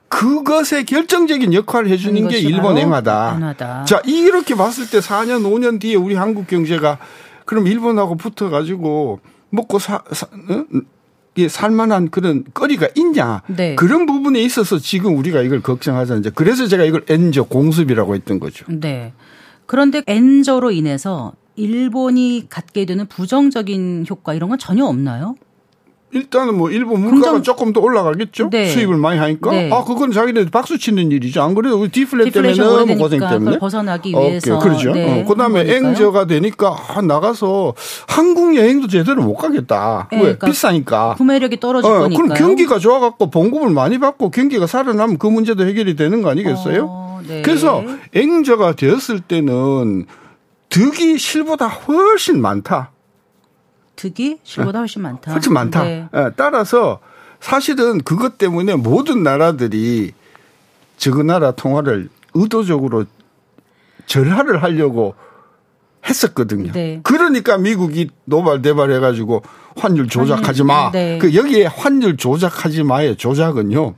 그것에 0.09 0.85
결정적인 0.85 1.55
역할을 1.55 1.89
해주는 1.91 2.29
게 2.29 2.39
일본 2.39 2.79
앵하다. 2.79 3.39
자, 3.85 4.01
이렇게 4.05 4.55
봤을 4.55 4.89
때 4.89 4.99
4년, 4.99 5.43
5년 5.43 5.81
뒤에 5.81 5.97
우리 5.97 6.15
한국 6.15 6.47
경제가 6.47 6.99
그럼 7.45 7.67
일본하고 7.67 8.17
붙어가지고 8.17 9.21
먹고 9.51 9.79
사, 9.79 10.03
사 10.13 10.27
어? 10.27 10.65
예, 11.37 11.49
살만한 11.49 12.11
그런 12.11 12.45
거리가 12.55 12.89
있냐. 12.95 13.43
네. 13.49 13.75
그런 13.75 14.07
부분에 14.07 14.41
있어서 14.41 14.79
지금 14.79 15.17
우리가 15.19 15.43
이걸 15.43 15.61
걱정하자. 15.63 16.17
이제 16.17 16.31
그래서 16.33 16.67
제가 16.69 16.85
이걸 16.85 17.05
엔저 17.09 17.45
공습이라고 17.45 18.15
했던 18.15 18.39
거죠. 18.39 18.67
네. 18.69 19.13
그런데 19.67 20.03
엔저로 20.07 20.71
인해서 20.71 21.33
일본이 21.57 22.47
갖게 22.49 22.85
되는 22.85 23.07
부정적인 23.07 24.07
효과 24.11 24.35
이런 24.35 24.51
건 24.51 24.59
전혀 24.59 24.85
없나요? 24.85 25.37
일단은 26.15 26.57
뭐 26.57 26.71
일본 26.71 27.01
물가가 27.01 27.33
긍정- 27.33 27.43
조금 27.43 27.73
더 27.73 27.81
올라가겠죠. 27.81 28.49
네. 28.51 28.67
수입을 28.69 28.97
많이 28.97 29.19
하니까. 29.19 29.51
네. 29.51 29.71
아 29.73 29.83
그건 29.85 30.13
자기들 30.13 30.49
박수 30.51 30.79
치는 30.79 31.11
일이죠. 31.11 31.43
안 31.43 31.55
그래도 31.55 31.79
우리 31.81 31.89
디플레 31.91 32.31
때문에 32.31 32.53
오래되니까 32.53 32.95
고생 33.03 33.19
때문에 33.21 33.59
벗어나기 33.59 34.15
오케이, 34.15 34.31
위해서 34.31 34.59
그렇죠. 34.61 34.93
네, 34.93 35.23
어, 35.23 35.27
그다음에. 35.27 35.61
앵저가 35.75 36.27
되니까 36.27 36.77
아, 36.89 37.03
나가서 37.03 37.75
한국 38.07 38.55
여행도 38.57 38.87
제대로 38.87 39.23
못 39.23 39.35
가겠다. 39.35 40.09
네, 40.13 40.17
왜 40.19 40.23
그러니까 40.23 40.47
비싸니까. 40.47 41.15
구매력이 41.19 41.59
떨어질 41.59 41.91
어, 41.91 41.99
거니까요. 42.01 42.27
그럼 42.29 42.39
경기가 42.39 42.79
좋아갖고 42.79 43.31
봉급을 43.31 43.71
많이 43.71 43.99
받고 43.99 44.31
경기가 44.31 44.69
살아나면 44.69 45.19
그 45.19 45.27
문제도 45.27 45.67
해결이 45.67 45.97
되는 45.97 46.23
거 46.23 46.31
아니겠어요? 46.31 46.87
어, 46.89 47.21
네. 47.27 47.43
그래서 47.43 47.83
앵저가 48.15 48.77
되었을 48.77 49.19
때는 49.21 50.07
득이 50.71 51.19
실보다 51.19 51.67
훨씬 51.67 52.41
많다. 52.41 52.93
득이 53.97 54.39
실보다 54.43 54.81
훨씬 54.81 55.03
많다. 55.03 55.33
훨씬 55.33 55.53
많다. 55.53 55.85
네. 55.85 56.09
예, 56.15 56.31
따라서 56.37 57.01
사실은 57.41 57.99
그것 58.03 58.39
때문에 58.39 58.75
모든 58.75 59.23
나라들이 59.23 60.13
저그 60.97 61.23
나라 61.23 61.53
통화를 61.53 62.09
의도적으로 62.35 63.05
절하를 64.07 64.63
하려고 64.63 65.15
했었거든요. 66.07 66.73
네. 66.73 67.01
그러니까 67.03 67.57
미국이 67.57 68.11
노발대발 68.25 68.91
해가지고 68.93 69.43
환율 69.77 70.09
조작하지 70.09 70.65
마. 70.65 70.91
네. 70.91 71.19
그 71.19 71.35
여기에 71.35 71.67
환율 71.67 72.17
조작하지 72.17 72.83
마의 72.83 73.17
조작은요 73.17 73.95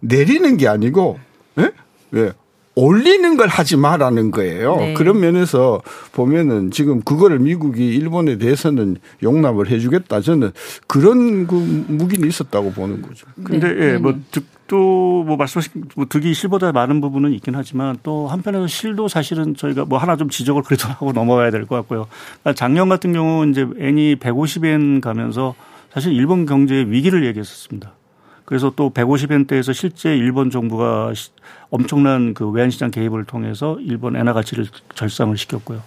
내리는 0.00 0.56
게 0.56 0.68
아니고 0.68 1.18
예? 1.58 1.72
예. 2.14 2.32
올리는 2.76 3.36
걸 3.36 3.48
하지 3.48 3.76
마라는 3.76 4.30
거예요. 4.30 4.76
네. 4.76 4.94
그런 4.94 5.20
면에서 5.20 5.82
보면은 6.12 6.70
지금 6.70 7.00
그거를 7.02 7.38
미국이 7.40 7.88
일본에 7.88 8.38
대해서는 8.38 8.96
용납을 9.22 9.68
해주겠다. 9.70 10.20
저는 10.20 10.52
그런 10.86 11.46
그 11.46 11.54
무기는 11.88 12.26
있었다고 12.28 12.72
보는 12.72 13.02
거죠. 13.02 13.26
근데 13.44 13.74
네. 13.74 13.94
예, 13.94 13.98
뭐. 13.98 14.14
득도 14.30 15.24
뭐 15.26 15.36
말씀하신 15.36 15.72
뭐 15.96 16.06
득이 16.08 16.32
실보다 16.32 16.70
많은 16.70 17.00
부분은 17.00 17.32
있긴 17.32 17.56
하지만 17.56 17.96
또 18.04 18.28
한편에서 18.28 18.68
실도 18.68 19.08
사실은 19.08 19.56
저희가 19.56 19.84
뭐 19.84 19.98
하나 19.98 20.16
좀 20.16 20.28
지적을 20.30 20.62
그래도 20.62 20.86
하고 20.88 21.10
넘어가야 21.12 21.50
될 21.50 21.66
것 21.66 21.74
같고요. 21.76 22.06
그러니까 22.42 22.52
작년 22.54 22.88
같은 22.88 23.12
경우 23.12 23.44
이제 23.48 23.66
N이 23.78 24.14
150엔 24.16 25.00
가면서 25.00 25.56
사실 25.92 26.12
일본 26.12 26.46
경제의 26.46 26.88
위기를 26.88 27.26
얘기했었습니다. 27.26 27.94
그래서 28.50 28.72
또 28.74 28.90
150엔대에서 28.90 29.72
실제 29.72 30.16
일본 30.16 30.50
정부가 30.50 31.14
시- 31.14 31.30
엄청난 31.70 32.34
그 32.34 32.50
외환시장 32.50 32.90
개입을 32.90 33.24
통해서 33.24 33.78
일본 33.78 34.16
엔화 34.16 34.32
가치를 34.32 34.66
절상을 34.96 35.36
시켰고요. 35.36 35.80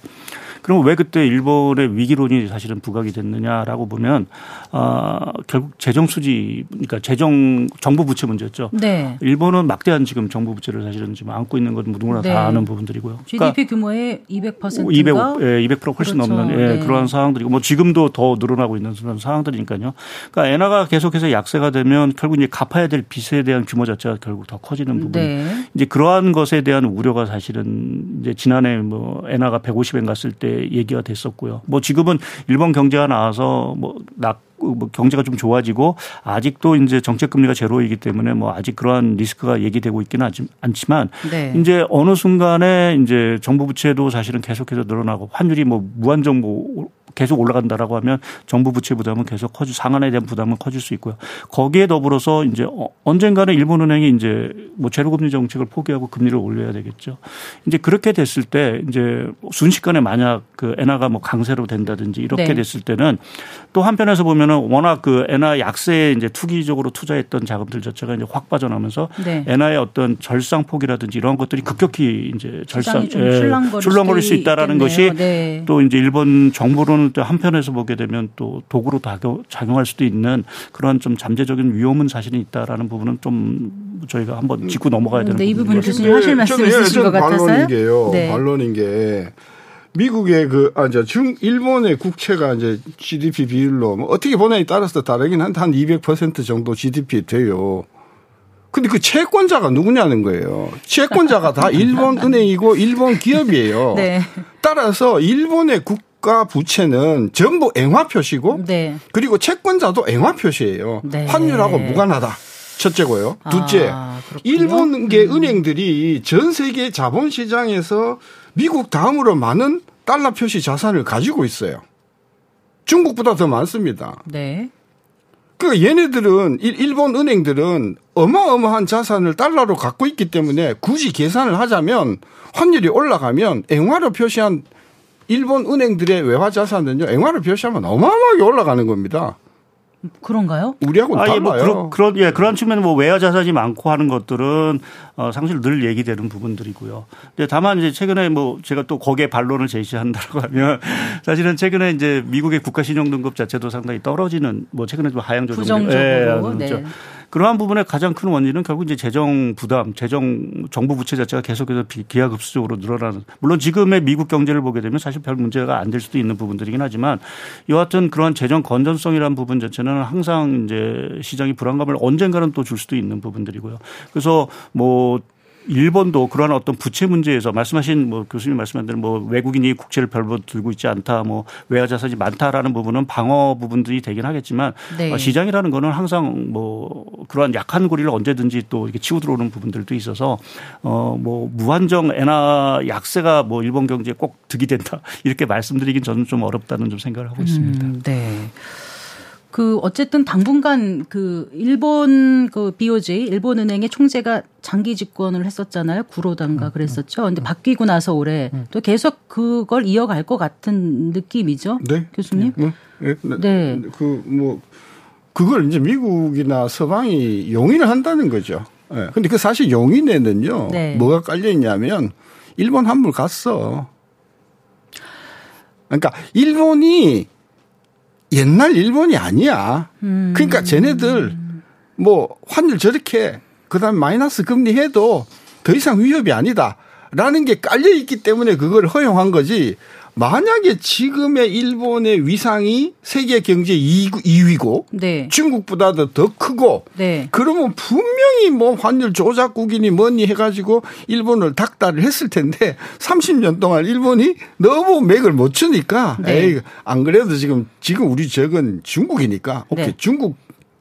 그럼 0.64 0.86
왜 0.86 0.95
그때 0.95 1.28
일본의 1.28 1.95
위기론이 1.95 2.47
사실은 2.47 2.80
부각이 2.80 3.11
됐느냐라고 3.11 3.88
보면 3.88 4.28
아 4.72 5.32
결국 5.45 5.78
재정 5.78 6.07
수지 6.07 6.64
그러니까 6.70 6.99
재정 6.99 7.68
정부 7.80 8.05
부채 8.05 8.26
문제였죠. 8.26 8.72
네. 8.74 9.18
일본은 9.22 9.68
막대한 9.68 10.05
지금 10.05 10.30
정부 10.30 10.55
부채를 10.55 10.82
사실은 10.84 11.14
지금 11.14 11.34
안고 11.34 11.57
있는 11.57 11.74
건 11.74 11.86
누구나 11.88 12.22
네. 12.22 12.34
다 12.34 12.47
아는 12.47 12.66
부분들이고요. 12.66 13.20
GDP 13.26 13.68
규모의 13.68 14.22
200%가 14.30 14.91
200, 14.91 15.16
예, 15.41 15.68
200% 15.68 15.99
훨씬 15.99 16.16
그렇죠. 16.16 16.34
넘는 16.34 16.59
예, 16.59 16.68
네. 16.76 16.80
그러한 16.80 17.07
상황들이고 17.07 17.49
뭐 17.49 17.59
지금도 17.59 18.09
더 18.09 18.38
늘어나고 18.39 18.78
있는 18.78 18.93
그런 18.93 19.20
상황들이니까요. 19.20 19.93
그러니까 20.32 20.53
엔화가 20.53 20.88
계속해서 20.88 21.32
약세가 21.32 21.72
되면 21.72 22.14
결국 22.16 22.38
이제 22.38 22.47
갚아야 22.49 22.88
될 22.88 23.03
빚에 23.03 23.43
대한 23.43 23.66
규모 23.66 23.86
자체가 23.86 24.18
결국 24.22 24.47
더 24.47 24.57
커지는 24.57 24.99
부분. 24.99 25.11
네. 25.11 25.45
이제 25.74 25.86
그러한 25.86 26.32
것에 26.32 26.61
대한 26.61 26.86
우려가 26.86 27.26
사실은 27.26 28.22
이제 28.22 28.34
지난해 28.34 28.78
뭐 28.78 29.24
엔화가 29.28 29.59
150엔 29.59 30.05
갔을 30.05 30.32
때 30.32 30.53
얘기가 30.72 31.01
됐었고요. 31.01 31.62
뭐 31.66 31.82
지금은 31.82 32.20
일본 32.47 32.72
경제가 32.72 33.08
나와서 33.08 33.76
뭐 33.78 33.95
낙 34.16 34.41
뭐 34.76 34.89
경제가 34.91 35.24
좀 35.24 35.36
좋아지고 35.38 35.95
아직도 36.24 36.76
이제 36.78 37.01
정책 37.01 37.30
금리가 37.30 37.53
제로이기 37.53 37.97
때문에 37.97 38.34
뭐 38.34 38.53
아직 38.53 38.76
그러한 38.76 39.16
리스크가 39.18 39.61
얘기되고 39.61 40.01
있기는 40.03 40.26
하지- 40.26 40.47
않지만 40.61 41.09
네. 41.30 41.53
이제 41.59 41.86
어느 41.89 42.16
순간에 42.16 42.97
이제 43.01 43.38
정부 43.41 43.68
부채도 43.68 44.09
사실은 44.09 44.41
계속해서 44.41 44.84
늘어나고 44.88 45.30
환율이 45.32 45.64
뭐 45.66 45.84
무한정부 45.95 46.89
계속 47.16 47.39
올라간다라고 47.39 47.95
하면 47.97 48.18
정부 48.47 48.72
부채 48.72 48.95
부담은 48.95 49.26
계속 49.26 49.53
커지 49.53 49.72
상한에 49.72 50.09
대한 50.09 50.26
부담은 50.26 50.57
커질 50.57 50.82
수 50.82 50.95
있고요. 50.95 51.16
거기에 51.49 51.86
더불어서 51.86 52.43
이제 52.43 52.64
어- 52.64 52.89
언젠가는 53.03 53.53
일본은행이 53.53 54.09
이제 54.16 54.49
뭐 54.78 54.89
제로금리 54.89 55.30
정책을 55.30 55.68
포기하고 55.68 56.07
금리를 56.07 56.36
올려야 56.36 56.72
되겠죠. 56.72 57.18
이제 57.68 57.78
그렇게 57.78 58.14
됐을 58.14 58.41
때 58.41 58.82
이제 58.89 59.28
순식간에 59.51 59.99
만약 59.99 60.41
그 60.55 60.74
엔화가 60.80 61.09
뭐 61.09 61.22
강세로 61.22 61.68
된다든지 61.68 62.20
이렇게 62.22 62.45
네. 62.45 62.53
됐을 62.55 62.82
때는 62.82 63.20
또 63.74 63.84
한편에서 63.84 64.24
보면은 64.24 64.53
워낙 64.60 65.01
그 65.01 65.26
엔화 65.30 65.60
약세에 65.60 66.12
이제 66.14 66.30
투기적으로 66.30 66.89
투자했던 66.91 67.45
자금들 67.45 67.82
자체가 67.82 68.16
이제 68.16 68.26
확 68.30 68.49
빠져나면서 68.49 69.10
네. 69.24 69.43
엔화의 69.47 69.78
어떤 69.78 70.18
절상폭이라든지 70.20 71.18
이런 71.18 71.38
것들이 71.38 71.62
급격히 71.62 72.32
이제 72.36 72.64
절상 72.68 73.04
예, 73.04 73.08
출렁거릴 73.10 73.82
출렁거릴 73.82 74.22
수 74.24 74.34
있다라는 74.34 74.76
있겠네요. 74.76 74.88
것이 74.88 75.12
네. 75.18 75.64
또 75.66 75.82
이제 75.82 75.97
일본 75.97 76.51
정부로는 76.54 77.12
또 77.14 77.24
한편에서 77.24 77.72
보게 77.72 77.95
되면 77.95 78.30
또 78.36 78.62
도구로 78.70 78.99
작용- 78.99 79.43
작용할 79.49 79.86
수도 79.86 80.04
있는 80.04 80.43
그런 80.72 80.99
좀 80.99 81.18
잠재적인 81.18 81.74
위험은 81.76 82.08
사실은 82.08 82.39
있다라는 82.39 82.89
부분은 82.89 83.20
좀 83.22 83.72
저희가 84.08 84.38
한번 84.38 84.68
짚고 84.68 84.89
넘어가야 84.89 85.24
되는 85.24 85.38
네, 85.38 85.45
이 85.45 85.54
부분. 85.54 85.80
교수님 85.80 86.14
하실 86.14 86.36
말씀 86.36 86.66
있으신 86.66 87.04
것 87.04 87.12
같아서요. 87.12 87.47
반론인 87.47 87.68
게요. 87.68 88.10
네. 88.12 88.30
반론인 88.30 88.74
게 88.74 89.30
미국의 89.96 90.50
그, 90.50 90.72
아, 90.76 90.89
저, 90.89 91.04
중, 91.04 91.36
일본의 91.39 91.98
국채가 91.98 92.54
이제 92.54 92.80
GDP 92.98 93.46
비율로 93.48 93.96
뭐 93.96 94.08
어떻게 94.08 94.36
보냐에 94.36 94.64
따라서 94.66 95.02
다르긴 95.02 95.41
한데 95.41 95.60
한 95.60 95.72
200% 95.72 96.46
정도 96.46 96.74
GDP 96.74 97.26
돼요. 97.26 97.84
근데 98.72 98.89
그 98.89 99.00
채권자가 99.00 99.70
누구냐는 99.70 100.24
거예요. 100.24 100.72
채권자가 100.86 101.54
다 101.54 101.70
일본 101.72 102.18
은행이고 102.18 102.76
일본 102.76 103.20
기업이에요. 103.20 103.94
네. 103.98 104.22
따라서 104.62 105.20
일본의 105.20 105.86
국가 105.86 106.46
부채는 106.46 107.30
전부 107.34 107.72
앵화 107.76 108.08
표시고 108.08 108.64
네. 108.66 108.96
그리고 109.12 109.38
채권자도 109.38 110.06
앵화 110.08 110.34
표시예요. 110.34 111.02
네. 111.04 111.28
환율하고 111.28 111.78
무관하다. 111.78 112.36
첫째고요. 112.78 113.38
둘째, 113.49 113.89
아. 113.91 114.19
일본계 114.43 115.24
은행들이 115.28 116.21
전 116.24 116.51
세계 116.51 116.89
자본 116.91 117.30
시장에서 117.30 118.19
미국 118.53 118.89
다음으로 118.89 119.36
많은 119.36 119.82
달러 120.05 120.32
표시 120.32 120.61
자산을 120.61 121.03
가지고 121.03 121.45
있어요. 121.45 121.82
중국보다 122.86 123.36
더 123.36 123.47
많습니다. 123.47 124.17
네. 124.26 124.69
그 125.57 125.82
얘네들은 125.82 126.57
일- 126.59 126.80
일본 126.80 127.15
은행들은 127.15 127.95
어마어마한 128.15 128.86
자산을 128.86 129.36
달러로 129.36 129.76
갖고 129.76 130.05
있기 130.07 130.30
때문에 130.30 130.74
굳이 130.82 131.13
계산을 131.13 131.57
하자면 131.57 132.17
환율이 132.53 132.89
올라가면 132.89 133.63
앵화로 133.69 134.11
표시한 134.11 134.63
일본 135.30 135.65
은행들의 135.65 136.21
외화 136.24 136.49
자산은요 136.51 137.05
앵화로 137.09 137.41
표시하면 137.41 137.86
어마어마하게 137.86 138.41
올라가는 138.41 138.86
겁니다. 138.86 139.38
그런가요? 140.22 140.76
우리하고는 140.86 141.22
아, 141.22 141.26
예, 141.26 141.28
달라요. 141.28 141.41
뭐 141.41 141.54
그런, 141.54 141.89
그런, 141.89 142.18
예, 142.18 142.32
그런 142.32 142.56
측면에 142.56 142.82
뭐 142.82 142.93
외화 142.93 143.20
자산이 143.20 143.51
많고 143.51 143.89
하는 143.89 144.08
것들은 144.08 144.80
어, 145.16 145.32
상실 145.32 145.62
늘 145.62 145.86
얘기되는 145.86 146.28
부분들이고요. 146.28 147.06
근데 147.36 147.47
다만 147.47 147.80
이제 147.80 147.91
최근에 147.91 148.30
뭐 148.30 148.60
제가 148.64 148.84
또 148.84 148.99
거기에 148.99 149.28
반론을 149.28 149.68
제시한다고 149.68 150.41
하면 150.41 150.80
사실은 151.24 151.56
최근에 151.56 151.91
이제 151.91 152.24
미국의 152.28 152.60
국가 152.60 152.84
신용 152.84 153.12
등급 153.12 153.36
자체도 153.36 153.70
상당히 153.70 154.01
떨어지는 154.04 154.68
뭐 154.72 154.86
최근에 154.86 155.10
좀 155.10 155.20
하향 155.20 155.47
조정. 155.47 155.62
부정적으로, 155.62 156.54
예, 156.60 156.66
네. 156.66 156.84
그러한 157.34 157.57
부분의 157.57 157.86
가장 157.86 158.13
큰 158.13 158.29
원인은 158.29 158.61
결국 158.61 158.84
이제 158.84 158.95
재정 158.95 159.55
부담, 159.55 159.95
재정 159.95 160.67
정부 160.69 160.95
부채 160.95 161.15
자체가 161.15 161.41
계속해서 161.41 161.81
비- 161.88 162.03
기하급수적으로 162.07 162.75
늘어나는. 162.75 163.23
물론 163.39 163.57
지금의 163.57 164.01
미국 164.01 164.27
경제를 164.27 164.61
보게 164.61 164.81
되면 164.81 164.99
사실 164.99 165.19
별 165.23 165.36
문제가 165.36 165.79
안 165.79 165.89
될 165.89 165.99
수도 165.99 166.19
있는 166.19 166.38
부분들이긴 166.38 166.79
하지만 166.79 167.19
여하튼 167.69 168.11
그러한 168.11 168.36
재정 168.36 168.61
건전성이라는 168.61 169.34
부분 169.36 169.59
자체는 169.59 170.03
항상 170.03 170.65
이제 170.65 171.09
시장이 171.23 171.53
불안감을 171.53 171.97
언젠가는 171.99 172.51
또 172.51 172.63
줄 172.63 172.77
수도 172.77 172.95
있는 172.95 173.19
부분들이고요. 173.19 173.77
그래서 174.11 174.47
뭐 174.71 175.19
일본도 175.68 176.28
그러한 176.28 176.51
어떤 176.51 176.76
부채 176.76 177.05
문제에서 177.05 177.51
말씀하신 177.51 178.09
뭐 178.09 178.26
교수님 178.30 178.57
말씀한 178.57 178.86
대로 178.86 178.97
뭐 178.99 179.20
외국인이 179.20 179.74
국채를 179.74 180.07
별로 180.07 180.38
들고 180.38 180.72
있지 180.72 180.88
않다 180.88 181.24
뭐 181.24 181.45
외화 181.70 181.88
자산이 181.88 182.16
많다라는 182.16 182.74
부분은 182.74 183.07
방어 183.07 183.57
부분들이 183.59 184.01
되긴 184.01 184.26
하겠지만 184.26 184.74
네. 184.97 185.11
어, 185.11 185.18
시장이라는 185.18 185.72
거는 185.72 185.91
항상 185.91 186.51
뭐 186.51 187.05
그러한 187.28 187.53
약한 187.55 187.88
고리를 187.88 188.09
언제든지 188.09 188.64
또 188.70 188.86
이렇게 188.86 188.99
치고 188.99 189.20
들어오는 189.20 189.49
부분들도 189.49 189.95
있어서 189.95 190.38
어 190.82 191.14
뭐 191.24 191.49
무한정 191.53 192.11
엔화 192.14 192.82
약세가 192.88 193.43
뭐 193.43 193.64
일본 193.64 193.88
경제에 193.88 194.14
꼭 194.18 194.47
득이 194.47 194.68
된다 194.68 195.01
이렇게 195.24 195.45
말씀드리긴 195.45 196.03
저는 196.03 196.26
좀 196.26 196.43
어렵다는 196.43 196.89
좀 196.89 196.99
생각을 196.99 197.30
하고 197.30 197.41
있습니다. 197.43 197.86
음, 197.86 198.01
네. 198.03 198.49
그 199.54 199.78
어쨌든 199.84 200.26
당분간 200.26 201.06
그 201.08 201.47
일본 201.54 202.49
그 202.49 202.72
BOJ 202.72 203.22
일본 203.22 203.60
은행의 203.60 203.88
총재가 203.89 204.41
장기 204.64 204.95
집권을 204.95 205.45
했었잖아요. 205.45 205.99
음, 205.99 206.06
구로단가 206.10 206.72
그랬었죠. 206.72 207.22
근데 207.22 207.43
바뀌고 207.43 207.86
나서 207.86 208.16
올해 208.16 208.49
또 208.72 208.82
계속 208.82 209.28
그걸 209.28 209.86
이어갈 209.86 210.24
것 210.24 210.38
같은 210.38 211.12
느낌이죠. 211.12 211.78
네. 211.88 212.08
교수님? 212.16 212.54
네. 212.56 212.74
네. 212.97 213.16
네. 213.39 213.82
그뭐 213.95 214.60
그걸 215.34 215.68
이제 215.68 215.78
미국이나 215.78 216.68
서방이 216.68 217.54
용인을 217.54 217.88
한다는 217.88 218.30
거죠. 218.30 218.66
예. 218.91 219.10
근데 219.14 219.30
그 219.30 219.38
사실 219.38 219.70
용인에는요. 219.70 220.70
네. 220.72 220.95
뭐가 220.95 221.22
깔려 221.22 221.51
있냐면 221.51 222.10
일본 222.58 222.88
환물 222.88 223.12
갔어. 223.12 223.88
그러니까 225.88 226.12
일본이 226.34 227.28
옛날 228.34 228.75
일본이 228.75 229.17
아니야. 229.17 229.89
그러니까 230.34 230.63
쟤네들 230.63 231.38
뭐 231.95 232.36
환율 232.47 232.77
저렇게 232.77 233.39
그다음에 233.67 233.97
마이너스 233.97 234.43
금리 234.43 234.73
해도 234.73 235.25
더 235.63 235.73
이상 235.73 235.99
위협이 236.03 236.31
아니다 236.31 236.77
라는 237.11 237.45
게 237.45 237.59
깔려 237.59 237.89
있기 237.89 238.23
때문에 238.23 238.57
그걸 238.57 238.88
허용한 238.88 239.31
거지. 239.31 239.77
만약에 240.16 240.78
지금의 240.78 241.53
일본의 241.53 242.28
위상이 242.28 242.93
세계 243.01 243.39
경제 243.39 243.76
2위고 243.76 244.86
네. 244.91 245.28
중국보다도 245.32 246.14
더 246.14 246.32
크고 246.38 246.86
네. 246.95 247.28
그러면 247.32 247.74
분명히 247.76 248.51
뭐 248.51 248.76
환율 248.76 249.14
조작국이니 249.14 249.89
뭐니 249.89 250.28
해가지고 250.28 250.84
일본을 251.07 251.55
닥달을 251.55 252.03
했을 252.03 252.30
텐데 252.30 252.78
30년 252.99 253.59
동안 253.59 253.86
일본이 253.86 254.36
너무 254.57 255.01
맥을 255.01 255.32
못 255.32 255.53
추니까 255.53 256.18
네. 256.22 256.43
에이 256.43 256.59
안 256.84 257.03
그래도 257.03 257.36
지금 257.36 257.68
지금 257.82 258.11
우리 258.11 258.28
적은 258.28 258.82
중국이니까 258.84 259.66
오케이 259.70 259.88
네. 259.88 259.93
중국 259.97 260.38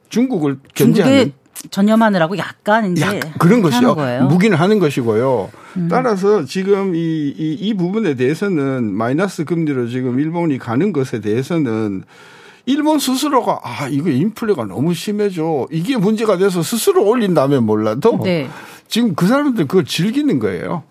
중국을 0.09 0.59
견제하는 0.75 1.33
전념하느라고 1.69 2.37
약간 2.37 2.91
이제 2.91 3.05
약 3.05 3.39
그런 3.39 3.61
것이요. 3.61 3.95
거예요. 3.95 4.21
음. 4.23 4.27
무기는 4.27 4.57
하는 4.57 4.79
것이고요. 4.79 5.49
따라서 5.89 6.45
지금 6.45 6.95
이, 6.95 6.99
이, 6.99 7.53
이 7.59 7.73
부분에 7.73 8.15
대해서는 8.15 8.91
마이너스 8.93 9.43
금리로 9.45 9.87
지금 9.87 10.19
일본이 10.19 10.57
가는 10.57 10.93
것에 10.93 11.19
대해서는 11.19 12.03
일본 12.65 12.99
스스로가 12.99 13.59
아, 13.63 13.87
이거 13.89 14.09
인플레가 14.09 14.65
너무 14.65 14.93
심해져. 14.93 15.67
이게 15.71 15.97
문제가 15.97 16.37
돼서 16.37 16.61
스스로 16.63 17.05
올린다면 17.05 17.65
몰라도 17.65 18.19
네. 18.23 18.49
지금 18.87 19.15
그 19.15 19.27
사람들 19.27 19.67
그걸 19.67 19.85
즐기는 19.85 20.39
거예요. 20.39 20.83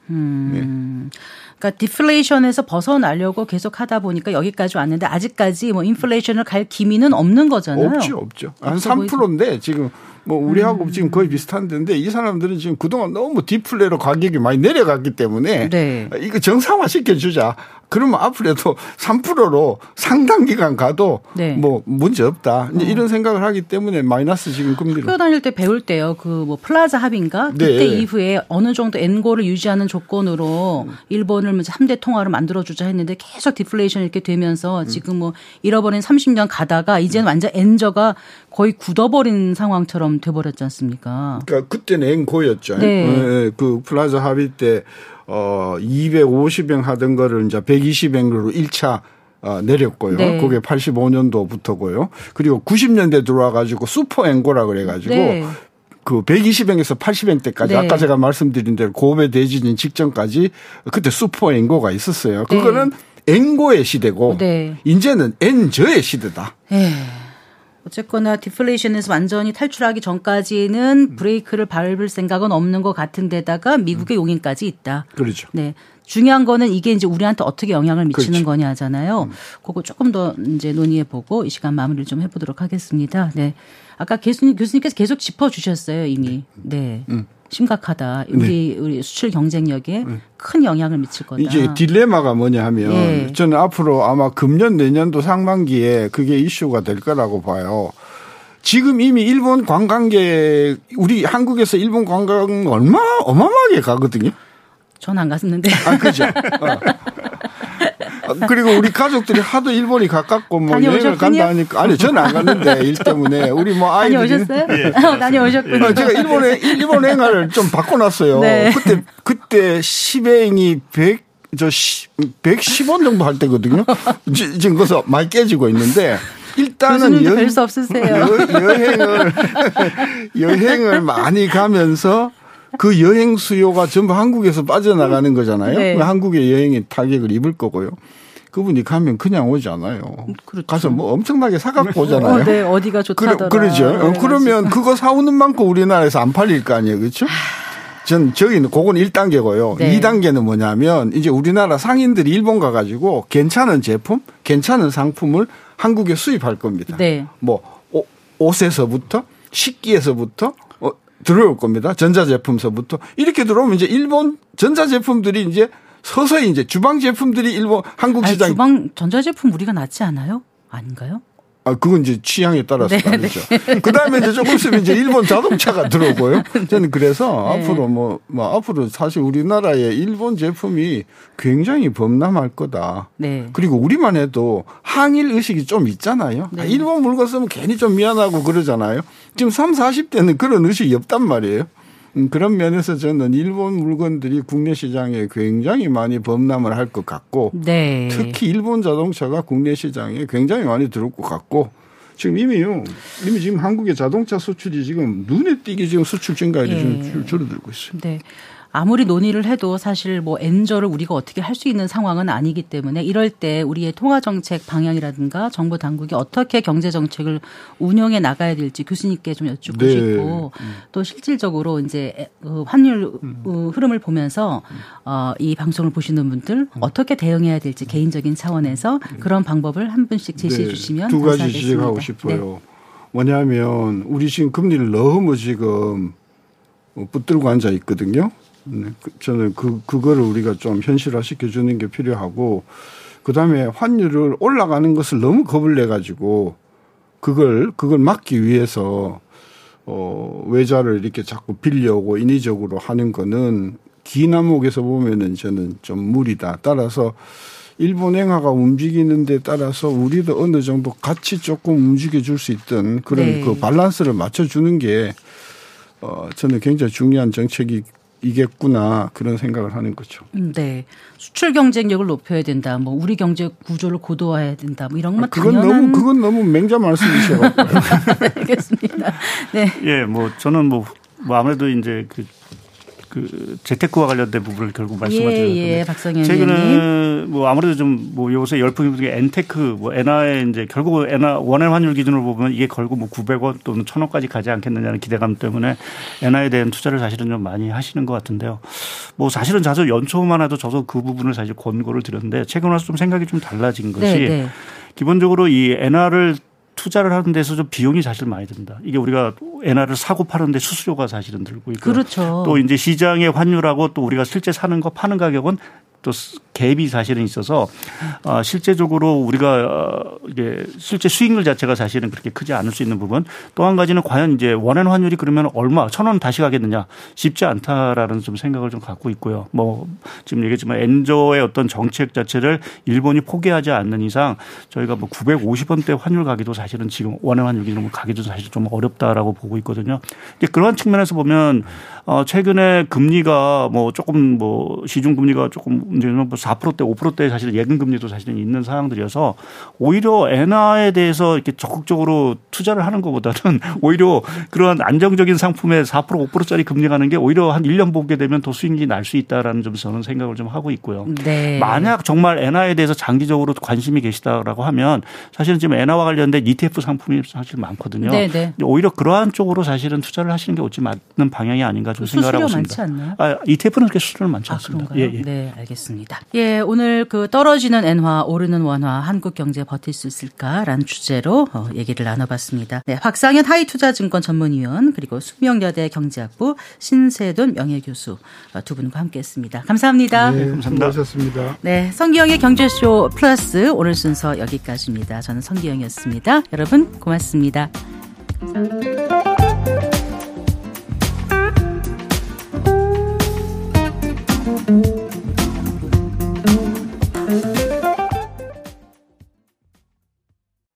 그러니까 1.62 1.78
디플레이션에서 1.78 2.66
벗어나려고 2.66 3.44
계속 3.44 3.80
하다 3.80 4.00
보니까 4.00 4.32
여기까지 4.32 4.76
왔는데 4.76 5.06
아직까지 5.06 5.72
뭐 5.72 5.84
인플레이션을 5.84 6.42
갈 6.44 6.64
기미는 6.64 7.12
없는 7.14 7.48
거잖아요. 7.48 7.86
없죠, 7.86 8.16
없죠. 8.16 8.54
한 8.60 8.74
없어 8.74 8.94
보이죠. 8.96 9.16
3%인데 9.16 9.60
지금 9.60 9.88
뭐 10.24 10.38
우리하고 10.38 10.84
음. 10.84 10.90
지금 10.90 11.10
거의 11.10 11.28
비슷한 11.28 11.68
데인데 11.68 11.96
이 11.96 12.08
사람들은 12.10 12.58
지금 12.58 12.76
그동안 12.76 13.12
너무 13.12 13.44
디플레로 13.44 13.98
가격이 13.98 14.38
많이 14.38 14.58
내려갔기 14.58 15.12
때문에 15.12 15.68
네. 15.68 16.08
이거 16.20 16.38
정상화 16.38 16.86
시켜주자. 16.86 17.56
그러면 17.92 18.20
앞으로도 18.20 18.76
3%로 18.96 19.78
상당 19.94 20.44
기간 20.44 20.76
가도 20.76 21.20
네. 21.34 21.54
어. 21.54 21.56
뭐 21.58 21.82
문제 21.86 22.22
없다. 22.24 22.70
이제 22.74 22.84
이런 22.84 23.08
생각을 23.08 23.42
하기 23.44 23.62
때문에 23.62 24.02
마이너스 24.02 24.52
지금 24.52 24.76
금리로. 24.76 25.02
학교 25.02 25.16
다닐 25.16 25.40
때 25.40 25.50
배울 25.50 25.80
때요. 25.80 26.14
그 26.18 26.42
뭐 26.42 26.58
플라자 26.60 26.98
합의인가 26.98 27.50
그때 27.50 27.66
네. 27.78 27.84
이후에 27.86 28.40
어느 28.48 28.72
정도 28.74 28.98
엔고를 28.98 29.44
유지하는 29.44 29.86
조건으로 29.86 30.88
일본을 31.08 31.52
뭐 31.52 31.62
3대 31.62 32.00
통화로 32.00 32.30
만들어 32.30 32.62
주자 32.62 32.86
했는데 32.86 33.16
계속 33.18 33.54
디플레이션 33.54 34.02
이렇게 34.02 34.20
음. 34.20 34.22
되면서 34.22 34.84
지금 34.84 35.18
뭐 35.18 35.32
잃어버린 35.62 36.00
30년 36.00 36.46
가다가 36.50 36.98
이제는 36.98 37.26
완전 37.26 37.50
엔저가 37.54 38.16
거의 38.50 38.72
굳어버린 38.72 39.54
상황처럼 39.54 40.20
돼 40.20 40.30
버렸지 40.30 40.64
않습니까? 40.64 41.40
그러니까 41.46 41.68
그때는 41.68 42.08
엔고였죠. 42.08 42.78
네. 42.78 43.46
예, 43.46 43.50
그 43.56 43.80
플라자 43.84 44.18
합의 44.18 44.50
때 44.56 44.82
어, 45.26 45.76
250엔 45.78 46.82
하던 46.82 47.16
거를 47.16 47.46
이제 47.46 47.60
120엔으로 47.60 48.54
1차 48.54 49.00
어, 49.42 49.60
내렸고요. 49.60 50.16
네. 50.16 50.40
그게 50.40 50.60
85년도부터고요. 50.60 52.08
그리고 52.34 52.62
90년대 52.64 53.26
들어와가지고 53.26 53.86
슈퍼 53.86 54.28
엔고라 54.28 54.66
그래가지고 54.66 55.14
네. 55.14 55.44
그 56.04 56.22
120엔에서 56.22 56.98
80엔 56.98 57.42
대까지 57.42 57.74
네. 57.74 57.78
아까 57.78 57.96
제가 57.96 58.16
말씀드린 58.16 58.76
대로 58.76 58.92
고베 58.92 59.30
대지진 59.30 59.76
직전까지 59.76 60.50
그때 60.90 61.10
슈퍼 61.10 61.52
앵고가 61.52 61.90
있었어요. 61.90 62.44
네. 62.44 62.56
그거는 62.56 62.92
앵고의 63.26 63.84
시대고 63.84 64.38
네. 64.38 64.76
이제는 64.84 65.34
엔저의 65.40 66.02
시대다. 66.02 66.54
에 66.72 67.21
어쨌거나 67.86 68.36
디플레이션에서 68.36 69.12
완전히 69.12 69.52
탈출하기 69.52 70.00
전까지는 70.00 71.16
브레이크를 71.16 71.66
밟을 71.66 72.08
생각은 72.08 72.52
없는 72.52 72.82
것 72.82 72.92
같은데다가 72.92 73.78
미국의 73.78 74.16
용인까지 74.16 74.66
있다. 74.66 75.06
그렇죠. 75.14 75.48
네. 75.52 75.74
중요한 76.04 76.44
거는 76.44 76.68
이게 76.68 76.92
이제 76.92 77.06
우리한테 77.06 77.44
어떻게 77.44 77.72
영향을 77.72 78.04
미치는 78.06 78.30
그렇죠. 78.30 78.44
거냐잖아요. 78.44 79.30
그거 79.62 79.82
조금 79.82 80.12
더 80.12 80.34
이제 80.46 80.72
논의해 80.72 81.04
보고 81.04 81.44
이 81.44 81.50
시간 81.50 81.74
마무리를 81.74 82.04
좀 82.04 82.20
해보도록 82.22 82.60
하겠습니다. 82.60 83.30
네. 83.34 83.54
아까 83.96 84.16
교수님, 84.16 84.56
교수님께서 84.56 84.94
계속 84.94 85.18
짚어주셨어요, 85.18 86.06
이미. 86.06 86.44
네. 86.54 87.04
음. 87.08 87.26
심각하다. 87.52 88.24
우리, 88.30 88.76
우리 88.80 89.02
수출 89.02 89.30
경쟁력에 89.30 90.04
큰 90.38 90.64
영향을 90.64 90.96
미칠 90.98 91.26
거다. 91.26 91.40
이제 91.42 91.68
딜레마가 91.74 92.32
뭐냐 92.34 92.64
하면 92.64 92.92
예. 92.92 93.32
저는 93.32 93.58
앞으로 93.58 94.04
아마 94.04 94.30
금년 94.30 94.76
내년도 94.78 95.20
상반기에 95.20 96.08
그게 96.12 96.38
이슈가 96.38 96.80
될 96.80 96.98
거라고 97.00 97.42
봐요. 97.42 97.90
지금 98.62 99.00
이미 99.02 99.22
일본 99.22 99.66
관광객 99.66 100.78
우리 100.96 101.24
한국에서 101.24 101.76
일본 101.76 102.04
관광 102.06 102.66
얼마 102.68 102.98
어마어마하게 103.24 103.80
가거든요. 103.82 104.30
전 104.98 105.18
안 105.18 105.28
갔는데. 105.28 105.68
아 105.86 105.98
그죠. 105.98 106.24
어. 106.60 106.78
아, 108.28 108.46
그리고 108.46 108.70
우리 108.70 108.90
가족들이 108.90 109.40
하도 109.40 109.70
일본이 109.70 110.08
가깝고 110.08 110.60
뭐 110.60 110.70
여행을 110.82 110.98
다녀오셨군요? 111.00 111.18
간다 111.18 111.48
하니까 111.48 111.82
아니 111.82 111.98
저는 111.98 112.22
안 112.22 112.32
갔는데 112.32 112.80
일 112.84 112.94
때문에 112.94 113.50
우리 113.50 113.74
뭐 113.74 113.94
아이들이 113.98 114.28
다녀오셨어요? 114.28 115.18
다녀오셨군요. 115.18 115.84
어, 115.84 115.94
제가 115.94 116.10
일본에 116.12 116.58
일본 116.62 117.04
행을 117.04 117.48
좀 117.50 117.70
바꿔놨어요. 117.70 118.40
네. 118.40 118.72
그때 118.74 119.02
그때 119.24 119.80
10행이 119.80 120.80
100. 120.92 121.32
저 121.58 121.66
110원 121.66 123.04
정도 123.04 123.26
할 123.26 123.38
때거든요. 123.38 123.84
지- 124.34 124.58
지금 124.58 124.74
그래서 124.74 125.02
많이 125.04 125.28
깨지고 125.28 125.68
있는데 125.68 126.16
일단은 126.56 127.10
교수님도 127.22 127.36
뵐수 127.36 127.58
없으세요. 127.62 128.04
여, 128.06 128.60
여행을 128.62 129.32
여행을 130.40 131.00
많이 131.02 131.48
가면서 131.48 132.30
그 132.78 133.00
여행 133.00 133.36
수요가 133.36 133.86
전부 133.86 134.14
한국에서 134.14 134.62
빠져나가는 134.64 135.32
거잖아요. 135.34 135.78
네. 135.78 135.94
한국의 135.96 136.52
여행이 136.52 136.84
타격을 136.88 137.30
입을 137.32 137.52
거고요. 137.52 137.90
그분이 138.50 138.84
가면 138.84 139.16
그냥 139.18 139.48
오지 139.50 139.68
않아요. 139.70 140.00
그렇죠. 140.44 140.66
가서 140.66 140.90
뭐 140.90 141.12
엄청나게 141.12 141.58
사갖고 141.58 142.02
오잖아요. 142.02 142.34
어, 142.34 142.44
네, 142.44 142.60
어디가 142.60 143.02
좋다더라. 143.02 143.36
그러, 143.36 143.48
그러죠. 143.48 143.86
어, 143.88 143.92
그래가지고. 143.92 144.20
그러면 144.20 144.68
그거 144.68 144.94
사오는 144.94 145.32
만큼 145.32 145.66
우리나라에서 145.68 146.18
안 146.20 146.32
팔릴 146.32 146.62
거 146.62 146.74
아니에요. 146.74 146.98
그렇죠? 146.98 147.26
전 148.04 148.34
저기는 148.34 148.68
그건 148.70 148.96
1단계고요. 148.96 149.78
네. 149.78 149.98
2단계는 150.00 150.42
뭐냐면 150.42 151.12
이제 151.14 151.30
우리나라 151.30 151.78
상인들이 151.78 152.30
일본 152.30 152.58
가 152.58 152.72
가지고 152.72 153.24
괜찮은 153.30 153.80
제품, 153.80 154.20
괜찮은 154.44 154.90
상품을 154.90 155.46
한국에 155.76 156.14
수입할 156.14 156.56
겁니다. 156.56 156.96
네. 156.98 157.24
뭐 157.38 157.62
옷- 157.90 158.06
옷에서부터 158.38 159.22
식기에서부터 159.50 160.48
어, 160.48 160.54
들어올 161.24 161.56
겁니다. 161.56 161.94
전자제품서부터 161.94 162.98
이렇게 163.16 163.44
들어오면 163.44 163.76
이제 163.76 163.86
일본 163.86 164.38
전자제품들이 164.56 165.42
이제 165.44 165.68
서서히 166.02 166.50
이제 166.50 166.64
주방 166.66 166.98
제품들이 167.00 167.52
일본 167.52 167.82
한국 167.96 168.24
아니, 168.24 168.32
시장 168.32 168.48
주방 168.48 168.90
전자제품 168.94 169.52
우리가 169.52 169.72
낫지 169.72 170.02
않아요? 170.02 170.42
아닌가요? 170.68 171.22
아, 171.64 171.74
그건 171.74 172.00
이제 172.00 172.18
취향에 172.20 172.62
따라서 172.62 172.96
네, 172.96 173.02
다르죠. 173.02 173.40
그 173.82 173.92
다음에 173.92 174.18
이제 174.18 174.32
조금 174.32 174.56
있으면 174.56 174.80
이제 174.80 174.94
일본 174.94 175.24
자동차가 175.24 175.88
들어오고요. 175.88 176.42
저는 176.68 176.90
그래서 176.90 177.54
네. 177.54 177.62
앞으로 177.62 177.86
뭐, 177.86 178.18
뭐, 178.26 178.56
앞으로 178.56 178.88
사실 178.88 179.22
우리나라의 179.22 179.96
일본 179.96 180.36
제품이 180.36 181.04
굉장히 181.38 181.90
범람할 181.90 182.50
거다. 182.50 183.10
네. 183.16 183.46
그리고 183.52 183.76
우리만 183.76 184.16
해도 184.16 184.64
항일 184.82 185.30
의식이 185.30 185.66
좀 185.66 185.86
있잖아요. 185.86 186.48
네. 186.50 186.62
아, 186.62 186.64
일본 186.64 187.02
물건 187.02 187.28
쓰면 187.28 187.48
괜히 187.48 187.76
좀 187.76 187.94
미안하고 187.94 188.42
그러잖아요. 188.42 189.00
지금 189.36 189.50
3, 189.50 189.72
40대는 189.72 190.38
그런 190.38 190.66
의식이 190.66 190.94
없단 190.96 191.22
말이에요. 191.26 191.64
음, 192.16 192.28
그런 192.28 192.56
면에서 192.56 192.96
저는 192.96 193.32
일본 193.34 193.74
물건들이 193.74 194.40
국내 194.42 194.74
시장에 194.74 195.28
굉장히 195.30 195.88
많이 195.88 196.18
범람을 196.18 196.76
할 196.76 196.86
것 196.92 197.06
같고 197.06 197.52
네. 197.54 198.08
특히 198.10 198.48
일본 198.48 198.82
자동차가 198.82 199.40
국내 199.42 199.74
시장에 199.74 200.26
굉장히 200.28 200.64
많이 200.64 200.90
들어올 200.90 201.10
것 201.10 201.22
같고 201.22 201.70
지금 202.16 202.36
이미요. 202.36 202.84
이미 203.26 203.40
지금 203.40 203.58
한국의 203.58 203.94
자동차 203.94 204.38
수출이 204.38 204.84
지금 204.84 205.24
눈에 205.26 205.58
띄게 205.64 205.86
지금 205.86 206.04
수출 206.04 206.34
증가율이 206.36 206.72
예. 206.72 206.78
좀 206.80 207.02
줄- 207.02 207.26
줄어들고 207.26 207.70
있어요. 207.70 208.00
네. 208.02 208.18
아무리 208.72 209.04
논의를 209.04 209.44
해도 209.44 209.76
사실 209.78 210.20
뭐 210.20 210.38
엔저를 210.40 210.88
우리가 210.88 211.14
어떻게 211.14 211.40
할 211.40 211.52
수 211.54 211.68
있는 211.68 211.86
상황은 211.86 212.28
아니기 212.28 212.62
때문에 212.62 213.04
이럴 213.04 213.28
때 213.28 213.62
우리의 213.62 213.92
통화 213.92 214.20
정책 214.20 214.66
방향이라든가 214.66 215.50
정부 215.50 215.78
당국이 215.78 216.14
어떻게 216.14 216.60
경제 216.62 216.90
정책을 216.90 217.40
운영해 217.78 218.20
나가야 218.20 218.56
될지 218.56 218.82
교수님께 218.82 219.34
좀 219.34 219.48
여쭙고 219.48 219.78
네. 219.78 219.90
싶고 219.92 220.52
또 220.92 221.02
실질적으로 221.04 221.78
이제 221.78 222.30
어, 222.42 222.64
환율 222.66 223.12
어, 223.44 223.70
흐름을 223.74 223.98
보면서 223.98 224.62
어, 225.04 225.34
이 225.38 225.54
방송을 225.54 225.90
보시는 225.92 226.30
분들 226.30 226.68
어떻게 226.80 227.14
대응해야 227.14 227.58
될지 227.58 227.84
개인적인 227.84 228.34
차원에서 228.34 228.98
그런 229.20 229.44
방법을 229.44 229.92
한 229.92 230.08
분씩 230.08 230.36
제시해 230.38 230.64
네. 230.64 230.70
주시면 230.70 231.08
두 231.08 231.20
가지 231.20 231.38
감사하겠습니다. 231.38 231.68
지적하고 231.68 231.96
네. 231.96 232.00
싶어요. 232.00 232.60
뭐냐면 233.12 234.04
우리 234.06 234.28
지금 234.30 234.50
금리를 234.50 234.90
너무 234.90 235.36
지금 235.36 236.14
붙들고 237.10 237.48
앉아 237.48 237.70
있거든요. 237.70 238.30
네, 238.64 238.90
그, 239.02 239.10
저는 239.18 239.54
그 239.54 239.80
그거를 239.86 240.22
우리가 240.22 240.54
좀 240.54 240.80
현실화 240.82 241.22
시켜주는 241.22 241.78
게 241.78 241.86
필요하고 241.88 242.64
그 243.22 243.32
다음에 243.32 243.64
환율을 243.66 244.36
올라가는 244.40 244.94
것을 244.94 245.20
너무 245.20 245.44
겁을 245.44 245.74
내 245.74 245.86
가지고 245.86 246.56
그걸 247.20 247.72
그걸 247.76 247.98
막기 247.98 248.42
위해서 248.42 249.20
어 249.86 250.44
외자를 250.48 251.00
이렇게 251.02 251.22
자꾸 251.22 251.54
빌려오고 251.54 252.18
인위적으로 252.18 252.78
하는 252.78 253.12
거는 253.12 253.78
기남목에서 254.04 254.82
보면은 254.82 255.34
저는 255.34 255.78
좀 255.82 255.98
무리다. 255.98 256.58
따라서 256.62 257.14
일본 257.78 258.14
행화가 258.14 258.50
움직이는 258.50 259.24
데 259.24 259.38
따라서 259.42 259.88
우리도 259.88 260.40
어느 260.40 260.60
정도 260.62 260.92
같이 260.92 261.38
조금 261.38 261.74
움직여 261.74 262.20
줄 262.20 262.38
수 262.38 262.52
있던 262.52 263.02
그런 263.02 263.26
네. 263.26 263.40
그 263.40 263.54
밸런스를 263.58 264.12
맞춰 264.12 264.44
주는 264.44 264.78
게 264.78 265.12
어, 266.00 266.28
저는 266.34 266.60
굉장히 266.60 266.92
중요한 266.92 267.30
정책이 267.30 267.82
이겠구나 268.22 269.10
그런 269.12 269.36
생각을 269.36 269.74
하는 269.74 269.94
거죠. 269.94 270.24
음, 270.34 270.52
네, 270.52 270.84
수출 271.18 271.52
경쟁력을 271.52 272.06
높여야 272.06 272.42
된다. 272.42 272.78
뭐 272.78 272.94
우리 272.94 273.16
경제 273.16 273.50
구조를 273.64 273.98
고도화해야 273.98 274.56
된다. 274.56 274.88
뭐 274.88 274.98
이런 274.98 275.16
것 275.16 275.24
아, 275.24 275.26
그건 275.26 275.54
당연한... 275.54 275.82
너무 275.82 275.92
그건 275.92 276.20
너무 276.20 276.44
맹자 276.44 276.78
말씀이셔. 276.78 277.40
알겠습니다. 278.36 279.12
네. 279.52 279.72
예, 279.84 280.04
뭐 280.04 280.30
저는 280.38 280.66
뭐, 280.66 280.84
뭐 281.18 281.36
아무래도 281.36 281.68
이제 281.68 282.06
그 282.08 282.24
그 283.12 283.58
재테크와 283.64 284.06
관련된 284.06 284.42
부분을 284.42 284.72
결국 284.72 284.98
말씀하셨는데 284.98 285.56
예, 285.56 285.80
예, 285.80 285.84
박성현 285.84 286.24
최근에 286.24 287.26
뭐 287.26 287.46
아무래도 287.46 287.74
좀 287.76 287.92
뭐 288.12 288.32
요새 288.32 288.60
열풍이 288.60 288.90
분게 288.90 289.16
엔테크 289.16 289.76
뭐 289.78 289.94
엔화에 289.94 290.46
이제 290.48 290.66
결국 290.70 291.08
엔화 291.08 291.38
원화 291.38 291.72
환율 291.72 291.94
기준으로 291.94 292.22
보면 292.22 292.52
이게 292.52 292.66
결국 292.66 292.98
뭐 292.98 293.08
900원 293.08 293.58
또는 293.64 293.84
1000원까지 293.84 294.28
가지 294.28 294.50
않겠느냐는 294.50 295.00
기대감 295.00 295.36
때문에 295.36 295.76
엔화에 296.22 296.48
대한 296.48 296.70
투자를 296.70 296.98
사실은 296.98 297.28
좀 297.28 297.42
많이 297.42 297.70
하시는 297.70 298.04
것 298.06 298.12
같은데요. 298.14 298.58
뭐 299.16 299.28
사실은 299.28 299.62
자주 299.62 299.88
연초만 299.88 300.42
해도 300.42 300.56
저도 300.56 300.84
그 300.86 301.02
부분을 301.02 301.34
사실 301.34 301.54
권고를 301.54 302.02
드렸는데 302.02 302.44
최근 302.44 302.70
와서 302.70 302.84
좀 302.84 302.96
생각이 302.96 303.26
좀 303.26 303.40
달라진 303.40 303.92
것이 303.92 304.06
네, 304.06 304.28
네. 304.28 304.48
기본적으로 304.94 305.48
이 305.48 305.74
엔화를 305.78 306.36
투자를 306.74 307.12
하는 307.12 307.32
데서 307.32 307.54
좀 307.56 307.68
비용이 307.70 308.02
사실 308.02 308.26
많이 308.26 308.46
든다. 308.46 308.78
이게 308.84 308.98
우리가 308.98 309.34
엔화를 309.62 309.96
사고 309.96 310.24
파는데 310.24 310.58
수수료가 310.58 311.06
사실은 311.06 311.44
들고 311.44 311.72
있고 311.72 311.92
그렇죠. 311.92 312.42
또 312.44 312.58
이제 312.58 312.76
시장의 312.76 313.30
환율하고 313.30 313.94
또 313.94 314.04
우리가 314.04 314.24
실제 314.24 314.52
사는 314.52 314.80
거 314.80 314.90
파는 314.90 315.18
가격은 315.18 315.58
또 316.02 316.10
갭이 316.54 316.88
사실은 316.88 317.22
있어서 317.24 317.66
어, 318.24 318.42
실제적으로 318.42 319.14
우리가 319.14 319.54
어, 319.68 320.18
이게 320.28 320.64
실제 320.78 321.08
수익률 321.08 321.44
자체가 321.44 321.74
사실은 321.74 322.10
그렇게 322.10 322.30
크지 322.30 322.52
않을 322.52 322.72
수 322.72 322.82
있는 322.82 322.98
부분 322.98 323.24
또 323.54 323.62
한 323.62 323.76
가지는 323.76 324.02
과연 324.02 324.32
이제 324.32 324.52
원화는 324.52 324.90
환율이 324.90 325.16
그러면 325.16 325.48
얼마 325.54 325.86
천 325.88 326.06
원 326.06 326.18
다시 326.18 326.42
가겠느냐 326.42 326.86
쉽지 327.14 327.44
않다라는 327.44 328.20
좀 328.20 328.34
생각을 328.36 328.70
좀 328.70 328.80
갖고 328.80 329.08
있고요. 329.10 329.46
뭐 329.52 329.86
지금 330.24 330.42
얘기했지만 330.42 330.80
엔저의 330.80 331.40
어떤 331.40 331.68
정책 331.68 332.12
자체를 332.12 332.58
일본이 332.86 333.20
포기하지 333.20 333.70
않는 333.70 334.00
이상 334.00 334.36
저희가 334.70 334.96
뭐 334.96 335.08
950원대 335.08 335.96
환율 335.98 336.24
가기도 336.24 336.52
사실은 336.54 336.88
지금 336.88 337.16
원화 337.22 337.46
환율 337.46 337.64
기준으로 337.64 337.90
가기도 337.92 338.22
사실 338.22 338.50
좀 338.50 338.66
어렵다라고 338.70 339.32
보고 339.32 339.56
있거든요. 339.58 340.00
근데 340.38 340.50
그런 340.50 340.74
측면에서 340.76 341.14
보면 341.14 341.62
어 342.04 342.24
최근에 342.24 342.86
금리가 342.88 343.68
뭐 343.72 343.92
조금 343.92 344.38
뭐 344.38 344.82
시중 344.86 345.14
금리가 345.14 345.50
조금 345.52 345.82
문제는 345.86 346.28
뭐 346.28 346.36
4%대, 346.42 346.84
5%대 346.84 347.28
사실 347.28 347.54
예금 347.54 347.78
금리도 347.78 348.08
사실은 348.08 348.38
있는 348.38 348.62
상황들이어서 348.62 349.34
오히려 349.78 350.30
엔화에 350.30 350.90
대해서 350.92 351.34
이렇게 351.34 351.52
적극적으로 351.52 352.36
투자를 352.50 352.84
하는 352.86 353.00
것보다는 353.02 353.60
오히려 353.82 354.22
그런 354.50 354.80
안정적인 354.80 355.36
상품에 355.36 355.82
4% 355.82 356.06
5%짜리 356.30 356.64
금리 356.64 356.88
가는 356.88 357.08
게 357.08 357.16
오히려 357.16 357.52
한 357.52 357.62
1년 357.62 357.92
보게 357.92 358.16
되면 358.16 358.40
더 358.40 358.52
수익이 358.52 358.86
날 358.86 359.02
수 359.02 359.16
있다라는 359.16 359.62
점 359.62 359.74
저는 359.74 360.02
생각을 360.02 360.36
좀 360.36 360.46
하고 360.46 360.70
있고요. 360.70 361.06
네. 361.24 361.58
만약 361.58 362.04
정말 362.04 362.38
엔화에 362.38 362.74
대해서 362.74 362.94
장기적으로 362.94 363.52
관심이 363.54 364.00
계시다라고 364.00 364.62
하면 364.64 365.02
사실은 365.32 365.58
지금 365.58 365.76
엔화와 365.76 366.04
관련된 366.04 366.46
ETF 366.46 366.80
상품이 366.80 367.22
사실 367.26 367.58
많거든요. 367.58 368.10
네, 368.10 368.28
네. 368.28 368.52
오히려 368.62 368.90
그러한 368.90 369.32
쪽으로 369.32 369.64
사실은 369.64 370.00
투자를 370.00 370.30
하시는 370.30 370.54
게 370.54 370.62
옳지 370.62 370.80
맞는 370.80 371.30
방향이 371.30 371.64
아닌가 371.64 371.92
좀 371.92 372.06
생각을 372.06 372.36
하고 372.36 372.44
있습니다. 372.46 372.76
많지 372.76 372.80
않나요? 372.80 373.14
아, 373.18 373.38
ETF는 373.46 373.88
그렇게 373.88 373.98
수수료 373.98 374.28
많지 374.28 374.52
아, 374.52 374.54
않습니다. 374.54 374.94
예, 374.96 375.10
예. 375.12 375.22
네, 375.22 375.52
알겠습니다. 375.58 376.20
예, 376.34 376.60
오늘 376.60 377.04
그 377.04 377.28
떨어지는 377.30 377.84
엔화, 377.84 378.24
오르는 378.24 378.62
원화, 378.62 379.00
한국 379.00 379.34
경제 379.34 379.64
버틸 379.64 379.92
수 379.92 380.06
있을까라는 380.06 380.86
주제로 380.86 381.46
어, 381.52 381.68
얘기를 381.74 382.04
나눠봤습니다. 382.04 382.82
네, 382.86 382.98
박상현 383.00 383.44
하이투자증권 383.44 384.22
전문위원 384.22 384.92
그리고 384.94 385.20
숙명여대 385.20 385.88
경제학부 385.88 386.56
신세돈 386.78 387.54
명예교수 387.54 388.18
어, 388.54 388.60
두 388.64 388.74
분과 388.74 389.00
함께했습니다. 389.00 389.62
감사합니다. 389.62 390.30
네, 390.30 390.48
감사합니다. 390.48 390.90
수고하셨습니다. 390.90 391.58
네, 391.60 391.90
성기영의 391.92 392.38
경제쇼 392.38 393.10
플러스 393.14 393.70
오늘 393.70 393.94
순서 393.94 394.38
여기까지입니다. 394.38 395.20
저는 395.20 395.40
성기영이었습니다. 395.42 396.42
여러분 396.52 396.92
고맙습니다. 396.98 397.70
감사합니다. 398.40 399.31